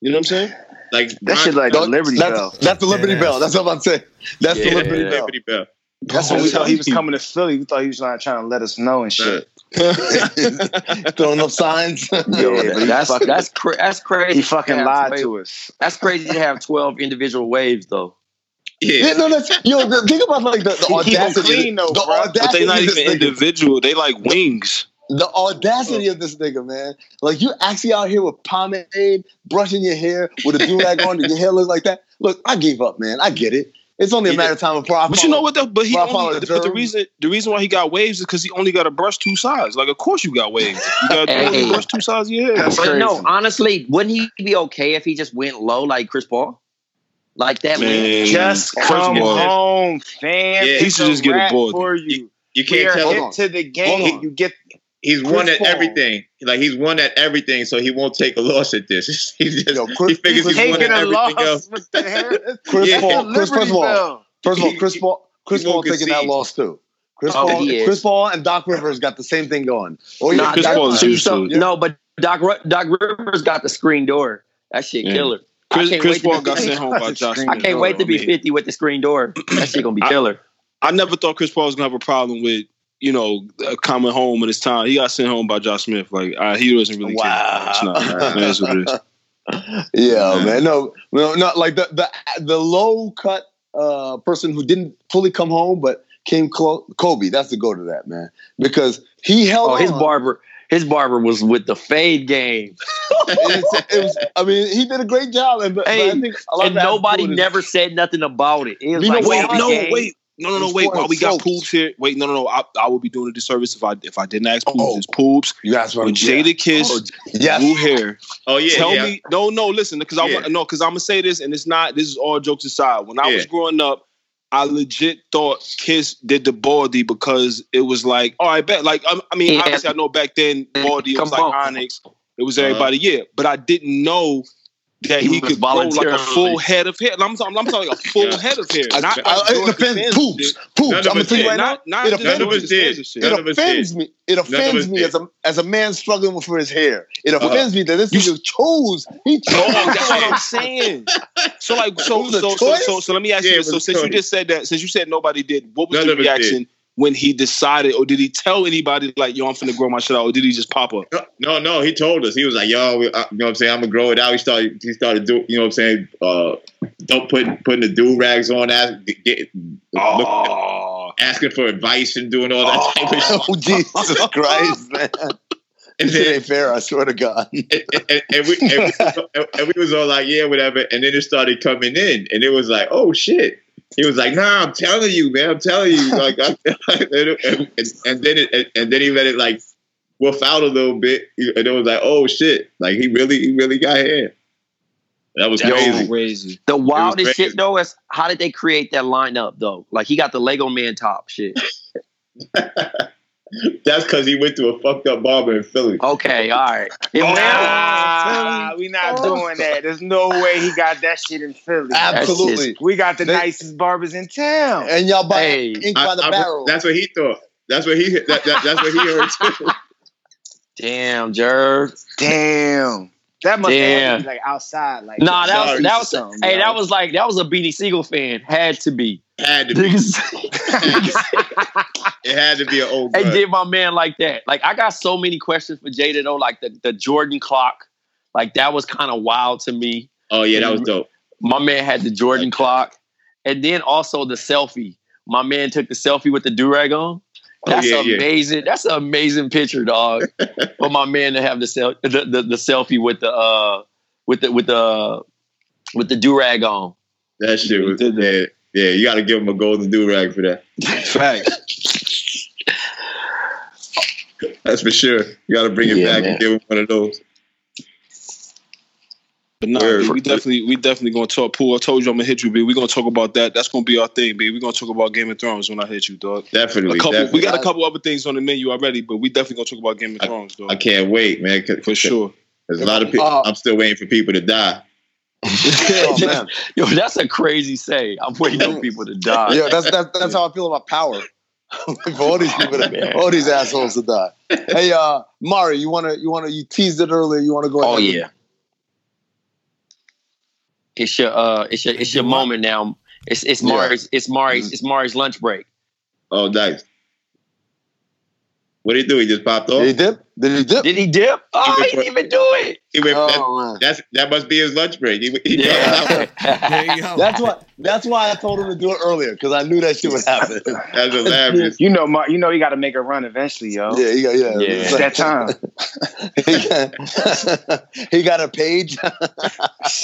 [0.00, 0.52] You know what I'm saying?
[0.96, 2.54] Like That shit like the Liberty that's, Bell.
[2.60, 3.38] That's the Liberty Dead Bell.
[3.40, 4.02] That's what I'm saying.
[4.40, 5.20] That's yeah, the Liberty Bell.
[5.20, 5.66] Liberty Bell.
[6.02, 7.58] That's when we thought he was coming to Philly.
[7.58, 9.48] We thought he was trying, trying to let us know and shit.
[11.16, 12.10] Throwing up signs.
[12.12, 14.36] Yo, Yeah, but he that's fucking- that's cra- that's crazy.
[14.38, 15.70] He fucking lied somebody- to us.
[15.80, 18.14] That's crazy to have twelve individual waves though.
[18.80, 19.06] Yeah.
[19.08, 19.88] Yeah, no, that's yo.
[19.88, 21.54] the- Think about like the, the He keep 'em audacity.
[21.54, 22.06] clean, though, the bro.
[22.06, 23.80] But audacity they not even individual.
[23.80, 24.86] They like wings.
[25.08, 26.94] The audacity of this nigga, man.
[27.22, 31.20] Like you actually out here with pomade, brushing your hair with a do rag on,
[31.20, 32.00] and your hair look like that.
[32.18, 33.20] Look, I gave up, man.
[33.20, 33.72] I get it.
[33.98, 34.36] It's only a Yeah.
[34.38, 35.64] matter of time before I But you know what though?
[35.66, 37.92] But he Well, I follow only, the but the reason the reason why he got
[37.92, 39.76] waves is because he only got to brush two sides.
[39.76, 40.80] Like of course you got waves.
[41.02, 41.68] You got to Hey.
[41.70, 42.56] brush two sides of your hair.
[42.56, 42.98] That's But crazy.
[42.98, 46.60] no, honestly, wouldn't he be okay if he just went low like Chris Paul?
[47.36, 48.26] Like that Man.
[48.26, 50.66] Just First come of home, fam.
[50.66, 51.72] Yeah, he should just get a wrap board.
[51.72, 52.30] for you.
[52.54, 53.32] You We can't tell hip him.
[53.32, 54.22] to the game.
[54.22, 54.52] You get
[55.06, 55.66] he's Chris won at Paul.
[55.68, 56.24] everything.
[56.42, 59.34] Like he's won at everything, so he won't take a loss at this.
[59.38, 59.78] He's just,
[60.08, 61.68] he figures he's won taking at a loss everything else.
[61.70, 62.58] with.
[62.66, 63.00] Chris Yeah.
[63.00, 63.32] Paul.
[63.34, 65.28] Chris, first of all, first of all, Chris Paul.
[65.46, 66.78] Chris Paul taking that loss too.
[67.16, 67.66] Chris Oh, Paul.
[67.84, 69.96] Chris Paul and Doc Rivers got the same thing going.
[70.20, 71.56] Oh yeah, Nah, Chris Doc- Paul is see, used so- to.
[71.56, 74.44] No, but Doc Doc Rivers got the screen door.
[74.72, 75.12] That shit Yeah.
[75.14, 75.40] killer.
[75.72, 78.66] Chris, Chris Paul got sent home by Josh I can't wait to be 50 with
[78.66, 79.34] the screen door.
[79.54, 80.40] That shit gonna be I- killer.
[80.82, 82.66] I never thought Chris Paul was gonna have a problem with
[83.00, 84.86] you know uh, coming home in his time.
[84.86, 86.10] He got sent home by Josh Smith.
[86.12, 87.64] Like uh, he doesn't really care.
[87.68, 87.98] It's not.
[88.34, 89.00] That's what it is.
[89.94, 90.64] Yeah, man.
[90.64, 92.10] No, no, not like the the
[92.40, 93.44] the low cut
[93.74, 96.82] uh, person who didn't fully come home but came close.
[96.96, 99.70] Kobe, that's the go to that man because he held.
[99.72, 100.00] Oh, his on.
[100.00, 102.74] barber, his barber was with the fade game.
[103.28, 106.20] It's- it was, I mean, he did a great job, and, but, Hey, but I
[106.20, 108.78] think a lot and of that has to do nobody never said nothing about it.
[108.80, 109.50] It was You like, what?
[109.50, 109.92] Wait, no, game.
[109.92, 110.16] wait.
[110.38, 110.92] No, no, no, wait.
[110.92, 111.44] While we got soaked.
[111.44, 112.48] Poops here, wait, no, no, no.
[112.48, 114.78] I, I would be doing a disservice if I if I didn't ask Poops.
[114.80, 114.96] Oh.
[114.98, 117.00] It's Poops You guys with Jadakiss, Oh,
[117.32, 117.60] yes.
[117.60, 118.18] blue hair.
[118.46, 119.04] Oh yeah, Tell yeah.
[119.04, 119.68] me, no, no.
[119.68, 120.34] Listen, because I Yeah.
[120.34, 121.94] want no, because I'm gonna say this, and it's not.
[121.94, 123.06] This is all jokes aside.
[123.06, 123.36] When I Yeah.
[123.36, 124.06] was growing up,
[124.52, 128.84] I legit thought Kiss did the baldy because it was like, oh, all right, bet.
[128.84, 129.60] Like, I, I mean, Yeah.
[129.60, 131.68] obviously, I know back then baldy was Come like on.
[131.68, 132.00] Onyx.
[132.38, 132.68] It was uh-huh.
[132.68, 133.22] everybody, yeah.
[133.34, 134.44] But I didn't know
[135.02, 137.12] that He he, could grow like a full head of hair.
[137.18, 138.38] I'm talking, I'm talking a full Yeah.
[138.38, 138.84] head of hair.
[138.92, 140.54] I, Not I, like it offends poops.
[140.74, 140.96] Poops.
[140.96, 141.64] I'm gonna tell you right now.
[141.64, 142.84] Not, not It offends None of us did.
[142.86, 143.24] Fans and shit.
[143.24, 144.12] It None of us offends me.
[144.26, 147.08] It offends me as a as a man struggling for his hair.
[147.24, 147.46] It Uh-huh.
[147.46, 149.06] offends me that this nigga chose.
[149.24, 149.54] He chose.
[149.54, 151.06] That's what I'm saying.
[151.60, 153.70] So like, so so, so so so let me ask Yeah, you this.
[153.70, 156.66] So since you just said that, since you said nobody did, what was the reaction
[156.96, 160.16] when he decided, or did he tell anybody like, "Yo, I'm finna grow my shit
[160.16, 161.04] out," or did he just pop up?
[161.38, 162.34] No, no, he told us.
[162.34, 163.72] He was like, "Yo, we- uh, you know what I'm saying?
[163.72, 166.08] I'm gonna grow it out." He started, he started doing, you know what I'm saying?
[166.22, 166.56] Uh,
[167.04, 168.94] don't put putting the do rags on, ask,
[169.24, 173.40] get, look, Oh, asking for advice and doing all that type of shit.
[173.48, 175.10] Oh Jesus Christ, man!
[175.98, 176.72] And then, ain't fair.
[176.74, 177.48] I swear to God.
[177.52, 177.64] and,
[178.10, 181.22] and, and we, and, we, and we was all like, "Yeah, whatever." And then it
[181.22, 183.60] started coming in, and it was like, "Oh shit."
[183.94, 185.50] He was like, "Nah, I'm telling you, man.
[185.50, 186.56] I'm telling you." Like, I,
[186.88, 187.70] and, and,
[188.04, 189.60] and then it, and, and then he let it like
[190.18, 193.54] woof out a little bit, and it was like, "Oh shit!" Like he really, he
[193.54, 194.34] really got hair.
[195.36, 196.08] That was Yo, crazy.
[196.08, 196.60] crazy.
[196.66, 197.50] The wildest crazy.
[197.50, 199.86] shit though is how did they create that lineup though?
[199.90, 201.58] Like he got the Lego Man top shit.
[203.84, 205.98] That's because he went to a fucked up barber in Philly.
[206.02, 206.90] Okay, all right.
[207.12, 209.82] It Nah, went- Ah, we not doing that.
[209.84, 211.90] There's no way he got that shit in Philly.
[211.94, 212.76] Absolutely.
[212.80, 214.88] We got the They- nicest barbers in town.
[214.90, 216.64] And y'all buy Hey, ink by the I- I- barrel.
[216.66, 217.38] that's what he thought.
[217.68, 218.10] That's what he.
[218.10, 219.66] That, that, that's what he heard too.
[220.76, 222.04] Damn, Jerv.
[222.18, 223.10] Damn.
[223.46, 224.00] That must Damn.
[224.00, 225.04] have been like outside.
[225.04, 226.58] Like Nah, that was that was something, hey, yo.
[226.58, 228.40] that was like that was a Beanie Sigel fan.
[228.40, 229.22] Had to be.
[229.38, 229.90] Had to be.
[232.24, 233.12] It had to be an old.
[233.12, 234.42] They did my man like that.
[234.48, 236.34] Like I got so many questions for Jada though.
[236.34, 237.84] Like the, the Jordan clock.
[238.34, 240.10] Like that was kind of wild to me.
[240.30, 241.08] Oh yeah, that was dope.
[241.40, 242.96] My man had the Jordan clock.
[243.44, 244.96] And then also the selfie.
[245.28, 247.20] My man took the selfie with the do-rag on.
[247.66, 248.14] Oh, That's yeah, yeah.
[248.14, 248.64] amazing.
[248.64, 250.22] That's an amazing picture, dog.
[250.78, 253.82] for my man to have the, the, the the selfie with the uh
[254.26, 255.22] with the with the
[255.94, 256.94] with the do-rag on.
[257.40, 258.00] That shit was.
[258.00, 258.90] Yeah, yeah.
[258.92, 260.64] You got to give him a golden do rag for that.
[261.06, 262.48] Facts.
[264.64, 265.20] That's for sure.
[265.48, 266.30] You got to bring it Yeah, back man.
[266.32, 267.20] and give him one of those.
[269.66, 270.08] But no, Word.
[270.08, 271.56] we definitely we definitely gonna talk.
[271.56, 272.62] Pool, I told you I'm gonna hit you, B.
[272.62, 273.54] We gonna talk about that.
[273.54, 274.50] That's gonna be our thing, B.
[274.50, 276.46] We're gonna talk about Game of Thrones when I hit you, dog.
[276.52, 276.98] Definitely.
[276.98, 277.40] A couple, definitely.
[277.40, 279.78] we got a couple other things on the menu already, but we definitely gonna talk
[279.80, 280.70] about Game of Thrones, dog.
[280.70, 281.62] I can't wait, man.
[281.62, 282.32] 'cause- for sure.
[282.68, 283.26] There's a lot of people.
[283.26, 284.82] Uh, I'm still waiting for people to die.
[285.88, 286.48] Oh, man.
[286.74, 288.16] Yo, that's a crazy say.
[288.20, 289.54] I'm waiting for people to die.
[289.54, 291.20] Yeah, that's that's that's how I feel about power.
[292.16, 294.30] for all these people, to, all these assholes to die.
[294.68, 297.40] Hey, uh, Mari, you wanna you wanna you teased it earlier.
[297.40, 297.80] You wanna go?
[297.80, 297.94] Ahead?
[297.94, 298.14] Oh ahead?
[298.14, 298.28] yeah.
[300.96, 302.96] It's your uh it's your it's your moment now.
[303.26, 303.62] It's it's.
[303.62, 305.66] Mari's it's Mari's it's Mari's lunch break.
[306.30, 306.82] Oh, nice.
[308.86, 309.18] What did he do?
[309.18, 309.80] He just popped off.
[309.80, 310.24] Did he dip?
[310.38, 310.84] Did he dip?
[310.84, 311.40] Did he dip?
[311.52, 312.78] Oh, He he didn't even do it.
[312.92, 313.16] He went.
[313.18, 315.22] Oh, that, that's that must be his lunch break.
[315.22, 316.26] He, he Yeah.
[316.70, 317.16] There you go.
[317.16, 317.56] That's why.
[317.80, 320.24] That's why I told him to do it earlier because I knew that shit would
[320.24, 320.60] happen.
[320.94, 321.80] That's hilarious.
[321.80, 323.90] You know, Mark, you know, you got to make a run eventually, yo.
[323.96, 324.68] Yeah, he got, yeah, Yeah.
[324.68, 325.48] It's that time.
[326.46, 328.98] he, got, he got a page.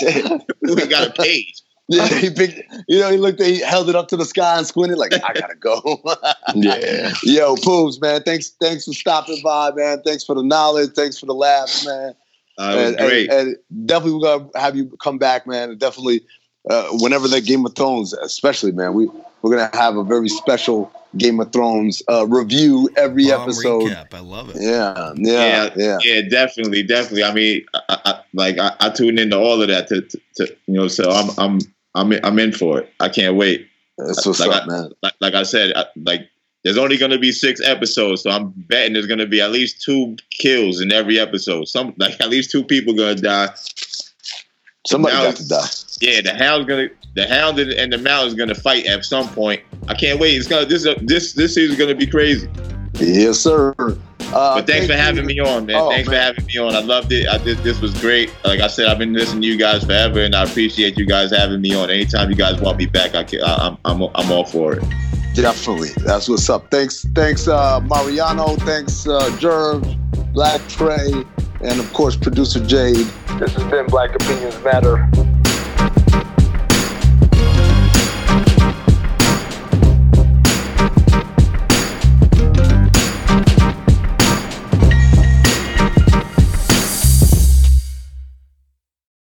[0.00, 1.62] he got a page.
[1.96, 2.62] Yeah, he picked.
[2.88, 3.40] You know, he looked.
[3.40, 6.00] At, he held it up to the sky and squinted like, "I gotta go."
[6.54, 7.12] yeah.
[7.22, 8.22] Yo, Poops, man.
[8.22, 10.00] Thanks, thanks for stopping by, man.
[10.02, 10.92] Thanks for the knowledge.
[10.94, 12.14] Thanks for the laughs, man.
[12.56, 13.30] Uh, it was and, great.
[13.30, 15.70] And, and definitely, we're gonna have you come back, man.
[15.70, 16.22] And definitely,
[16.70, 19.10] uh, whenever that Game of Thrones, especially, man, we
[19.42, 23.82] we're gonna have a very special Game of Thrones uh, review every Bomb episode.
[23.82, 24.14] recap.
[24.14, 24.56] I love it.
[24.58, 25.98] Yeah, yeah, yeah.
[26.02, 27.24] yeah, definitely, definitely.
[27.24, 30.56] I mean, I, I, like I, I tune into all of that to, to, to,
[30.66, 31.60] you know, so I'm I'm
[31.94, 32.92] I'm in, I'm in for it.
[33.00, 33.68] I can't wait.
[33.98, 34.92] That's what's like up, I, man.
[35.02, 36.28] Like, like I said, I, like
[36.64, 39.50] there's only going to be six episodes, so I'm betting there's going to be at
[39.50, 41.68] least two kills in every episode.
[41.68, 43.48] Some like at least two people going to die.
[44.86, 45.66] Somebody got to die.
[46.00, 49.62] Yeah, the hound's gonna the hound and, and the mountain's gonna fight at some point.
[49.88, 50.34] I can't wait.
[50.34, 52.48] It's gonna this this this season's gonna be crazy.
[52.98, 53.74] Yes, sir.
[54.32, 55.76] Uh, but thanks for having me on, man.
[55.76, 56.74] Oh, thanks for having me on.
[56.74, 57.28] I loved it.
[57.28, 57.58] I did.
[57.58, 58.32] This was great.
[58.44, 61.30] Like I said, I've been listening to you guys forever, and I appreciate you guys
[61.30, 61.90] having me on.
[61.90, 64.84] Anytime you guys want me back, I can, I, I'm I'm I'm all for it.
[65.34, 65.90] Definitely.
[66.04, 66.70] That's what's up.
[66.70, 68.56] Thanks, thanks, uh, Mariano.
[68.56, 69.82] Thanks, uh, Jerv,
[70.32, 71.10] Black Trey,
[71.62, 73.06] and of course, producer Jade.
[73.38, 75.08] This has been Black Opinions Matter.